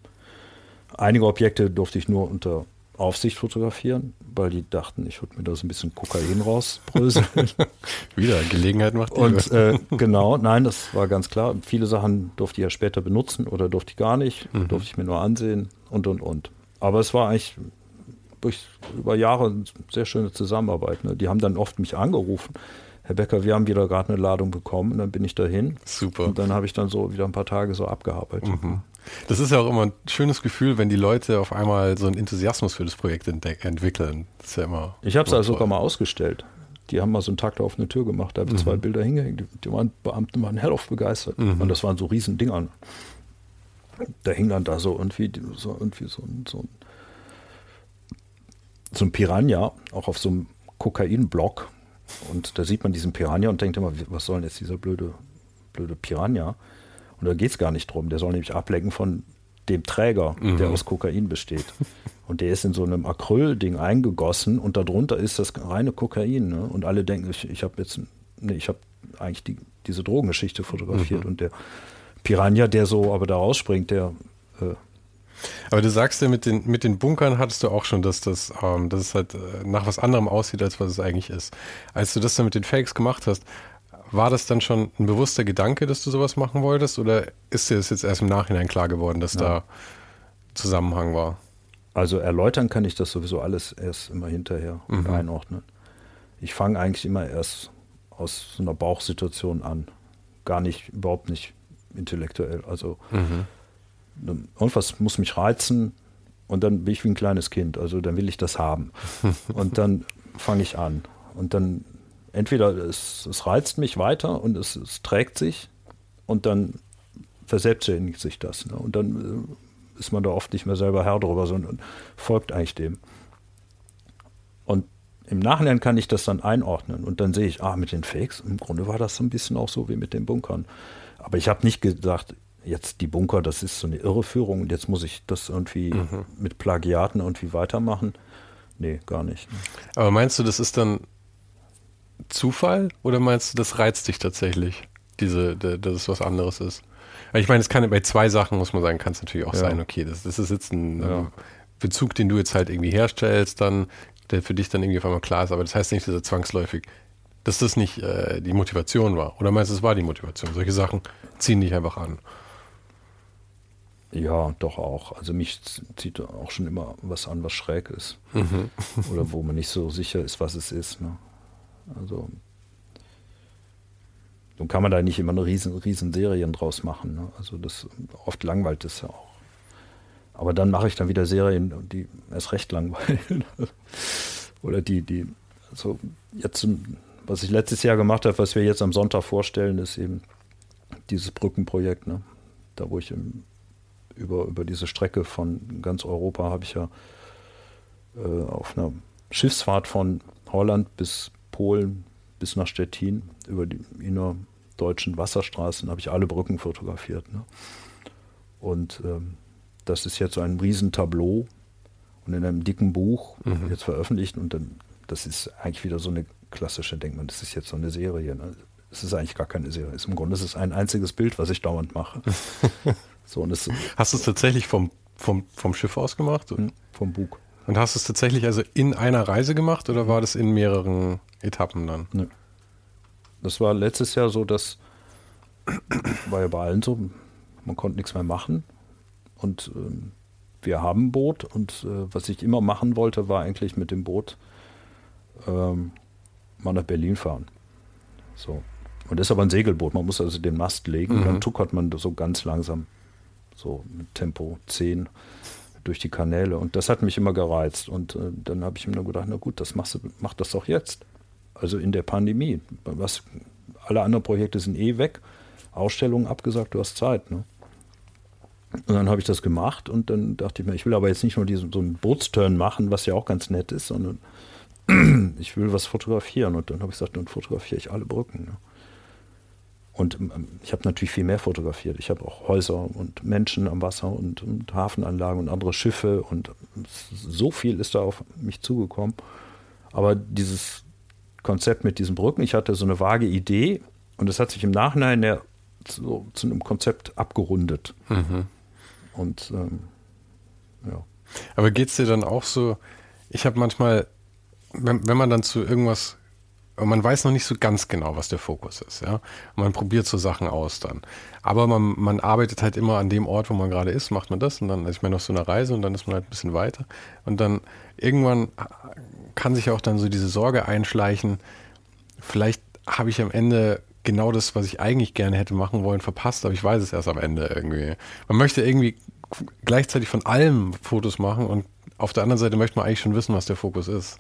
[0.98, 2.66] Einige Objekte durfte ich nur unter
[2.98, 7.28] Aufsicht fotografieren, weil die dachten, ich würde mir da so ein bisschen Kokain rausbröseln.
[8.16, 9.22] Wieder, Gelegenheit macht die.
[9.22, 11.56] Und äh, genau, nein, das war ganz klar.
[11.62, 14.68] Viele Sachen durfte ich ja später benutzen oder durfte ich gar nicht, mhm.
[14.68, 16.50] durfte ich mir nur ansehen und und und.
[16.80, 17.56] Aber es war eigentlich
[18.42, 18.68] durch
[18.98, 19.54] über Jahre
[19.92, 21.04] sehr schöne Zusammenarbeit.
[21.04, 21.16] Ne?
[21.16, 22.54] Die haben dann oft mich angerufen.
[23.04, 24.94] Herr Becker, wir haben wieder gerade eine Ladung bekommen.
[24.94, 25.78] Und dann bin ich dahin.
[25.86, 26.26] Super.
[26.26, 28.50] Und dann habe ich dann so wieder ein paar Tage so abgearbeitet.
[28.62, 28.82] Mhm.
[29.28, 32.18] Das ist ja auch immer ein schönes Gefühl, wenn die Leute auf einmal so einen
[32.18, 34.28] Enthusiasmus für das Projekt entwickeln.
[34.40, 34.96] Das ist ja immer.
[35.02, 36.46] Ich habe es also sogar mal ausgestellt.
[36.90, 38.64] Die haben mal so einen Takt auf eine Tür gemacht, da habe ich mhm.
[38.64, 39.44] zwei Bilder hingehängt.
[39.64, 41.38] Die waren Beamten waren hellauf begeistert.
[41.38, 41.62] Mhm.
[41.62, 42.68] Und das waren so riesen Dinger.
[44.24, 46.64] Da hing dann da so irgendwie so, irgendwie so, so,
[48.92, 51.70] so ein Piranha, auch auf so einem Kokainblock.
[52.32, 55.14] Und da sieht man diesen Piranha und denkt immer, was soll denn jetzt dieser blöde,
[55.74, 56.56] blöde Piranha?
[57.20, 58.10] Und da geht es gar nicht drum.
[58.10, 59.24] Der soll nämlich ablenken von
[59.70, 60.58] dem Träger, mhm.
[60.58, 61.66] der aus Kokain besteht.
[62.28, 66.50] Und der ist in so einem Acryl-Ding eingegossen und darunter ist das reine Kokain.
[66.50, 66.62] Ne?
[66.62, 68.00] Und alle denken, ich, ich habe jetzt,
[68.40, 68.80] nee, ich habe
[69.18, 71.24] eigentlich die, diese Drogengeschichte fotografiert.
[71.24, 71.32] Mhm.
[71.32, 71.52] Und der
[72.24, 74.14] Piranha, der so aber da rausspringt, der.
[74.62, 74.76] Äh,
[75.72, 78.54] aber du sagst ja, mit den, mit den Bunkern hattest du auch schon, dass das,
[78.62, 81.56] ähm, dass es halt äh, nach was anderem aussieht, als was es eigentlich ist.
[81.94, 83.44] Als du das dann mit den Fakes gemacht hast,
[84.12, 86.98] war das dann schon ein bewusster Gedanke, dass du sowas machen wolltest?
[87.00, 89.42] Oder ist dir das jetzt erst im Nachhinein klar geworden, dass ja.
[89.42, 89.64] da
[90.54, 91.38] Zusammenhang war?
[91.94, 95.10] Also erläutern kann ich das sowieso alles erst immer hinterher mhm.
[95.10, 95.64] einordnen.
[96.40, 97.72] Ich fange eigentlich immer erst
[98.12, 99.88] aus so einer Bauchsituation an.
[100.46, 101.54] Gar nicht, überhaupt nicht
[101.96, 102.64] intellektuell.
[102.66, 103.46] Also mhm.
[104.26, 105.94] Irgendwas muss mich reizen
[106.48, 107.78] und dann bin ich wie ein kleines Kind.
[107.78, 108.92] Also dann will ich das haben.
[109.54, 110.06] und dann
[110.38, 111.04] fange ich an.
[111.36, 111.86] Und dann
[112.32, 115.70] entweder es, es reizt mich weiter und es, es, trägt sich
[116.26, 116.76] und dann
[117.46, 118.66] verselbstständigt sich das.
[118.66, 118.76] Ne?
[118.76, 119.48] Und dann
[119.96, 121.80] äh, ist man da oft nicht mehr selber Herr drüber, sondern
[122.16, 123.00] folgt eigentlich dem.
[124.66, 124.86] Und
[125.26, 128.40] im Nachhinein kann ich das dann einordnen und dann sehe ich, ah, mit den Fakes,
[128.40, 130.66] im Grunde war das so ein bisschen auch so wie mit den Bunkern.
[131.18, 132.36] Aber ich habe nicht gesagt,
[132.68, 136.26] jetzt die Bunker, das ist so eine Irreführung und jetzt muss ich das irgendwie mhm.
[136.38, 138.14] mit Plagiaten irgendwie weitermachen.
[138.80, 139.48] Nee, gar nicht.
[139.96, 141.00] Aber meinst du, das ist dann
[142.30, 144.84] Zufall oder meinst du, das reizt dich tatsächlich,
[145.20, 146.84] diese, dass es was anderes ist?
[147.34, 149.60] Ich meine, es kann bei zwei Sachen, muss man sagen, kann es natürlich auch ja.
[149.60, 151.32] sein, okay, das, das ist jetzt ein ja.
[151.80, 153.88] Bezug, den du jetzt halt irgendwie herstellst, dann,
[154.32, 156.24] der für dich dann irgendwie auf einmal klar ist, aber das heißt nicht, dass er
[156.24, 156.84] zwangsläufig,
[157.44, 159.40] dass das nicht äh, die Motivation war.
[159.40, 160.54] Oder meinst du, es war die Motivation?
[160.54, 161.02] Solche Sachen
[161.38, 162.20] ziehen dich einfach an.
[164.12, 165.12] Ja, doch auch.
[165.14, 165.60] Also mich
[165.96, 168.18] zieht auch schon immer was an, was schräg ist.
[168.34, 168.70] Mhm.
[169.12, 171.02] Oder wo man nicht so sicher ist, was es ist.
[171.02, 171.18] Ne?
[172.00, 172.30] Also
[174.58, 177.16] nun kann man da nicht immer eine riesen, riesen Serien draus machen.
[177.16, 177.28] Ne?
[177.38, 177.88] Also das
[178.26, 179.28] oft langweilt es ja auch.
[180.34, 183.44] Aber dann mache ich dann wieder Serien, die erst recht langweilen.
[184.62, 185.28] Oder die, die,
[185.74, 186.00] so
[186.34, 186.68] jetzt,
[187.26, 190.22] was ich letztes Jahr gemacht habe, was wir jetzt am Sonntag vorstellen, ist eben
[191.10, 192.08] dieses Brückenprojekt.
[192.08, 192.22] Ne?
[192.76, 193.44] Da, wo ich im,
[194.18, 196.90] über, über diese Strecke von ganz Europa habe ich ja
[198.16, 198.94] äh, auf einer
[199.32, 202.06] Schiffsfahrt von Holland bis Polen
[202.40, 207.32] bis nach Stettin über die innerdeutschen Wasserstraßen habe ich alle Brücken fotografiert.
[207.34, 207.44] Ne?
[208.60, 209.36] Und ähm,
[209.86, 211.48] das ist jetzt so ein Riesentableau
[212.26, 213.70] und in einem dicken Buch mhm.
[213.70, 217.56] jetzt veröffentlicht und dann, das ist eigentlich wieder so eine klassische, denkt man, das ist
[217.56, 218.36] jetzt so eine Serie.
[218.36, 218.56] Ne?
[218.92, 219.94] Es ist eigentlich gar keine Serie.
[219.94, 222.22] Es ist Im Grunde ist es ein einziges Bild, was ich dauernd mache.
[223.28, 226.50] so, und es, Hast du es tatsächlich vom, vom, vom Schiff aus gemacht?
[226.50, 227.40] Hm, vom Bug.
[227.68, 231.20] Und hast du es tatsächlich also in einer Reise gemacht oder war das in mehreren
[231.42, 232.08] Etappen dann?
[232.14, 232.28] Nö.
[233.44, 234.78] Das war letztes Jahr so, dass
[236.30, 236.98] war ja bei allen so,
[237.66, 238.64] man konnte nichts mehr machen.
[239.36, 240.14] Und ähm,
[240.62, 244.06] wir haben ein Boot und äh, was ich immer machen wollte, war eigentlich mit dem
[244.06, 244.38] Boot
[245.46, 245.92] ähm,
[246.60, 247.48] mal nach Berlin fahren.
[248.36, 248.64] So.
[249.10, 251.20] Und das ist aber ein Segelboot, man muss also den Mast legen mhm.
[251.20, 252.88] und dann tuckert man so ganz langsam,
[253.58, 255.10] so mit Tempo 10
[255.84, 256.58] durch die Kanäle.
[256.58, 257.90] Und das hat mich immer gereizt.
[257.90, 260.52] Und äh, dann habe ich mir nur gedacht, na gut, das machst du, mach das
[260.52, 261.06] doch jetzt.
[261.54, 262.62] Also in der Pandemie.
[262.86, 263.24] Was,
[263.86, 265.22] alle anderen Projekte sind eh weg.
[265.72, 267.32] Ausstellungen abgesagt, du hast Zeit.
[267.32, 267.44] Ne?
[268.74, 271.24] Und dann habe ich das gemacht und dann dachte ich mir, ich will aber jetzt
[271.24, 274.20] nicht nur diesen, so einen Bootsturn machen, was ja auch ganz nett ist, sondern
[275.40, 276.56] ich will was fotografieren.
[276.56, 278.46] Und dann habe ich gesagt, dann fotografiere ich alle Brücken.
[278.46, 278.58] Ne?
[279.98, 281.98] Und ähm, ich habe natürlich viel mehr fotografiert.
[282.00, 286.52] Ich habe auch Häuser und Menschen am Wasser und, und, Hafenanlagen und andere Schiffe und
[287.12, 289.16] so viel ist da auf mich zugekommen.
[289.92, 290.84] Aber dieses
[291.42, 293.82] Konzept mit diesen Brücken, ich hatte so eine vage Idee
[294.18, 295.42] und es hat sich im Nachhinein ja
[295.88, 297.96] so, zu einem Konzept abgerundet.
[298.10, 298.46] Mhm.
[299.14, 299.80] Und ähm,
[300.86, 301.04] ja.
[301.56, 302.78] Aber geht es dir dann auch so,
[303.30, 304.06] ich habe manchmal,
[304.74, 306.17] wenn, wenn man dann zu irgendwas
[306.86, 309.02] man weiß noch nicht so ganz genau, was der Fokus ist.
[309.02, 309.20] Ja?
[309.56, 311.02] Man probiert so Sachen aus dann.
[311.42, 314.40] Aber man, man arbeitet halt immer an dem Ort, wo man gerade ist, macht man
[314.40, 316.30] das und dann ist man auf so einer Reise und dann ist man halt ein
[316.30, 316.86] bisschen weiter.
[317.26, 317.62] Und dann
[317.98, 318.50] irgendwann
[319.36, 321.40] kann sich auch dann so diese Sorge einschleichen,
[322.20, 326.46] vielleicht habe ich am Ende genau das, was ich eigentlich gerne hätte machen wollen, verpasst,
[326.46, 327.94] aber ich weiß es erst am Ende irgendwie.
[328.28, 328.96] Man möchte irgendwie
[329.66, 331.66] gleichzeitig von allem Fotos machen und
[331.98, 334.20] auf der anderen Seite möchte man eigentlich schon wissen, was der Fokus ist.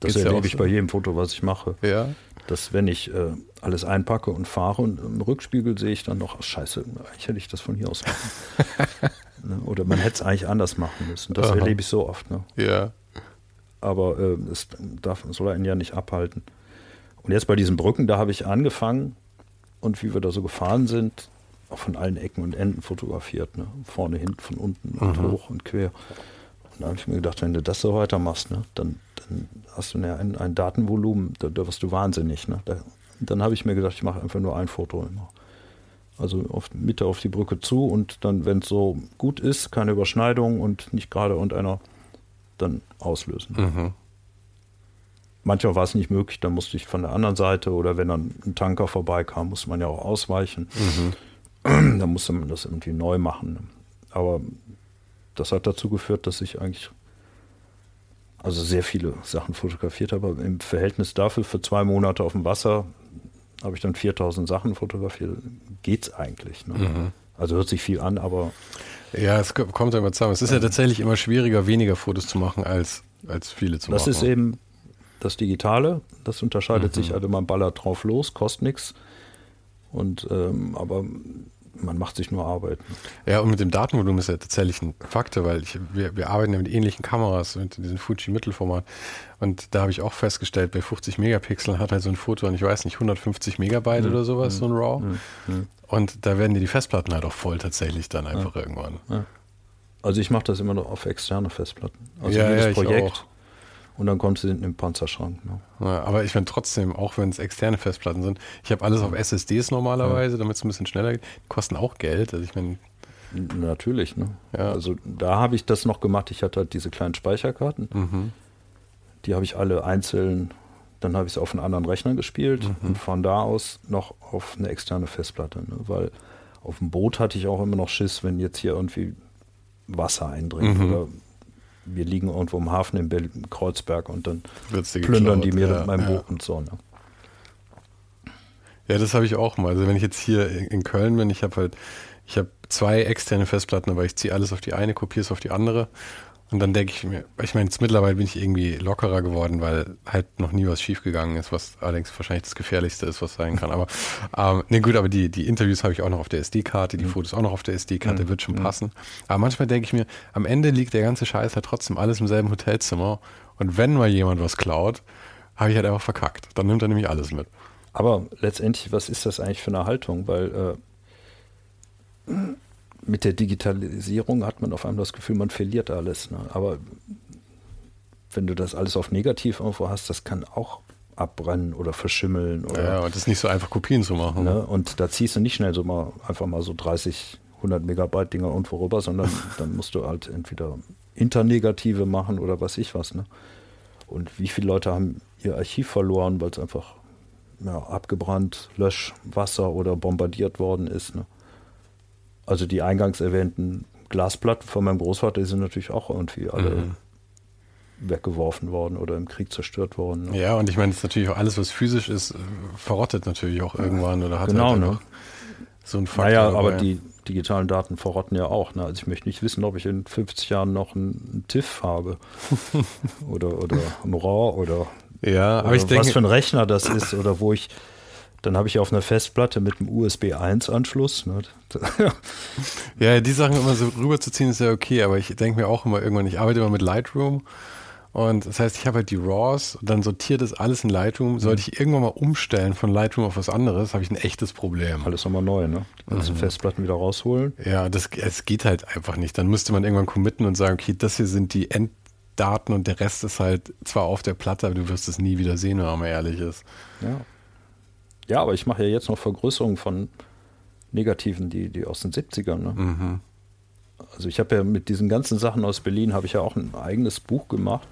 [0.00, 0.58] Das Geht's erlebe ich so?
[0.58, 1.74] bei jedem Foto, was ich mache.
[1.82, 2.08] Ja.
[2.46, 6.36] Dass wenn ich äh, alles einpacke und fahre und im Rückspiegel sehe ich dann noch,
[6.38, 9.10] ach, scheiße, eigentlich hätte ich das von hier aus machen.
[9.42, 9.60] ne?
[9.66, 11.34] Oder man hätte es eigentlich anders machen müssen.
[11.34, 11.56] Das Aha.
[11.56, 12.30] erlebe ich so oft.
[12.30, 12.44] Ne?
[12.56, 12.92] Ja.
[13.80, 14.68] Aber äh, es
[15.02, 16.42] darf, soll einen ja nicht abhalten.
[17.22, 19.16] Und jetzt bei diesen Brücken, da habe ich angefangen
[19.80, 21.28] und wie wir da so gefahren sind,
[21.70, 23.58] auch von allen Ecken und Enden fotografiert.
[23.58, 23.66] Ne?
[23.84, 25.30] Vorne, hinten, von unten und mhm.
[25.30, 25.90] hoch und quer.
[26.64, 29.94] Und da habe ich mir gedacht, wenn du das so weitermachst, ne, dann dann hast
[29.94, 32.48] du ein, ein Datenvolumen, da, da wirst du wahnsinnig.
[32.48, 32.60] Ne?
[32.64, 32.78] Da,
[33.20, 35.28] dann habe ich mir gedacht, ich mache einfach nur ein Foto immer.
[36.18, 39.92] Also auf Mitte auf die Brücke zu und dann, wenn es so gut ist, keine
[39.92, 41.80] Überschneidung und nicht gerade und einer,
[42.58, 43.54] dann auslösen.
[43.56, 43.92] Mhm.
[45.44, 48.34] Manchmal war es nicht möglich, dann musste ich von der anderen Seite oder wenn dann
[48.44, 50.68] ein Tanker vorbeikam, musste man ja auch ausweichen.
[50.74, 51.98] Mhm.
[51.98, 53.70] Dann musste man das irgendwie neu machen.
[54.10, 54.40] Aber
[55.34, 56.90] das hat dazu geführt, dass ich eigentlich
[58.48, 60.34] also sehr viele Sachen fotografiert habe.
[60.42, 62.86] Im Verhältnis dafür für zwei Monate auf dem Wasser
[63.62, 65.36] habe ich dann 4000 Sachen fotografiert.
[65.82, 66.66] Geht's eigentlich.
[66.66, 66.74] Ne?
[66.74, 67.12] Mhm.
[67.36, 68.52] Also hört sich viel an, aber.
[69.12, 70.32] Ja, es kommt ja immer zusammen.
[70.32, 74.02] Es ist ja tatsächlich immer schwieriger, weniger Fotos zu machen, als, als viele zu das
[74.02, 74.10] machen.
[74.12, 74.58] Das ist eben
[75.20, 76.00] das Digitale.
[76.24, 77.02] Das unterscheidet mhm.
[77.02, 78.94] sich, also man ballert drauf los, kostet nichts.
[79.92, 81.04] Und ähm, aber
[81.74, 82.78] man macht sich nur Arbeit.
[83.26, 86.52] Ja, und mit dem Datenvolumen ist ja tatsächlich ein Faktor, weil ich, wir, wir arbeiten
[86.52, 88.84] ja mit ähnlichen Kameras, mit diesem Fuji-Mittelformat.
[89.40, 92.54] Und da habe ich auch festgestellt, bei 50 Megapixeln hat halt so ein Foto, und
[92.54, 94.10] ich weiß nicht, 150 Megabyte mhm.
[94.10, 94.58] oder sowas, mhm.
[94.58, 95.00] so ein RAW.
[95.00, 95.68] Mhm.
[95.86, 98.62] Und da werden dir die Festplatten halt auch voll tatsächlich dann einfach ja.
[98.62, 99.00] irgendwann.
[99.08, 99.24] Ja.
[100.02, 101.98] Also ich mache das immer noch auf externe Festplatten.
[102.22, 103.24] Also ja, jedes ja, Projekt
[103.98, 105.44] und dann kommst du hinten im Panzerschrank.
[105.44, 105.60] Ne?
[105.80, 109.12] Ja, aber ich finde trotzdem, auch wenn es externe Festplatten sind, ich habe alles auf
[109.12, 110.38] SSDs normalerweise, ja.
[110.38, 111.24] damit es ein bisschen schneller geht.
[111.24, 112.32] Die kosten auch Geld.
[112.32, 112.78] Also ich meine.
[113.32, 114.28] Natürlich, ne?
[114.56, 114.70] Ja.
[114.70, 116.30] Also da habe ich das noch gemacht.
[116.30, 117.88] Ich hatte halt diese kleinen Speicherkarten.
[117.92, 118.32] Mhm.
[119.24, 120.54] Die habe ich alle einzeln,
[121.00, 122.88] dann habe ich es auf einen anderen Rechner gespielt mhm.
[122.88, 125.58] und von da aus noch auf eine externe Festplatte.
[125.58, 125.76] Ne?
[125.88, 126.12] Weil
[126.62, 129.14] auf dem Boot hatte ich auch immer noch Schiss, wenn jetzt hier irgendwie
[129.88, 130.92] Wasser eindringt mhm.
[130.92, 131.08] oder
[131.94, 136.00] wir liegen irgendwo im Hafen in Berlin, Kreuzberg und dann plündern die mir ja, mein
[136.00, 136.06] ja.
[136.06, 136.60] Boot und so.
[136.60, 136.70] Ne?
[138.88, 139.70] Ja, das habe ich auch mal.
[139.70, 141.76] Also wenn ich jetzt hier in Köln bin, ich habe halt,
[142.26, 145.40] ich habe zwei externe Festplatten, aber ich ziehe alles auf die eine, kopiere es auf
[145.40, 145.88] die andere.
[146.50, 149.98] Und dann denke ich mir, ich meine, jetzt mittlerweile bin ich irgendwie lockerer geworden, weil
[150.06, 153.70] halt noch nie was schiefgegangen ist, was allerdings wahrscheinlich das Gefährlichste ist, was sein kann.
[153.70, 153.86] Aber
[154.36, 157.04] ähm, ne gut, aber die, die Interviews habe ich auch noch auf der SD-Karte, die
[157.04, 157.10] mhm.
[157.10, 158.28] Fotos auch noch auf der SD-Karte, mhm.
[158.28, 158.62] wird schon mhm.
[158.62, 158.92] passen.
[159.26, 162.28] Aber manchmal denke ich mir, am Ende liegt der ganze Scheiß halt trotzdem alles im
[162.28, 163.20] selben Hotelzimmer.
[163.56, 165.02] Und wenn mal jemand was klaut,
[165.54, 166.48] habe ich halt einfach verkackt.
[166.54, 167.46] Dann nimmt er nämlich alles mit.
[167.92, 170.26] Aber letztendlich, was ist das eigentlich für eine Haltung?
[170.28, 170.76] Weil
[172.28, 172.32] äh,
[173.06, 176.30] mit der Digitalisierung hat man auf einmal das Gefühl, man verliert alles.
[176.30, 176.38] Ne?
[176.50, 176.78] Aber
[178.32, 180.80] wenn du das alles auf negativ irgendwo hast, das kann auch
[181.16, 182.64] abbrennen oder verschimmeln.
[182.64, 184.44] Oder, ja, und das ist nicht so einfach, Kopien zu machen.
[184.44, 184.64] Ne?
[184.64, 188.48] Und da ziehst du nicht schnell so mal einfach mal so 30, 100 Megabyte Dinger
[188.48, 190.78] irgendwo rüber, sondern dann musst du halt entweder
[191.14, 193.14] Internegative machen oder was ich was.
[193.14, 193.24] Ne?
[194.06, 196.94] Und wie viele Leute haben ihr Archiv verloren, weil es einfach
[197.60, 201.14] ja, abgebrannt, Löschwasser oder bombardiert worden ist.
[201.14, 201.26] Ne?
[202.48, 206.96] Also die eingangs erwähnten Glasplatten von meinem Großvater, die sind natürlich auch irgendwie alle mhm.
[208.00, 210.30] weggeworfen worden oder im Krieg zerstört worden.
[210.30, 210.40] Ne?
[210.40, 212.34] Ja, und ich meine, es ist natürlich auch alles, was physisch ist,
[212.76, 214.98] verrottet natürlich auch irgendwann oder hat genau, halt ne?
[215.84, 216.24] so ein Faktor.
[216.24, 218.74] Naja, aber die digitalen Daten verrotten ja auch.
[218.74, 218.84] Ne?
[218.84, 222.16] Also ich möchte nicht wissen, ob ich in 50 Jahren noch einen TIFF habe
[223.30, 224.86] oder, oder ein RAW oder,
[225.20, 227.68] ja, aber ich denke, was für ein Rechner das ist oder wo ich
[228.42, 231.26] dann habe ich auf einer Festplatte mit einem USB 1 Anschluss.
[231.26, 231.42] Ne?
[232.98, 236.02] ja, die Sachen immer so rüberzuziehen ist ja okay, aber ich denke mir auch immer
[236.02, 237.42] irgendwann, ich arbeite immer mit Lightroom
[238.12, 241.38] und das heißt, ich habe halt die RAWs und dann sortiert das alles in Lightroom.
[241.38, 245.04] Sollte ich irgendwann mal umstellen von Lightroom auf was anderes, habe ich ein echtes Problem.
[245.04, 245.84] Alles nochmal neu, ne?
[246.06, 246.38] Also mhm.
[246.38, 247.52] Festplatten wieder rausholen.
[247.64, 249.36] Ja, das es geht halt einfach nicht.
[249.36, 252.98] Dann müsste man irgendwann committen und sagen, okay, das hier sind die Enddaten und der
[252.98, 255.86] Rest ist halt zwar auf der Platte, aber du wirst es nie wieder sehen, wenn
[255.86, 256.64] man mal ehrlich ist.
[257.02, 257.20] Ja.
[258.28, 260.08] Ja, aber ich mache ja jetzt noch Vergrößerungen von
[260.92, 262.56] Negativen, die, die aus den 70ern.
[262.56, 262.72] Ne?
[262.74, 263.20] Mhm.
[264.14, 266.74] Also ich habe ja mit diesen ganzen Sachen aus Berlin, habe ich ja auch ein
[266.74, 267.88] eigenes Buch gemacht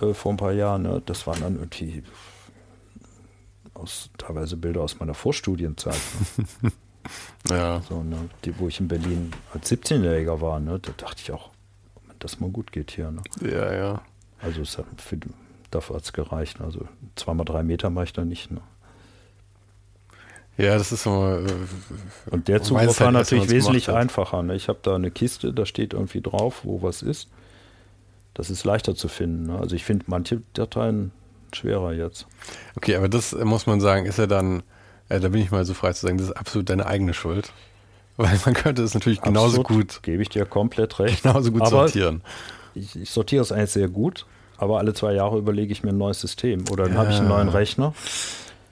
[0.00, 0.82] äh, vor ein paar Jahren.
[0.82, 1.02] Ne?
[1.06, 2.02] Das waren dann irgendwie
[3.74, 6.00] aus, teilweise Bilder aus meiner Vorstudienzeit.
[6.62, 6.72] Ne?
[7.50, 7.82] ja.
[7.88, 8.28] So, ne?
[8.44, 10.78] die, wo ich in Berlin als 17-Jähriger war, ne?
[10.78, 11.50] da dachte ich auch,
[12.06, 13.10] wenn das mal gut geht hier.
[13.10, 13.22] Ne?
[13.40, 14.02] Ja, ja.
[14.40, 15.18] Also für,
[15.70, 16.60] dafür hat es gereicht.
[16.60, 16.86] Also
[17.16, 18.50] zweimal drei Meter mache ich da nicht.
[18.50, 18.60] Ne?
[20.58, 21.10] Ja, das ist so.
[21.10, 21.46] Äh,
[22.30, 24.42] und der Zugriff halt war natürlich wesentlich einfacher.
[24.42, 24.54] Ne?
[24.54, 27.28] Ich habe da eine Kiste, da steht irgendwie drauf, wo was ist.
[28.34, 29.46] Das ist leichter zu finden.
[29.46, 29.58] Ne?
[29.58, 31.12] Also ich finde manche Dateien
[31.54, 32.26] schwerer jetzt.
[32.76, 34.62] Okay, aber das muss man sagen, ist ja dann,
[35.08, 37.52] äh, da bin ich mal so frei zu sagen, das ist absolut deine eigene Schuld.
[38.16, 40.02] Weil man könnte es natürlich genauso absolut, gut.
[40.02, 41.22] Gebe ich dir komplett recht.
[41.22, 42.22] Genauso gut aber sortieren.
[42.74, 44.24] Ich, ich sortiere es eigentlich sehr gut,
[44.56, 46.64] aber alle zwei Jahre überlege ich mir ein neues System.
[46.70, 46.98] Oder dann ja.
[47.00, 47.94] habe ich einen neuen Rechner.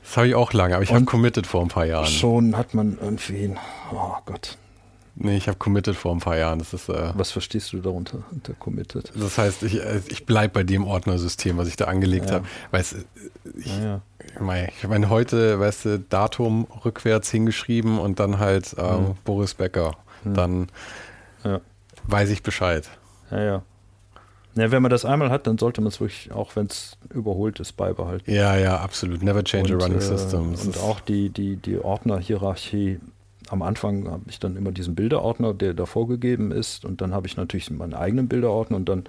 [0.05, 2.07] Das habe ich auch lange, aber ich habe committed vor ein paar Jahren.
[2.07, 3.55] Schon hat man irgendwie,
[3.93, 4.59] oh Gott.
[5.17, 6.59] Nee, ich habe committed vor ein paar Jahren.
[6.59, 9.13] Das ist, äh, was verstehst du darunter, unter committed?
[9.15, 12.37] Das heißt, ich, äh, ich bleibe bei dem Ordnersystem, was ich da angelegt ja.
[12.37, 12.47] habe.
[12.73, 12.97] Weißt,
[13.57, 14.69] ich, ja, ja.
[14.77, 19.15] ich meine, heute, weißt du, Datum rückwärts hingeschrieben und dann halt ähm, mhm.
[19.25, 19.97] Boris Becker.
[20.25, 20.35] Mhm.
[20.35, 20.69] Dann
[22.09, 22.89] weiß ich Bescheid.
[23.31, 23.63] Ja, ja.
[24.57, 27.59] Ja, wenn man das einmal hat, dann sollte man es wirklich, auch wenn es überholt
[27.59, 28.31] ist, beibehalten.
[28.33, 29.23] Ja, ja, absolut.
[29.23, 30.55] Never change und, a running äh, system.
[30.55, 33.01] und auch die, die, die Ordnerhierarchie.
[33.49, 36.85] Am Anfang habe ich dann immer diesen Bilderordner, der da vorgegeben ist.
[36.85, 39.05] Und dann habe ich natürlich meinen eigenen Bilderordner und dann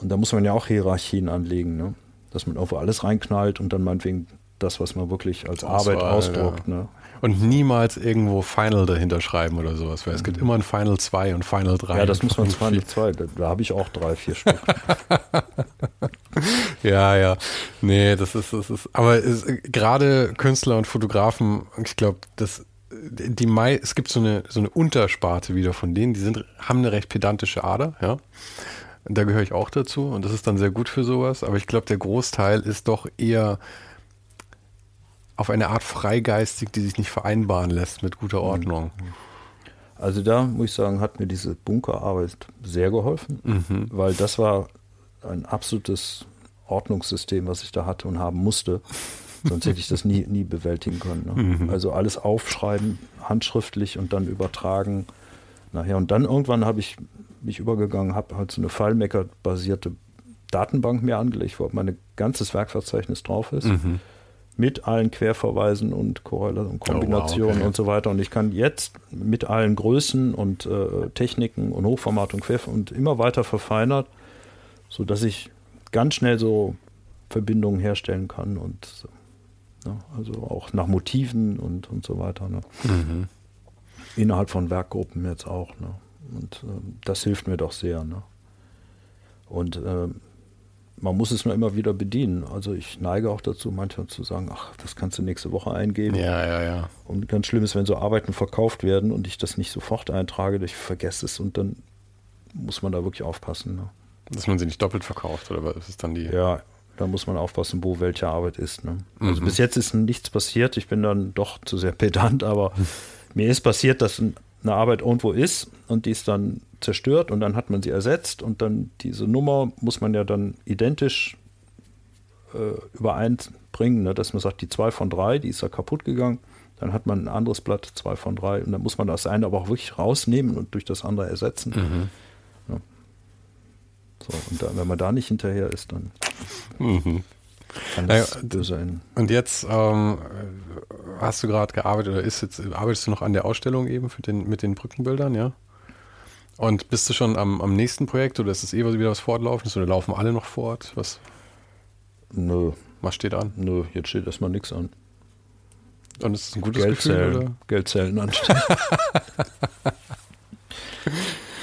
[0.00, 1.94] und da muss man ja auch Hierarchien anlegen, ne?
[2.30, 4.26] dass man irgendwo alles reinknallt und dann meinetwegen
[4.58, 6.66] das, was man wirklich als Arbeit war, ausdruckt.
[6.68, 6.74] Ja.
[6.74, 6.88] Ne?
[7.20, 11.34] Und niemals irgendwo Final dahinter schreiben oder sowas, weil es gibt immer ein Final 2
[11.34, 11.98] und Final 3.
[11.98, 14.60] Ja, das muss man Final 2, da, da habe ich auch drei, vier Stück.
[16.82, 17.36] ja, ja.
[17.80, 19.20] Nee, das ist, das ist, aber
[19.62, 22.64] gerade Künstler und Fotografen, ich glaube, das
[23.10, 26.78] die Mai, es gibt so eine, so eine Untersparte wieder von denen, die sind, haben
[26.80, 28.18] eine recht pedantische Ader, ja.
[29.06, 31.66] Da gehöre ich auch dazu und das ist dann sehr gut für sowas, aber ich
[31.66, 33.58] glaube, der Großteil ist doch eher
[35.36, 38.44] auf eine Art freigeistig, die sich nicht vereinbaren lässt mit guter mhm.
[38.44, 38.90] Ordnung.
[39.96, 43.86] Also da muss ich sagen, hat mir diese Bunkerarbeit sehr geholfen, mhm.
[43.90, 44.68] weil das war
[45.22, 46.26] ein absolutes
[46.66, 48.80] Ordnungssystem, was ich da hatte und haben musste.
[49.44, 51.24] Sonst hätte ich das nie, nie bewältigen können.
[51.26, 51.42] Ne?
[51.42, 51.70] Mhm.
[51.70, 55.06] Also alles aufschreiben, handschriftlich und dann übertragen.
[55.72, 55.96] Nachher.
[55.96, 56.96] Und dann irgendwann habe ich
[57.42, 59.92] mich übergegangen, habe halt so eine FileMaker-basierte
[60.50, 63.66] Datenbank mir angelegt, wo mein ganzes Werkverzeichnis drauf ist.
[63.66, 64.00] Mhm
[64.56, 67.66] mit allen Querverweisen und Korrelationen, Kombinationen oh, wow, okay.
[67.66, 68.10] und so weiter.
[68.10, 72.92] Und ich kann jetzt mit allen Größen und äh, Techniken und Hochformat und Quer und
[72.92, 74.06] immer weiter verfeinert,
[74.88, 75.50] sodass ich
[75.90, 76.76] ganz schnell so
[77.30, 79.06] Verbindungen herstellen kann und
[79.84, 82.48] ne, also auch nach Motiven und, und so weiter.
[82.48, 82.60] Ne.
[82.84, 83.28] Mhm.
[84.16, 85.70] innerhalb von Werkgruppen jetzt auch.
[85.80, 85.94] Ne?
[86.32, 88.04] Und äh, das hilft mir doch sehr.
[88.04, 88.22] Ne?
[89.48, 90.08] Und äh,
[91.04, 92.44] man muss es nur immer wieder bedienen.
[92.44, 96.16] Also ich neige auch dazu, manchmal zu sagen, ach, das kannst du nächste Woche eingeben.
[96.16, 96.88] Ja, ja, ja.
[97.04, 100.64] Und ganz schlimm ist, wenn so Arbeiten verkauft werden und ich das nicht sofort eintrage,
[100.64, 101.76] ich vergesse es und dann
[102.54, 103.76] muss man da wirklich aufpassen.
[103.76, 103.90] Ne?
[104.30, 106.24] Dass man sie nicht doppelt verkauft, oder was ist dann die?
[106.24, 106.62] Ja,
[106.96, 108.82] da muss man aufpassen, wo welche Arbeit ist.
[108.82, 108.96] Ne?
[109.20, 109.44] Also mhm.
[109.44, 110.78] bis jetzt ist nichts passiert.
[110.78, 112.72] Ich bin dann doch zu sehr pedant, aber
[113.34, 114.22] mir ist passiert, dass
[114.64, 118.42] eine Arbeit irgendwo ist und die ist dann zerstört und dann hat man sie ersetzt
[118.42, 121.36] und dann diese Nummer muss man ja dann identisch
[122.54, 124.14] äh, übereinbringen, ne?
[124.14, 126.38] dass man sagt, die 2 von 3, die ist ja kaputt gegangen.
[126.76, 129.46] Dann hat man ein anderes Blatt, 2 von 3 und dann muss man das eine
[129.46, 131.70] aber auch wirklich rausnehmen und durch das andere ersetzen.
[131.70, 132.74] Mhm.
[132.74, 132.80] Ja.
[134.26, 136.10] So, und da, wenn man da nicht hinterher ist, dann
[136.78, 137.22] mhm.
[137.94, 139.00] Kann das naja, enden.
[139.14, 140.18] Und jetzt ähm,
[141.20, 144.48] hast du gerade gearbeitet oder ist jetzt, arbeitest du noch an der Ausstellung eben den,
[144.48, 145.52] mit den Brückenbildern, ja?
[146.56, 149.76] Und bist du schon am, am nächsten Projekt oder ist es eh wieder was fortlaufendes
[149.76, 150.92] oder laufen alle noch fort?
[150.94, 151.18] Was?
[152.32, 152.72] Nö.
[153.02, 153.52] Was steht an?
[153.56, 154.90] Nö, jetzt steht erstmal nichts an.
[156.22, 157.42] Und ist es ein gutes Geldzählen, Gefühl?
[157.42, 157.56] Oder?
[157.66, 158.56] Geldzählen anstehen.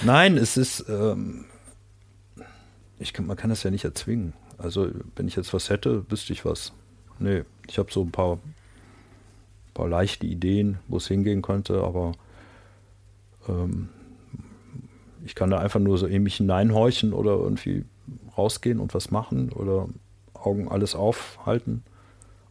[0.04, 1.46] Nein, es ist, ähm,
[3.00, 4.34] ich kann, man kann das ja nicht erzwingen.
[4.62, 6.74] Also wenn ich jetzt was hätte, wüsste ich was.
[7.20, 8.40] Nee, ich habe so ein paar,
[9.74, 12.14] paar leichte Ideen, wo es hingehen könnte, aber
[13.48, 13.90] ähm,
[15.24, 17.86] ich kann da einfach nur so ähnlich hineinhorchen oder irgendwie
[18.38, 19.88] rausgehen und was machen oder
[20.34, 21.84] Augen alles aufhalten,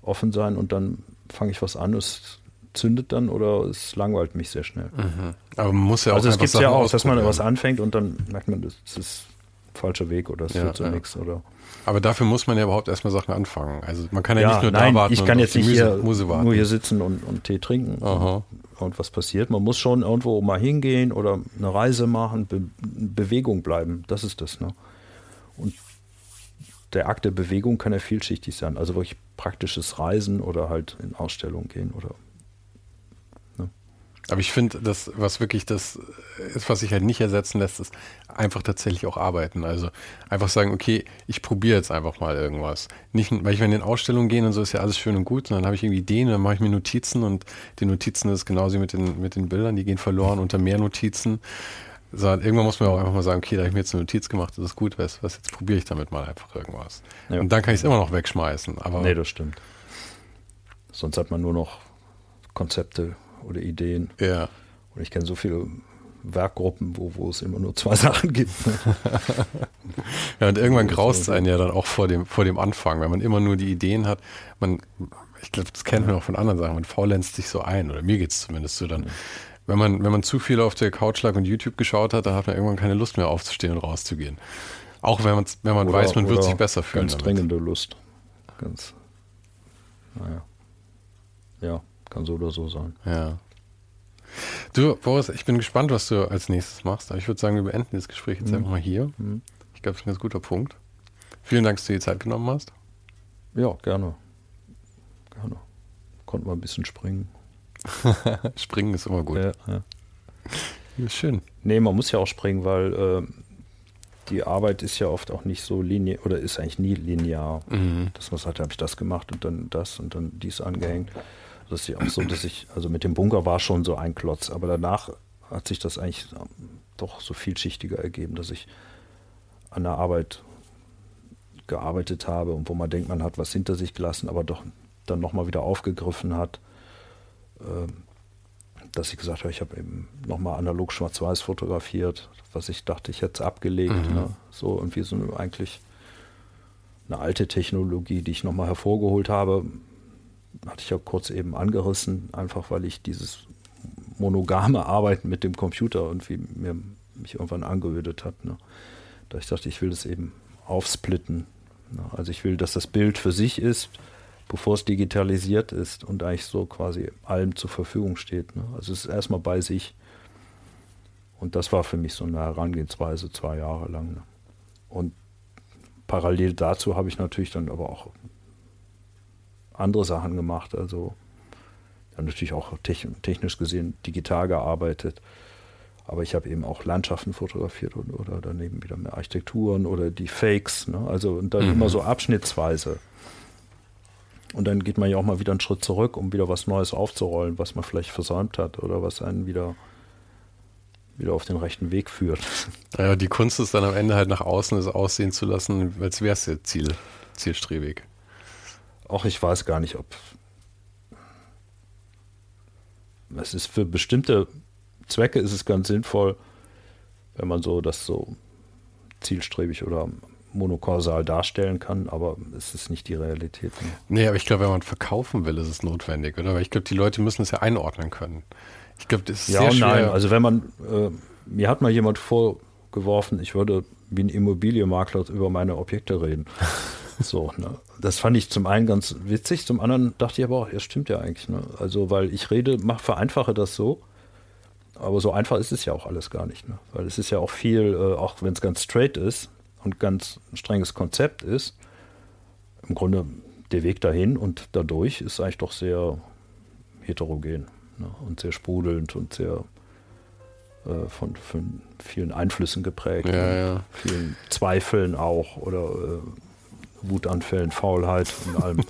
[0.02, 2.38] offen sein und dann fange ich was an, es
[2.72, 4.90] zündet dann oder es langweilt mich sehr schnell.
[4.96, 5.34] Mhm.
[5.56, 7.94] Aber man muss ja auch Also es gibt ja auch, dass man was anfängt und
[7.94, 9.26] dann merkt man, das ist
[9.74, 10.90] falscher Weg oder es ja, führt zu ja.
[10.90, 11.42] nichts oder
[11.86, 13.82] aber dafür muss man ja überhaupt erstmal Sachen anfangen.
[13.84, 15.14] Also man kann ja, ja nicht nur nein, da warten.
[15.14, 18.42] Ich kann jetzt nicht Muse, hier, Muse nur hier sitzen und, und Tee trinken Aha.
[18.78, 19.50] und was passiert.
[19.50, 24.04] Man muss schon irgendwo mal hingehen oder eine Reise machen, Be Bewegung bleiben.
[24.08, 24.60] Das ist das.
[24.60, 24.68] Ne?
[25.56, 25.74] Und
[26.92, 28.76] der Akt der Bewegung kann ja vielschichtig sein.
[28.76, 32.10] Also wirklich praktisches Reisen oder halt in Ausstellungen gehen oder
[34.28, 35.98] aber ich finde, das, was wirklich das
[36.54, 37.92] ist, was sich halt nicht ersetzen lässt, ist
[38.28, 39.64] einfach tatsächlich auch arbeiten.
[39.64, 39.90] Also
[40.28, 42.88] einfach sagen, okay, ich probiere jetzt einfach mal irgendwas.
[43.12, 45.50] Nicht, weil ich in den Ausstellungen gehe und so ist ja alles schön und gut
[45.50, 47.44] und dann habe ich irgendwie Ideen und dann mache ich mir Notizen und
[47.80, 50.78] die Notizen ist genauso wie mit den, mit den Bildern, die gehen verloren unter mehr
[50.78, 51.40] Notizen.
[52.12, 54.02] So, irgendwann muss man auch einfach mal sagen, okay, da habe ich mir jetzt eine
[54.02, 57.02] Notiz gemacht, das ist gut, was, was jetzt probiere ich damit mal einfach irgendwas.
[57.28, 57.40] Ja.
[57.40, 58.78] Und dann kann ich es immer noch wegschmeißen.
[58.78, 59.60] Aber nee, das stimmt.
[60.92, 61.78] Sonst hat man nur noch
[62.52, 63.14] Konzepte
[63.44, 64.10] oder Ideen.
[64.20, 64.48] Ja.
[64.94, 65.66] Und ich kenne so viele
[66.22, 68.50] Werkgruppen, wo, wo es immer nur zwei Sachen gibt.
[70.40, 73.10] ja, und irgendwann graust es einen ja dann auch vor dem, vor dem Anfang, wenn
[73.10, 74.20] man immer nur die Ideen hat.
[74.58, 74.80] Man,
[75.42, 78.02] ich glaube, das kennt man auch von anderen Sachen, man faulenzt sich so ein, oder
[78.02, 79.06] mir geht es zumindest so dann.
[79.66, 82.34] Wenn man, wenn man zu viel auf der Couch lag und YouTube geschaut hat, dann
[82.34, 84.36] hat man irgendwann keine Lust mehr aufzustehen und rauszugehen.
[85.00, 87.06] Auch wenn, wenn man oder, weiß, man wird sich besser fühlen.
[87.06, 87.96] Ganz dringende Lust.
[88.58, 88.94] Ganz,
[90.14, 90.42] naja.
[91.60, 91.82] Ja.
[92.10, 92.94] Kann so oder so sein.
[93.04, 93.38] Ja.
[94.72, 97.10] Du, Boris, ich bin gespannt, was du als nächstes machst.
[97.10, 98.58] Aber ich würde sagen, wir beenden das Gespräch jetzt mhm.
[98.58, 99.10] einfach mal hier.
[99.18, 99.42] Mhm.
[99.74, 100.76] Ich glaube, das ist ein ganz guter Punkt.
[101.42, 102.72] Vielen Dank, dass du dir die Zeit genommen hast.
[103.54, 104.14] Ja, gerne.
[105.34, 105.56] Gerne.
[106.26, 107.28] Konnte mal ein bisschen springen.
[108.56, 109.38] springen ist immer gut.
[109.38, 109.82] Ja, ja.
[110.98, 111.42] ja, schön.
[111.62, 113.26] Nee, man muss ja auch springen, weil äh,
[114.28, 117.62] die Arbeit ist ja oft auch nicht so linear oder ist eigentlich nie linear.
[117.68, 118.10] Mhm.
[118.14, 121.10] Dass man sagt, habe ich das gemacht und dann das und dann dies angehängt.
[121.70, 124.14] Das ist ja auch so, dass ich, also mit dem Bunker war schon so ein
[124.14, 125.10] Klotz, aber danach
[125.48, 126.26] hat sich das eigentlich
[126.96, 128.66] doch so vielschichtiger ergeben, dass ich
[129.70, 130.42] an der Arbeit
[131.68, 134.64] gearbeitet habe und wo man denkt, man hat was hinter sich gelassen, aber doch
[135.06, 136.58] dann nochmal wieder aufgegriffen hat,
[137.60, 138.02] ähm,
[138.92, 143.22] dass ich gesagt habe, ich habe eben nochmal analog schwarz-weiß fotografiert, was ich dachte, ich
[143.22, 144.08] hätte es abgelegt.
[144.08, 144.14] Mhm.
[144.14, 144.34] Ne?
[144.50, 145.80] So irgendwie so eine, eigentlich
[147.08, 149.64] eine alte Technologie, die ich nochmal hervorgeholt habe,
[150.66, 153.40] hatte ich ja kurz eben angerissen, einfach weil ich dieses
[154.18, 156.76] monogame Arbeiten mit dem Computer irgendwie mir
[157.14, 158.44] mich irgendwann angeödet hat.
[158.44, 158.56] Ne?
[159.28, 160.32] Da ich dachte, ich will das eben
[160.66, 161.46] aufsplitten.
[161.90, 162.04] Ne?
[162.12, 163.90] Also ich will, dass das Bild für sich ist,
[164.48, 168.56] bevor es digitalisiert ist und eigentlich so quasi allem zur Verfügung steht.
[168.56, 168.64] Ne?
[168.74, 169.94] Also es ist erstmal bei sich.
[171.38, 174.12] Und das war für mich so eine Herangehensweise zwei Jahre lang.
[174.14, 174.22] Ne?
[174.88, 175.14] Und
[176.06, 178.08] parallel dazu habe ich natürlich dann aber auch
[179.80, 180.74] andere Sachen gemacht.
[180.74, 181.14] Also
[182.16, 185.20] dann natürlich auch technisch gesehen digital gearbeitet.
[186.06, 190.28] Aber ich habe eben auch Landschaften fotografiert und, oder daneben wieder mehr Architekturen oder die
[190.28, 190.88] Fakes.
[190.88, 191.06] Ne?
[191.08, 191.72] Also und dann mhm.
[191.72, 192.98] immer so abschnittsweise.
[194.52, 196.92] Und dann geht man ja auch mal wieder einen Schritt zurück, um wieder was Neues
[196.92, 199.76] aufzurollen, was man vielleicht versäumt hat oder was einen wieder
[201.20, 202.40] wieder auf den rechten Weg führt.
[202.98, 206.20] Ja, die Kunst ist dann am Ende halt nach außen es aussehen zu lassen, als
[206.20, 206.88] wäre es ja Ziel,
[207.34, 208.02] zielstrebig.
[209.10, 210.06] Auch ich weiß gar nicht, ob
[213.36, 214.46] es ist für bestimmte
[215.06, 216.36] Zwecke ist es ganz sinnvoll,
[217.36, 218.36] wenn man so das so
[219.20, 220.08] zielstrebig oder
[220.52, 223.72] monokausal darstellen kann, aber es ist nicht die Realität.
[223.82, 223.88] Ne?
[224.08, 226.54] Nee, aber ich glaube, wenn man verkaufen will, ist es notwendig, oder?
[226.54, 228.42] Weil ich glaube, die Leute müssen es ja einordnen können.
[228.98, 229.86] Ich glaube, das ist ja, sehr schwer.
[229.86, 230.04] nein.
[230.08, 231.10] Also wenn man, äh,
[231.46, 236.46] mir hat mal jemand vorgeworfen, ich würde wie ein Immobilienmakler über meine Objekte reden.
[237.20, 237.76] So, ne?
[238.00, 241.08] Das fand ich zum einen ganz witzig, zum anderen dachte ich aber auch, ja, stimmt
[241.08, 241.48] ja eigentlich.
[241.48, 241.62] Ne?
[241.78, 244.00] Also, weil ich rede, mach, vereinfache das so,
[244.94, 246.68] aber so einfach ist es ja auch alles gar nicht.
[246.68, 246.78] Ne?
[246.92, 249.50] Weil es ist ja auch viel, äh, auch wenn es ganz straight ist
[249.84, 251.76] und ganz strenges Konzept ist,
[252.88, 253.26] im Grunde
[253.72, 256.18] der Weg dahin und dadurch ist eigentlich doch sehr
[257.02, 257.66] heterogen
[257.98, 258.10] ne?
[258.26, 259.64] und sehr sprudelnd und sehr
[260.86, 263.28] äh, von, von, vielen Einflüssen geprägt.
[263.28, 263.58] Ja, ne?
[263.58, 263.84] ja.
[263.92, 266.18] Vielen Zweifeln auch oder äh,
[267.02, 268.80] Wutanfällen, Faulheit und allem.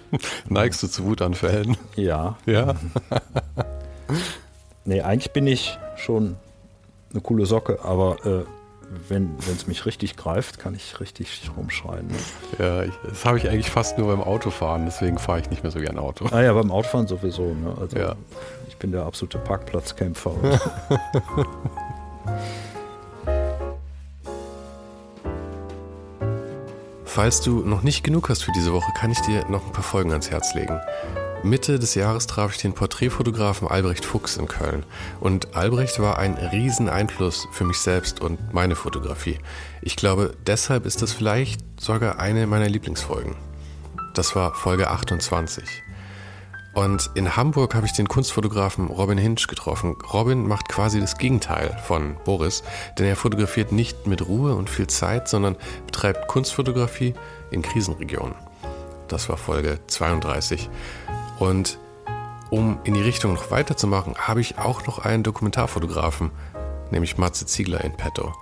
[0.48, 1.76] Neigst du zu Wutanfällen?
[1.96, 2.36] Ja.
[2.46, 2.74] Ja.
[4.84, 6.36] nee, eigentlich bin ich schon
[7.12, 8.44] eine coole Socke, aber äh,
[9.08, 12.08] wenn es mich richtig greift, kann ich richtig rumschreien.
[12.08, 12.14] Ne?
[12.58, 15.70] Ja, ich, das habe ich eigentlich fast nur beim Autofahren, deswegen fahre ich nicht mehr
[15.70, 16.26] so gern Auto.
[16.32, 17.54] Ah ja, beim Autofahren sowieso.
[17.54, 17.76] Ne?
[17.80, 18.16] Also ja.
[18.68, 20.32] ich bin der absolute Parkplatzkämpfer.
[27.12, 29.82] Falls du noch nicht genug hast für diese Woche, kann ich dir noch ein paar
[29.82, 30.80] Folgen ans Herz legen.
[31.42, 34.84] Mitte des Jahres traf ich den Porträtfotografen Albrecht Fuchs in Köln.
[35.18, 39.40] Und Albrecht war ein Rieseneinfluss für mich selbst und meine Fotografie.
[39.82, 43.34] Ich glaube, deshalb ist das vielleicht sogar eine meiner Lieblingsfolgen.
[44.14, 45.64] Das war Folge 28.
[46.72, 49.96] Und in Hamburg habe ich den Kunstfotografen Robin Hinch getroffen.
[50.12, 52.62] Robin macht quasi das Gegenteil von Boris,
[52.98, 55.56] denn er fotografiert nicht mit Ruhe und viel Zeit, sondern
[55.86, 57.14] betreibt Kunstfotografie
[57.50, 58.36] in Krisenregionen.
[59.08, 60.70] Das war Folge 32.
[61.40, 61.78] Und
[62.50, 66.30] um in die Richtung noch weiterzumachen, habe ich auch noch einen Dokumentarfotografen,
[66.92, 68.32] nämlich Matze Ziegler in petto.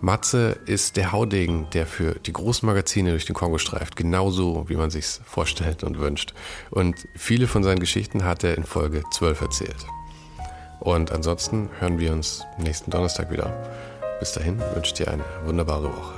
[0.00, 4.76] Matze ist der Haudegen, der für die großen Magazine durch den Kongo streift, genauso wie
[4.76, 6.34] man sich's vorstellt und wünscht.
[6.70, 9.86] Und viele von seinen Geschichten hat er in Folge 12 erzählt.
[10.80, 13.52] Und ansonsten hören wir uns nächsten Donnerstag wieder.
[14.20, 16.17] Bis dahin wünsche ich dir eine wunderbare Woche.